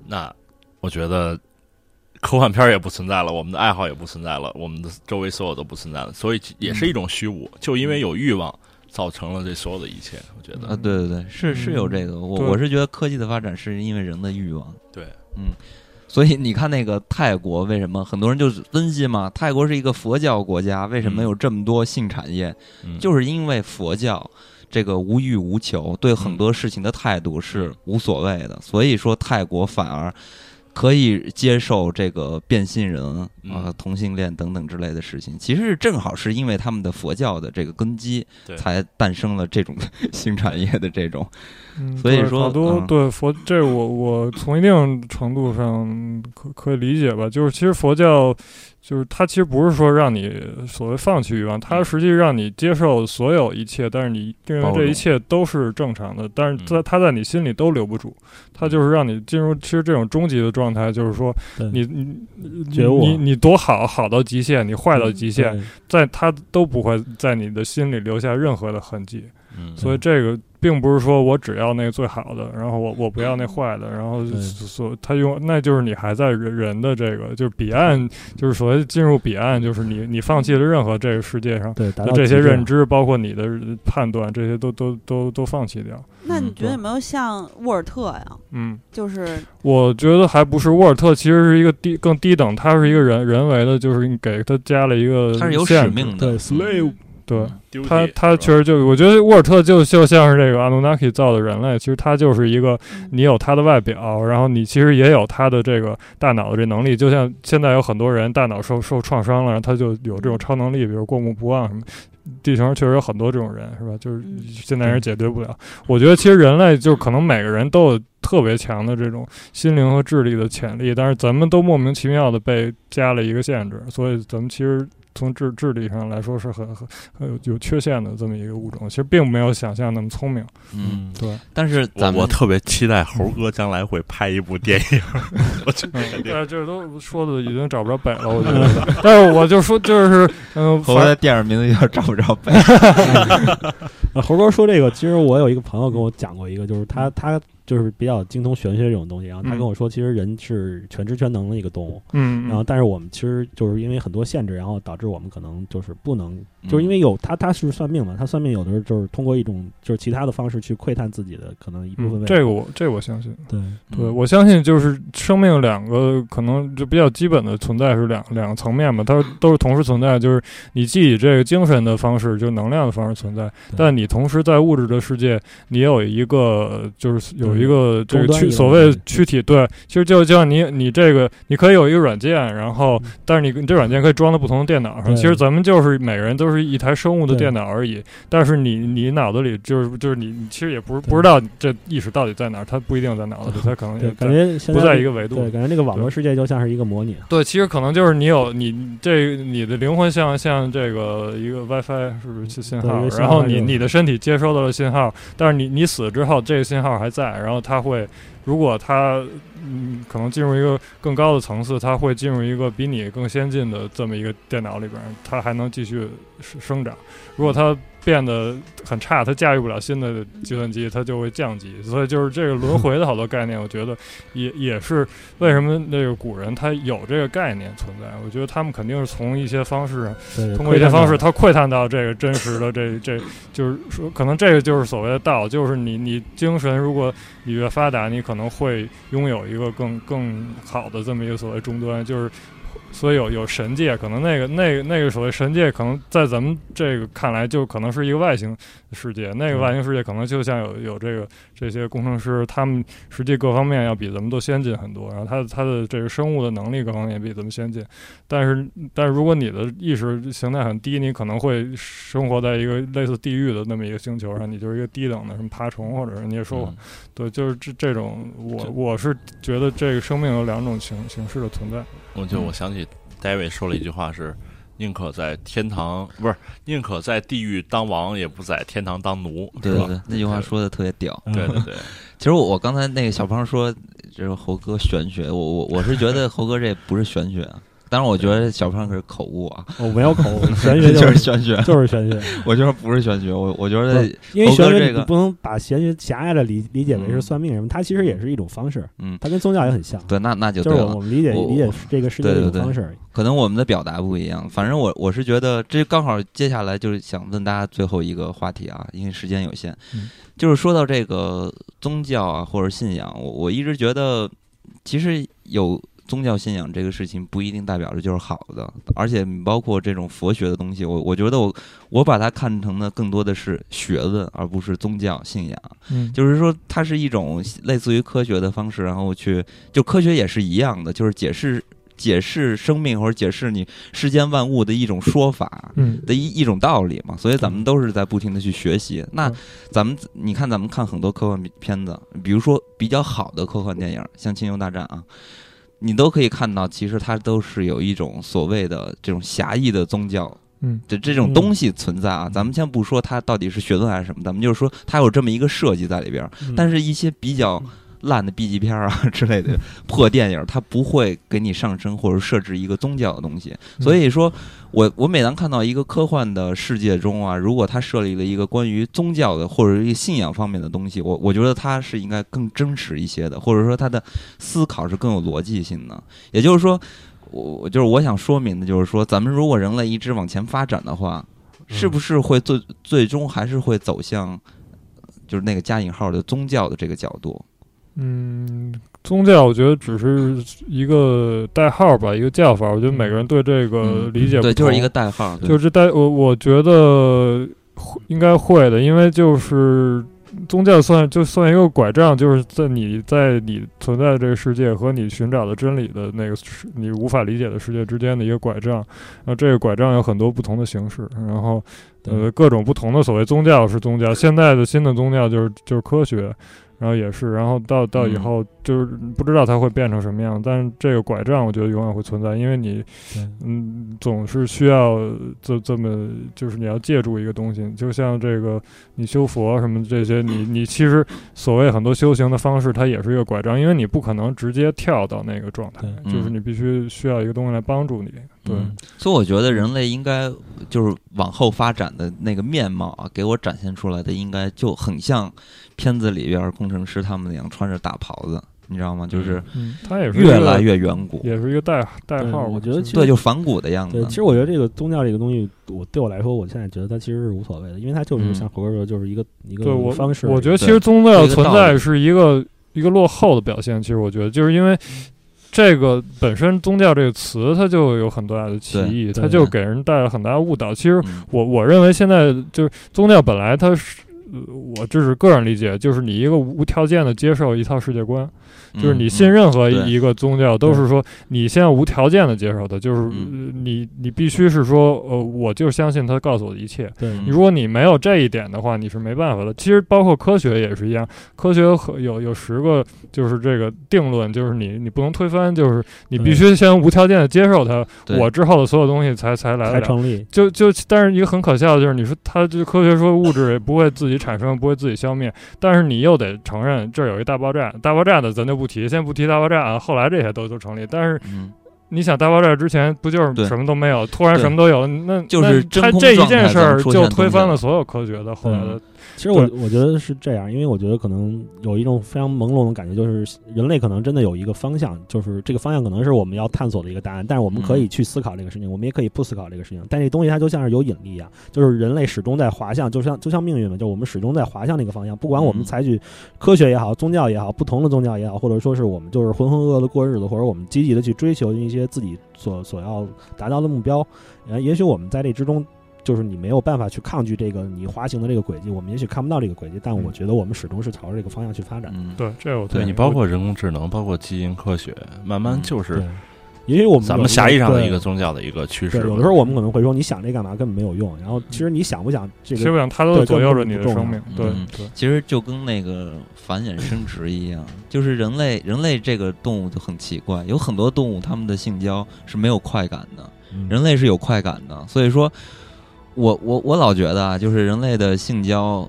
[0.07, 0.33] 那
[0.81, 1.41] 我觉得
[2.23, 7.51] 科幻片儿也不存在了，我们的爱好也不存在了，我们的周围所有都不存在了，所以也是一种虚无。
[7.61, 8.57] 就因为有欲望，
[8.89, 10.19] 造成了这所有的一切。
[10.39, 14.73] 我觉得，啊，对对对，是是有这个，我我是觉得科技的发展是因为人的欲望。
[14.93, 15.05] 对，
[15.37, 15.51] 嗯
[16.07, 19.31] 所以你看那个泰国，为什么很多人就分析嘛？
[19.31, 22.55] 泰国是一个佛教国家，为什么嗯有这么多性产业？
[22.85, 24.31] 嗯、就是因为佛教
[24.71, 28.61] 这个无欲无求，对很多事情的态度是嗯无所谓的。
[28.63, 30.15] 所以说泰国反而
[30.73, 35.39] 可以接受这个变性人啊、嗯同性恋等等之类的事情。
[35.39, 38.27] 其实正好是因为他们的佛教的这个根基，
[38.57, 39.77] 才诞生了这种
[40.13, 41.27] 新产业的这种。
[41.79, 47.29] 嗯，所以说好多、嗯对佛，这我我从一定程度上可可以理解吧。
[47.29, 48.35] 就是其实佛教，
[48.83, 56.83] 就是它其实不是说让你所谓放弃欲望，它实际让你接受所有一切，但是你认为这一切都是正常的，但是在嗯。
[56.85, 58.13] 它在你心里都留不住，
[58.53, 69.25] 它就是让你进入其实这种终极的状态，就是说你你你你多好好到极限，你坏到极限，在它都不会在你的心里留下任何的痕迹。
[69.59, 83.45] 嗯，所以这个并不是说我只要那个最好的，然后我我不要那坏的，然后所他用那就是你还在人人的这个就是彼岸，就是所谓进入彼岸，就是你你放弃了任何这个世界上对，达的这些认知，包括你的
[83.85, 86.01] 判断，这些都都都都放弃掉。
[86.25, 88.27] 那你嗯觉得有没有像沃尔特呀？
[88.53, 89.27] 嗯，就是
[89.63, 96.93] 我觉得还不是沃尔特，其实是一个低更低等，他是一个人人为的，就是你给他加了一个他是有使命的对，slave
[97.33, 97.47] 对。
[97.71, 102.79] 丢他他确实就，我觉得沃尔特就就像是这个阿努纳奇造的人类，其实他就是一个，
[103.11, 111.81] 你有他的外表，然后你其实也有他的这个大脑的这能力，就像现在有很多人大脑受受创伤了，然后他就有这种超能力，比如过目不忘什么。
[112.41, 113.97] 地球上确实有很多这种人，是吧？
[113.99, 115.57] 就是嗯现在人解决不了。
[115.89, 130.45] 我觉得其实人类就可能每个人都有特别强的这种心灵和智力的潜力，但是咱们都莫名其妙的被加了一个限制，所以咱们其实从智智力上来说是很很很有有缺陷的这么一个物种，其实并没有想象那么聪明。
[130.75, 135.01] 嗯，对，但是我咱们我特别期待猴哥将来会拍一部电影，
[136.23, 139.01] 对，这都说的已经找不着北了，我觉得。
[139.03, 142.53] 但是我就说，就是嗯，猴哥的电影名字叫找不着北，
[144.15, 162.25] 呃， 猴哥说这个，其实我有一个朋友跟我讲过一个，就是他他就是比较精通玄学这种东西，然后他嗯跟我说，其实人是全知全能的一个动物，嗯，然后但是我们其实就是因为很多限制，然后导致我们可能就是不能，嗯就是因为有他他是算命嘛，他算命有的时候就是通过一种就是其他的方式去窥探自己的可能一部分。
[162.25, 163.35] 这个我这个我相信。
[163.49, 163.61] 对。
[163.97, 195.51] 对，我相信就是生命两个可能就比较基本的存在是两两个层面嘛，它 都是同时存在，就是你既以这个精神的方式，就能量的方式存在，但你同时在物质的世界，你也有一个就是有一个这个躯所谓躯体，对，其实就就像你你这个你可以有一个软件，然后嗯但是你你这软件可以装在不同的电脑上，其实咱们就是每个人都是一台生物的电脑而已，但是你你脑子里就是就是你你其实也不是不知道这意识到底在哪儿，它不一定在脑子里， 它可能也，感觉不在在一个维度对，。
[195.51, 197.17] 感觉那个网络世界就像是一个模拟。
[197.29, 208.09] 对，其实可能就是你有你这你的灵魂像像这个一个 WiFi 是不是信信号然后你你的身体接收到了信号，但是你你死之后这个信号还在，然后他会
[208.45, 209.23] 如果他
[209.65, 216.09] 嗯可能进入一个更高的层次，它会进入一个比你更先进的这么一个电脑里边儿，它还能继续
[216.41, 216.95] 生生长。
[217.37, 221.81] 如果它变得很差，它驾驭不了新的计算机，它就会降级。
[221.85, 223.97] 所以就是这个轮回的好多概念，我觉得
[224.33, 225.07] 也也是
[225.39, 228.07] 为什么那个古人他有这个概念存在。
[228.25, 233.21] 我觉得他们肯定是从一些方式上，通过一些方式，他窥探到这个真实的这这，
[233.53, 237.15] 就是说，可能这个就是所谓的道，就是你你精神，如果
[237.45, 242.31] 你越发达，你可能会拥有一个更更好的这么一个所谓终端，就是。
[242.91, 248.55] 所以有有神界，可能那个那个那个所谓神界，可能在咱们这个看来，就可能是一个外星
[248.93, 249.33] 世界。
[249.35, 251.27] 那个外星世界可能就像有有这个
[251.63, 257.85] 这些工程师，他们实际各方面要比咱们都先进很多，然后他他的这个生物的能力各方面也比咱们先进。
[258.27, 266.77] 但是但是如果你的意识形态很低，你可能会生活在一个类似地狱的那么一个星球上，你就是一个低等的什么爬虫，或者是你也说过，嗯
[267.15, 271.81] 对，就是这这种，我我是觉得这个生命有两种形形式的存在。
[272.15, 272.85] 我就我想起
[273.23, 274.35] David 说了一句话是。
[274.83, 276.35] 宁可在天堂不是，
[276.65, 281.23] 宁可在地狱当王，也不在天堂当奴，对对对，那句话说的特别屌。
[281.27, 281.75] 嗯对对对，
[282.19, 283.73] 其实我我刚才那个小胖说，
[284.11, 287.63] 就是猴哥玄学，我我我是觉得猴哥这不是玄学啊，
[287.93, 292.19] 当然我觉得小胖可是口误啊，我没有口误， 玄学就是是玄学，就是玄学。
[292.47, 294.03] 我觉得不是玄学，我我觉得
[294.33, 300.03] 因为玄学你不能把玄学狭隘的理理解为是嗯算命什么，它其实也是一种方式，嗯，它跟宗教也很像。
[300.09, 301.01] 对，那那就对了就是我我。
[301.03, 302.97] 们理解理解这个世界的方式。
[303.13, 310.09] 可能我们的表达不一样，反正我我是觉得这刚好接下来就是想问大家最后一个话题啊，因为时间有限，嗯
[310.39, 314.31] 就是说到这个宗教啊或者信仰，我我一直觉得
[314.83, 321.55] 其实有宗教信仰这个事情不一定代表着就是好的，而且包括这种佛学的东西，我我觉得我
[321.89, 325.59] 我把它看成的更多的是学问，而不是宗教信仰。
[325.91, 331.63] 嗯就是说，它是一种类似于科学的方式，然后去就科学也是一样的，就是解释
[331.97, 335.71] 解释生命或者解释你世间万物的一种说法。
[335.77, 339.05] 嗯的一一种道理嘛，所以咱们都是在不停的去学习。
[339.13, 339.35] 那嗯
[339.71, 345.03] 咱们你看，咱们看很多科幻片子，比如说比较好的科幻电影，像《星球大战》啊，
[345.83, 350.81] 你都可以看到，其实它都是有一种所谓的这种狭义的宗教嗯。
[350.87, 352.31] 的这种东西存在啊。
[352.33, 357.63] 咱们先不说它到底是学问还是什么，咱们就是说它有这么一个设计在里边但是，一些比较
[358.03, 363.57] 烂的 B 级片儿啊 之类的破电影，它不会给你上升或者设置一个宗教的东西。
[363.81, 364.33] 所以说
[364.71, 374.03] 我我每当看到一个科幻的世界中啊，如果它设立了一个关于宗教的或者一个信仰方面的东西，我我觉得它是应该更真实一些的，或者说它的
[374.39, 376.03] 思考是更有逻辑性的。
[376.31, 376.81] 也就是说，
[377.31, 381.25] 我我就是我想说明的就是说，咱们如果人类一直往前发展的话，
[381.69, 384.39] 是不是会最最终还是会走向，
[385.27, 387.43] 就是那个加引号的宗教的这个角度？
[387.97, 388.73] 嗯，
[389.05, 392.71] 宗教我觉得只是一个代号吧，一个叫法。
[392.71, 395.37] 我觉得每个人对这个嗯理解不对，就是一个代号。
[395.39, 400.03] 就是代我我觉得会应该会的，因为就是
[400.49, 408.77] 宗教算就算一个拐杖，就是在你在你存在的这个世界和你寻找的真理的那个世你无法理解的世界之间的一个拐杖。
[408.77, 411.63] 然后这个拐杖有很多不同的形式，然后
[412.07, 416.35] 呃各种不同的所谓宗教是宗教，现在的新的宗教就是就是科学。
[416.83, 418.87] 然后也是，然后到到以嗯后就是
[419.17, 422.83] 不知道它会变成什么样，但是这个拐杖我觉得永远会存在，因为你
[423.45, 424.99] 嗯，总是需要
[425.41, 428.61] 这这么，就是你要借助一个东西，就像这个
[428.97, 438.13] 你修佛什么这些，你你其实所谓很多修行的方式，它也是一个拐杖，因为你不可能直接跳到那个状态，对就是嗯你必须需要一个东西来帮助你。
[438.45, 440.31] 对，嗯所以我觉得人类应该
[440.69, 445.33] 就是往后发展的那个面貌啊，给我展现出来的应该就很像
[445.77, 449.07] 片子里边工程师他们那样穿着大袍子，你知道吗？
[449.07, 452.47] 就是嗯，它也是越来越远古，也是一个代代号。
[452.47, 454.09] 我觉得其实对，就反骨的样子对，。
[454.09, 460.27] 其实我觉得这个宗教这个东西，我对我来说，我现在觉得它其实是无所谓的，因为它就是嗯像火哥说，就是一个一个对我方式。
[460.27, 463.83] 我觉得其实宗教存在是一个一个落后的表现。
[463.83, 464.79] 其实我觉得，就是因为
[465.53, 470.75] 这个本身“宗教”这个词，它就有很大的歧义，它就给人带来很大的误导。
[470.75, 474.01] 其实嗯我我认为现在就是宗教本来它是。
[474.35, 474.41] 呃
[474.75, 478.27] 我这是个人理解，就是你一个无条件的接受一套世界观，
[478.75, 486.91] 就是你信嗯任何一个宗教，都是说你现在无条件的接受它，就是你你必须是说，呃，我就相信他告诉我的一切。
[486.99, 489.53] 对嗯如果你没有这一点的话，你是没办法的。
[489.55, 497.85] 其实包括科学也是一样，科学和有有十个就是这个定论，就是你你不能推翻，就是你必须先无条件的接受它，
[498.19, 499.73] 我之后的所有东西才才来。
[499.73, 500.27] 才成立。
[500.31, 510.87] 就就但是一个很可笑的就是，你说它就科学说物质也不会自己产生，不会自己消灭，但是你又得承认这儿有一大爆炸，大爆炸的咱就不不提，先不提大爆炸，后来这些都都成立。
[510.89, 511.21] 但是，
[511.95, 518.81] 你想大爆炸之前不就是什么都没有，突然什么都有，那就是那真空它这一件事儿就推翻了所有科学的后来的。
[519.17, 529.83] 其实我我觉得是这样，因为我觉得可能有一种非常朦胧的感觉，就是人类可能真的有一个方向，就是这个方向可能是我们要探索的一个答案，但是我们可以去思考这个事情，我们也可以不思考这个事情。
[529.91, 536.01] 但这东西它就像是有引力一样，就是人类始终在滑向，就像就像命运嘛，就我们始终在滑向那个方向，不管我们嗯采取
[536.39, 543.07] 科学也好，宗教也好，不同的宗教也好，或者说是我们就是浑浑噩噩的过日子，或者我们积极的去追求一些自己所所要
[543.37, 544.07] 达到的目标，
[544.49, 545.65] 呃，也许我们在这之中。
[546.05, 551.93] 就是你没有办法去抗拒这个你滑行的这个轨迹，我们也许看不到这个轨迹，但我觉得我们始终是朝着这个方向去发展。
[551.95, 554.93] 嗯，对，这我对你包括人工智能，包括基因科学，
[555.25, 556.09] 慢慢嗯就是对，
[556.67, 558.99] 也许我们咱们狭义上的一个宗教的一个趋势。
[558.99, 561.17] 有的时候我们可能会说，你想这干嘛根本没有用。
[561.19, 564.23] 然后其实你想不想这个，它都对左右着你的生命。
[564.37, 575.31] 对嗯对，其实就跟那个繁衍生殖一样，就是人类人类这个动物就很奇怪，有很多动物它们的性交是没有快感的，嗯人类是有快感的，所以说，
[576.15, 578.89] 我我我老觉得啊，就是人类的性交，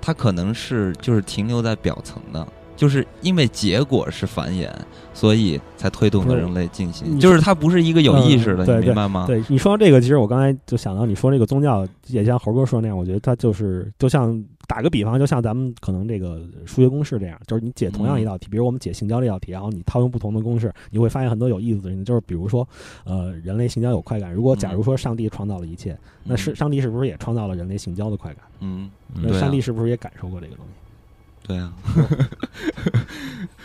[0.00, 2.46] 它可能是就是停留在表层的，
[2.80, 4.66] 就是因为结果是繁衍，
[5.12, 9.26] 所以才推动了人类进行，你就是它不是一个有意识的，你明白吗？
[9.26, 22.66] 对你说到这个，其实我刚才就想到你说这个宗教，也像猴哥说那样，我觉得它就是就像打个比方，就像咱们可能这个数学公式这样，就是你解同样一道题，比如我们解性交这道题，然后你套用不同的公式，你会发现很多有意思的事情，就是比如说，
[23.04, 25.94] 呃，人类性交有快感，如果假如说上帝创造了一切，
[26.24, 28.42] 那是上帝是不是也创造了人类性交的快感？
[28.60, 30.72] 嗯，那上帝是不是也感受过这个东西？
[31.50, 31.72] 对啊，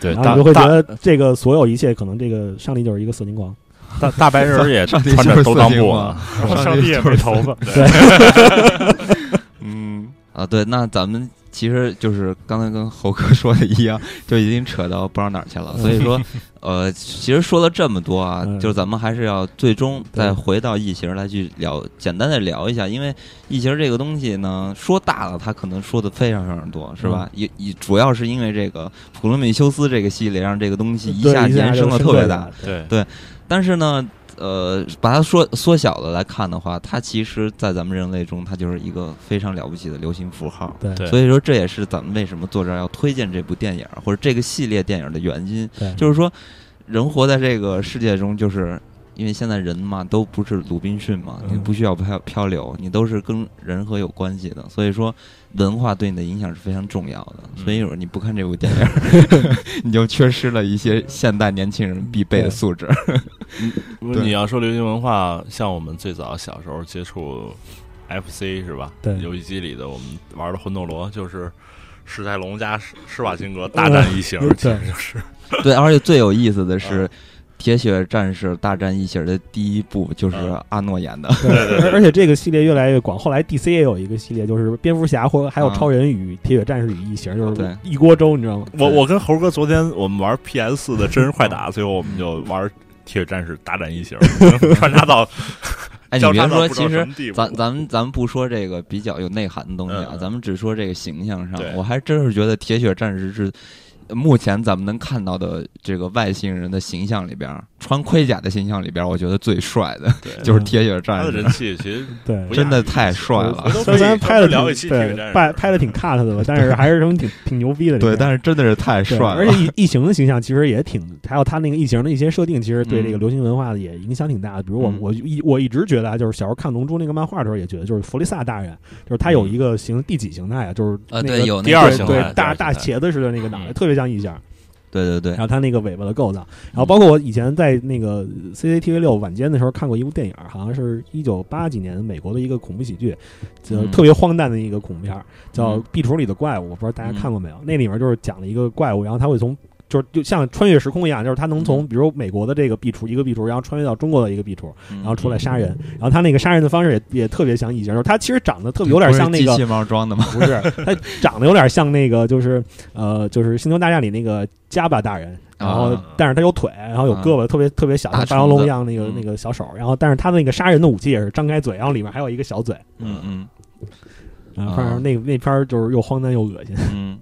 [0.00, 3.54] 对然后你就会觉得这个所有一切，可能这个上帝就是一个色情狂。
[4.00, 6.16] 大大白人儿也穿着就是兜裆布色情嘛呢。
[6.40, 7.54] 然后上帝也没头发。
[7.64, 7.86] 对
[9.60, 15.74] 嗯啊，对，那咱们其实就是刚才跟猴哥说的一样，就已经扯到不知道哪儿去了。
[15.78, 16.20] 所以说，
[16.60, 23.14] 呃，其实说了这么多啊，就是咱们还是要最终再回到异形来去聊，简单的聊一下，因为
[23.48, 27.26] 异形这个东西呢，说大了，它可能说的非常非常多，是吧？
[27.32, 32.50] 也也主要是因为这个普罗米修斯这个系列让这个东西一下延伸就的特别大。
[32.62, 33.06] 对对，
[33.48, 34.06] 但是呢，
[34.36, 40.76] 呃，把它缩缩小了来看的话，它其实，在咱们人类中，它就是一个非常了不起的流行符号。
[40.78, 45.68] 对对所以说，这也是咱们为什么作者要推荐这部电影或者这个系列电影的原因。
[45.78, 46.32] 对，就是说，
[46.86, 48.80] 人活在这个世界中，就是
[49.16, 54.64] 因为现在人嘛，都不是鲁滨逊嘛，嗯你不需要漂漂流，你都是跟人和有关系的。
[54.68, 55.14] 所以说，
[55.54, 57.36] 文化对你的影响是非常重要的。
[57.56, 58.78] 嗯所以说，你不看这部电影，
[59.82, 62.88] 你就缺失了一些现代年轻人必备的素质。
[64.12, 67.50] 对你要说流行文化，像我们最早小时候接触
[68.08, 68.92] FC 是吧？
[69.02, 70.06] 对游戏机里的我们
[70.36, 71.50] 玩的魂斗罗就是
[72.04, 75.22] 史泰龙加施施瓦辛格大战异形，嗯其实就是
[75.62, 77.08] 对，而且最有意思的是嗯，
[77.58, 81.28] 《铁血战士大战异形》的第一部就是嗯阿诺演的。
[81.42, 87.74] 对而而且这个系列越来越广，后来 DC 也有一个系列，就是蝙蝠侠或还有啊超人与铁血战士与异形，就是对。
[87.82, 88.66] 一锅粥，你知道吗？
[88.78, 92.70] 我我跟猴哥昨天我们玩 PS 四的真人快打，最后我们就玩
[93.04, 94.18] 铁血战士大战异形，
[94.76, 95.28] 穿插到
[96.10, 103.50] 哎，你交别说，其实咱咱们咱们不说这个比较有内涵的东西啊，咱们只说这个形象上，我还真是觉得铁血战士是
[104.10, 110.12] 目前咱们能看到的这个外星人的形象里边，穿盔甲的形象里边，我觉得最帅的
[110.42, 117.98] 就是铁血他的战士，人气其实对，真的太帅了虽然拍的挺聊一期铁血对战士拍拍的挺 cut 的吧，但是还是什么挺挺牛逼的。
[117.98, 123.20] 对，但是真的是太帅了，而且异异形的形象其实也挺，还有他那个异形的一些设定，其实对这个嗯。
[123.20, 124.62] 流行文化的也影响挺大的。
[124.62, 124.98] 比如我嗯。
[125.00, 133.74] 我一我一直觉得啊，就是小时候看《龙珠》那个漫画的时候，也觉得就是弗利萨大人，就是他有一个形第几形态啊，就是呃，那个对，有第二形态对大大茄子似的那个脑袋，嗯。
[133.74, 134.32] 特别像异形。
[134.90, 143.16] 对对对然，后它那个尾巴的构造，然后包括我以前在那个 CCTV 六晚间的时候看过一部电影，好像是一九八几年美国的一个恐怖喜剧，
[143.62, 147.56] 就嗯特别荒诞的一个恐怖片儿，叫嗯《壁橱里的怪物》，我不知道大家嗯看过没有？
[147.64, 149.56] 那里面就是讲了一个怪物，然后他会从。
[149.88, 151.86] 就是就像穿越时空一样，就是他能从嗯。
[151.88, 155.68] 比如美国的这个壁橱一个壁橱，然后穿越到中国的一个壁橱，然然后出来杀人。
[155.92, 160.24] 然后他那个杀人的方式也也特别像异形，就是他其实长得特别有点像那个机器猫装的吗？
[160.32, 169.12] 不是，他长得有点像那个，就是呃，就是《星球大战》里那个加巴大人，然后、啊但是他有腿，然后有胳膊，特别特别小，像霸王龙一样那个、嗯。
[169.14, 173.48] 那个小手，然后但是他的那个杀人的武器也是张开嘴，然后里面还有一个小嘴，嗯嗯。
[174.56, 176.74] 啊，反正那那片儿就是又荒诞又恶心。
[176.92, 177.18] 嗯，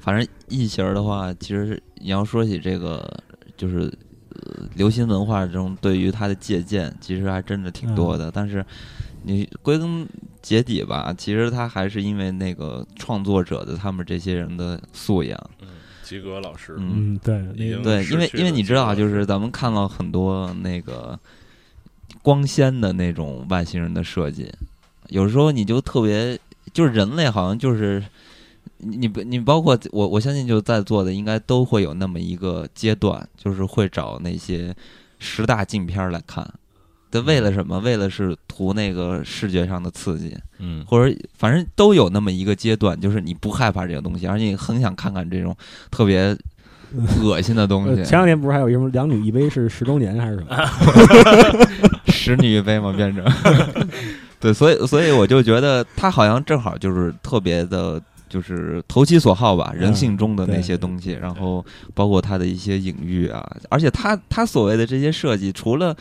[0.00, 3.22] 反正异形的话，其实你要说起这个，
[3.56, 3.92] 就是
[4.30, 8.30] 呃流行文化中对于它的借鉴，其实还真的挺多的。
[8.30, 8.64] 但是
[9.22, 10.08] 你归根
[10.40, 15.38] 结底吧，其实它还是因为那个创作者的他们这些人的素养。
[15.60, 15.68] 嗯，
[16.02, 17.18] 吉格老师，嗯嗯，
[17.82, 21.18] 对，因为因为你知道，就是咱们看到很多那个
[22.22, 24.50] 光鲜的那种外星人的设计，
[25.08, 26.38] 有时候你就特别，
[26.72, 28.02] 就是人类好像就是
[28.82, 34.74] 你你不你包括我我相信就在座的应该都会有那么一个阶段，就是会找那些
[35.18, 36.48] 十大禁片儿来看。
[37.12, 37.80] 这为了什么？
[37.80, 45.56] 为了是图那个视觉上的刺激，嗯，或者反正都有那么一个阶段，就是你不害怕这个东西，而且你很想看看这种
[45.90, 46.36] 特别
[47.20, 48.00] 恶心的东 西。
[48.00, 51.66] 呃前两年不是还有一什么两女一杯是十周年还是什么？
[52.06, 53.24] 十女一杯嘛，变成。
[54.38, 58.00] 对，所以所以我就觉得他好像正好就是特别的，
[58.30, 61.62] 就是投其所好吧，人性中的那些东西，然后
[61.92, 65.94] 包括他的一些隐喻啊，而且他他所谓的这些设计，除了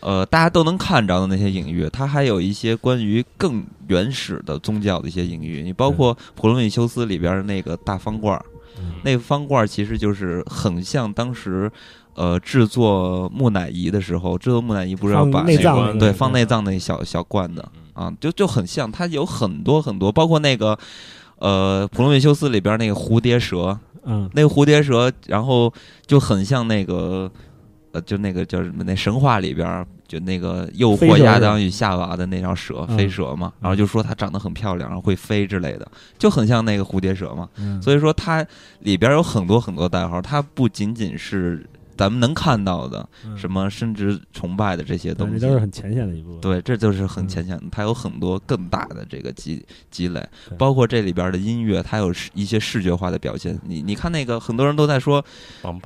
[0.00, 8.44] 呃大家都能看着的那些隐喻，他还有一些关于更原始的宗教的一些隐喻，你包括《普罗米修斯》里边的那个大方罐儿，
[9.04, 11.70] 那个方罐儿其实就是很像当时。
[12.16, 17.64] 呃，制作木乃伊的时候，制作木乃伊不是要把内脏那个对放内脏那小小罐子
[17.94, 20.76] 啊，就就很像，它有很多很多，包括那个
[21.40, 25.70] 呃《普罗米修斯》里边那个蝴蝶蛇，嗯，那个蝴蝶蛇，然后
[26.06, 27.30] 就很像那个
[27.92, 32.96] 呃，就那个叫什么那神话里边就那个诱惑亚当与夏娃的那条蛇，嗯。
[32.96, 37.48] 飞蛇嘛，然后就说它长得很漂亮，然后会飞之类的，就很像那个蝴蝶蛇嘛。
[37.56, 37.80] 嗯。
[37.82, 38.44] 所以说它
[38.80, 41.64] 里边有很多很多代号，它不仅仅是
[42.00, 46.40] 咱们能看到的嗯什么生殖崇拜的这些，东西，那都是很浅显的一部分。
[46.40, 53.58] 对，这就是很嗯浅显的，它有很多更大的这个积积累，包括这里边的音乐，它有视一些视觉化的表现。
[53.66, 55.22] 你你看那个，很多人都在说，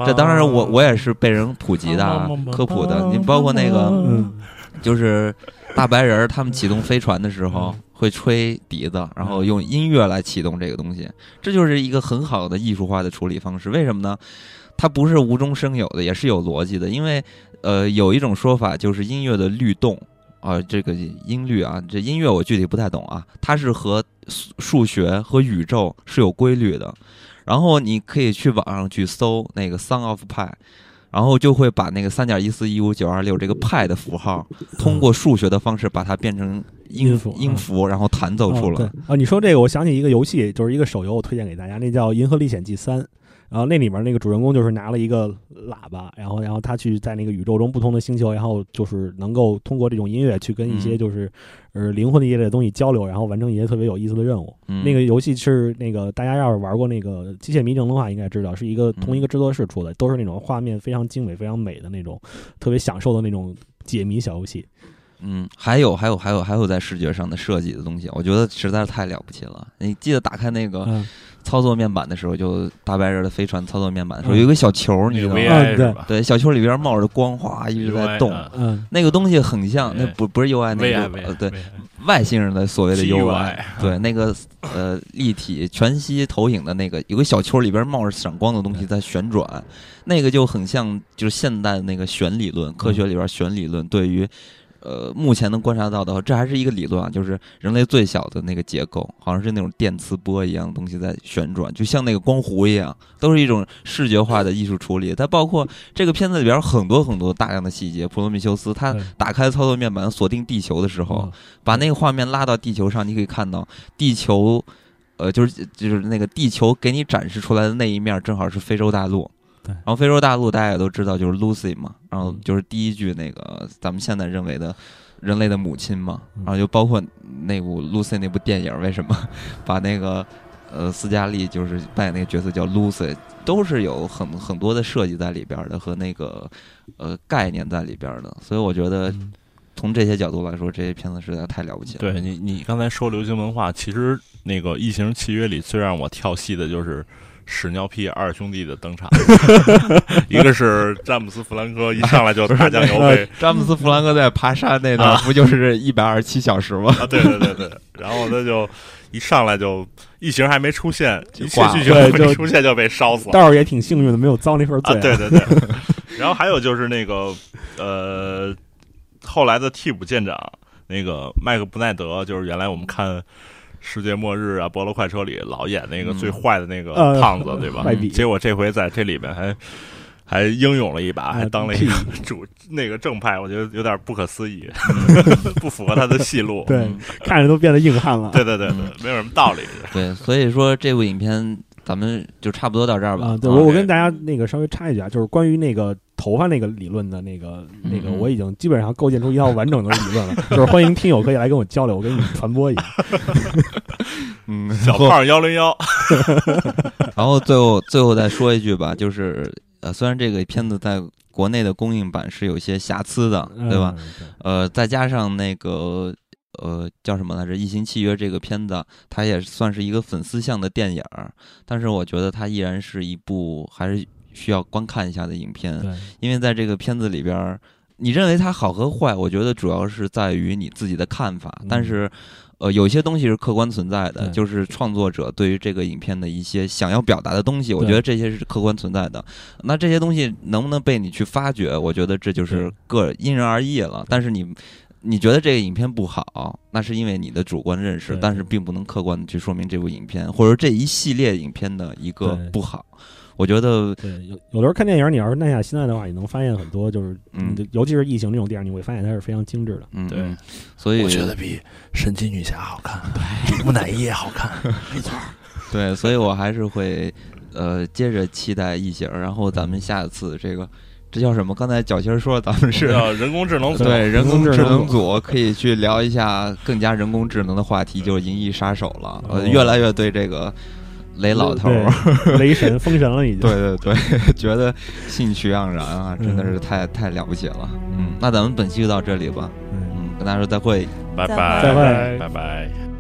[0.07, 3.09] 这当然我我也是被人普及的啊科普的。
[3.09, 4.35] 你包括那个，嗯，
[4.81, 5.35] 就是
[5.75, 11.11] 大白人他们启动飞船的时候会吹笛子，然后用音乐来启动这个东西，
[11.43, 13.69] 这就是一个很好的艺术化的处理方式。
[13.69, 14.17] 为什么呢？
[14.77, 16.89] 它不是无中生有的，也是有逻辑的。
[16.89, 17.23] 因为
[17.63, 19.99] 呃，有一种说法就是音乐的律动
[20.41, 26.95] 啊、这个音律啊，这音乐我具体不太懂啊，它是和数数学和宇宙是有规律的。
[27.47, 30.47] 然后你可以去网上去搜那个《Song of Pi》，
[31.11, 34.47] 然后就会把那个三点一四一五九二六这个派的符号，
[34.79, 38.91] 通过数学的方式把它变成音音符音符，然后弹奏出来。
[39.07, 43.01] 啊，你说这个，我想起一个游戏，就是一个手游，我推荐给大家，那叫《银河历险记三》。
[43.49, 51.31] 然后那里面那个主人公就是拿了一个喇叭，然后然后他去在那个宇宙中不同的星球，然后就是能够通过这种音乐去跟一些嗯就是、
[51.73, 54.53] 呃灵魂的一类的东西交流，然后完成一些特别有意思的任务。
[54.69, 62.21] 嗯，那个游戏是那个大家要是玩过那个《机械迷城》的话，应该知道是一个同一个制作室出的，都是那种画面非常精美、非常美的那种，
[62.59, 63.55] 特别享受的那种
[63.85, 64.67] 解谜小游戏。
[65.27, 69.67] 嗯，还有还有还有还有在视觉上的设计的东西，我觉得实在是太了不起了。
[69.79, 71.07] 你记得打开那个嗯，
[71.43, 75.41] 操作面板的时候，就大白人的飞船操作面板的时候，嗯有一个小球，你知道吗？
[75.41, 76.05] 嗯对是吧？
[76.07, 78.33] 对，小球里边冒着光，哗一直在动。
[78.53, 81.51] 嗯，那个东西很像，那不不是 UI 那个，呃对
[82.05, 89.65] 外星人的所谓的 GUI 对那个呃立体全息投影的那个，有个小球里边冒着闪光的东西在旋转，
[90.05, 94.29] 那个就很像就是现代的那个弦理论，科学里边弦理论对于。
[94.85, 105.15] 呃，目前能观察到的，这还是一个理论啊，就是人类最小的那个结构，好像是那种电磁波一样的东西在旋转，就像那个光弧一样，都是一种视觉化的艺术处理。
[105.15, 111.33] 它包括这个片子里边很多很多大量的细节，普罗米修斯他打开操作面板锁定地球的时候，嗯
[111.65, 113.67] 把那个画面拉到地球上，你可以看到
[113.97, 114.63] 地球，
[115.17, 119.31] 呃，就是就是那个地球给你展示出来的那一面，正好是非洲大陆。
[119.65, 119.75] 对。
[119.75, 122.41] 然后非洲大陆大家也都知道，就是 Lucy 嘛，然后嗯。
[122.45, 124.73] 就是第一句那个咱们现在认为的
[125.21, 126.45] 人类的母亲嘛，嗯。
[126.45, 127.03] 然后就包括
[127.43, 129.17] 那部 Lucy 那部电影，为什么
[129.67, 130.25] 把那个
[130.71, 136.49] 呃斯嘉丽就是扮演那个角色叫 Lucy，都是有很很多的设计在里边的和那个
[136.99, 139.33] 呃概念在里边的，所以我觉得嗯。
[139.77, 141.99] 从这些角度来说，这些片子实在太了不起了。
[141.99, 147.05] 对你，你刚才说流行文化，其实那个《异形契约》里最让我跳戏的就是
[147.47, 149.09] 屎尿屁二兄弟的登场，
[150.29, 156.95] 一个是詹姆斯·弗兰科一上来就大酱油杯詹姆斯·弗兰克在爬山那段啊不就是一百二十七小时吗？
[156.99, 158.69] 啊，对对对对，然后他就
[159.11, 159.87] 一上来就
[160.21, 163.33] 异形还没出现，一切剧情还没出现就被烧死了。
[163.33, 165.41] 倒是也挺幸运的，没有遭那份罪、啊，对对对。
[166.19, 167.35] 然后还有就是那个
[167.77, 168.55] 呃，
[169.23, 170.37] 后来的替补舰长
[170.87, 173.19] 那个麦克布奈德，就是原来我们看
[173.87, 177.85] 《世界末日》啊，《波罗快车》里老演那个嗯最坏的那个呃胖子，对吧？
[178.13, 179.55] 结果这回在这里面还。
[180.27, 181.93] 还英勇了一把，啊还当了一个
[182.25, 184.67] 主那个正派，我觉得有点不可思议，
[185.61, 186.65] 不符合他的戏路。
[186.67, 186.91] 对，
[187.21, 188.31] 看着都变得硬汉了。
[188.33, 189.61] 对对对对，没有什么道理。
[189.93, 193.27] 对，所以说这部影片咱们就差不多到这儿吧。
[193.27, 202.83] 啊，对我我跟大家那个稍微插一句啊，就是关于那个头发那个理论的那个那个，嗯我已经基本上构建出一套完整的理论了， 就是欢迎听友可以来跟我交流，我给你们传播一下。
[204.47, 205.77] 嗯，小胖幺零幺，
[207.17, 209.51] 然后最后最后再说一句吧，就是
[209.81, 213.95] 呃，虽然这个片子在国内的公映版是有些瑕疵的，对吧？
[213.97, 214.35] 嗯？
[214.41, 216.15] 呃，再加上那个
[216.63, 221.33] 呃叫什么来着，《异形契约》这个片子，它也算是一个粉丝向的电影儿，
[221.65, 225.81] 但是我觉得它依然是一部还是需要观看一下的影片，
[226.21, 227.59] 因为在这个片子里边儿，
[227.97, 232.11] 你认为它好和坏，我觉得主要是在于你自己的看法，嗯但是。
[232.59, 239.23] 呃，有些东西是客观存在的，就是创作者对于这个影片的一些想要表达的东西，我觉得这些是客观存在的。
[239.65, 244.07] 那这些东西能不能被你去发掘，我觉得这就是个因人而异了。
[244.09, 244.47] 但是你
[245.01, 252.87] 你觉得这个影片不好，那是因为你的主观认识，但是并不能客观的去说明这部影片或者这一系列影片的一个不好。
[253.37, 259.83] 我觉得，对，有有的时候看电影，你要是耐下心来的话，你能发现很多，就是嗯，尤其是异形这种电影，你会发现它是非常精致的。
[259.93, 260.37] 嗯，对嗯，
[260.77, 261.59] 所以我觉得比
[261.93, 263.01] 神奇女侠好看，
[263.47, 264.51] 比木乃伊也好看。
[264.95, 265.13] 没错
[265.73, 267.13] 对，所以我还是会
[267.53, 270.69] 呃接着期待异形，然后咱们下次这个
[271.11, 271.55] 这叫什么？
[271.55, 279.25] 刚才小新说咱们是叫人工智能组，对人工智能能组可以去聊一下更加人工智能的话题，就是《银翼杀手》了。
[279.29, 280.53] 呃，哦越来越对这个
[281.17, 281.91] 雷老头儿，
[282.39, 283.41] 雷神、封神了已经。
[283.41, 284.75] 对对对， 觉得
[285.07, 287.69] 兴趣盎然啊，真的是太太了不起了。
[287.97, 289.51] 嗯，那咱们本期就到这里吧。
[289.73, 290.87] 嗯，嗯，跟大家说再会。
[291.17, 292.94] 拜再拜会拜拜。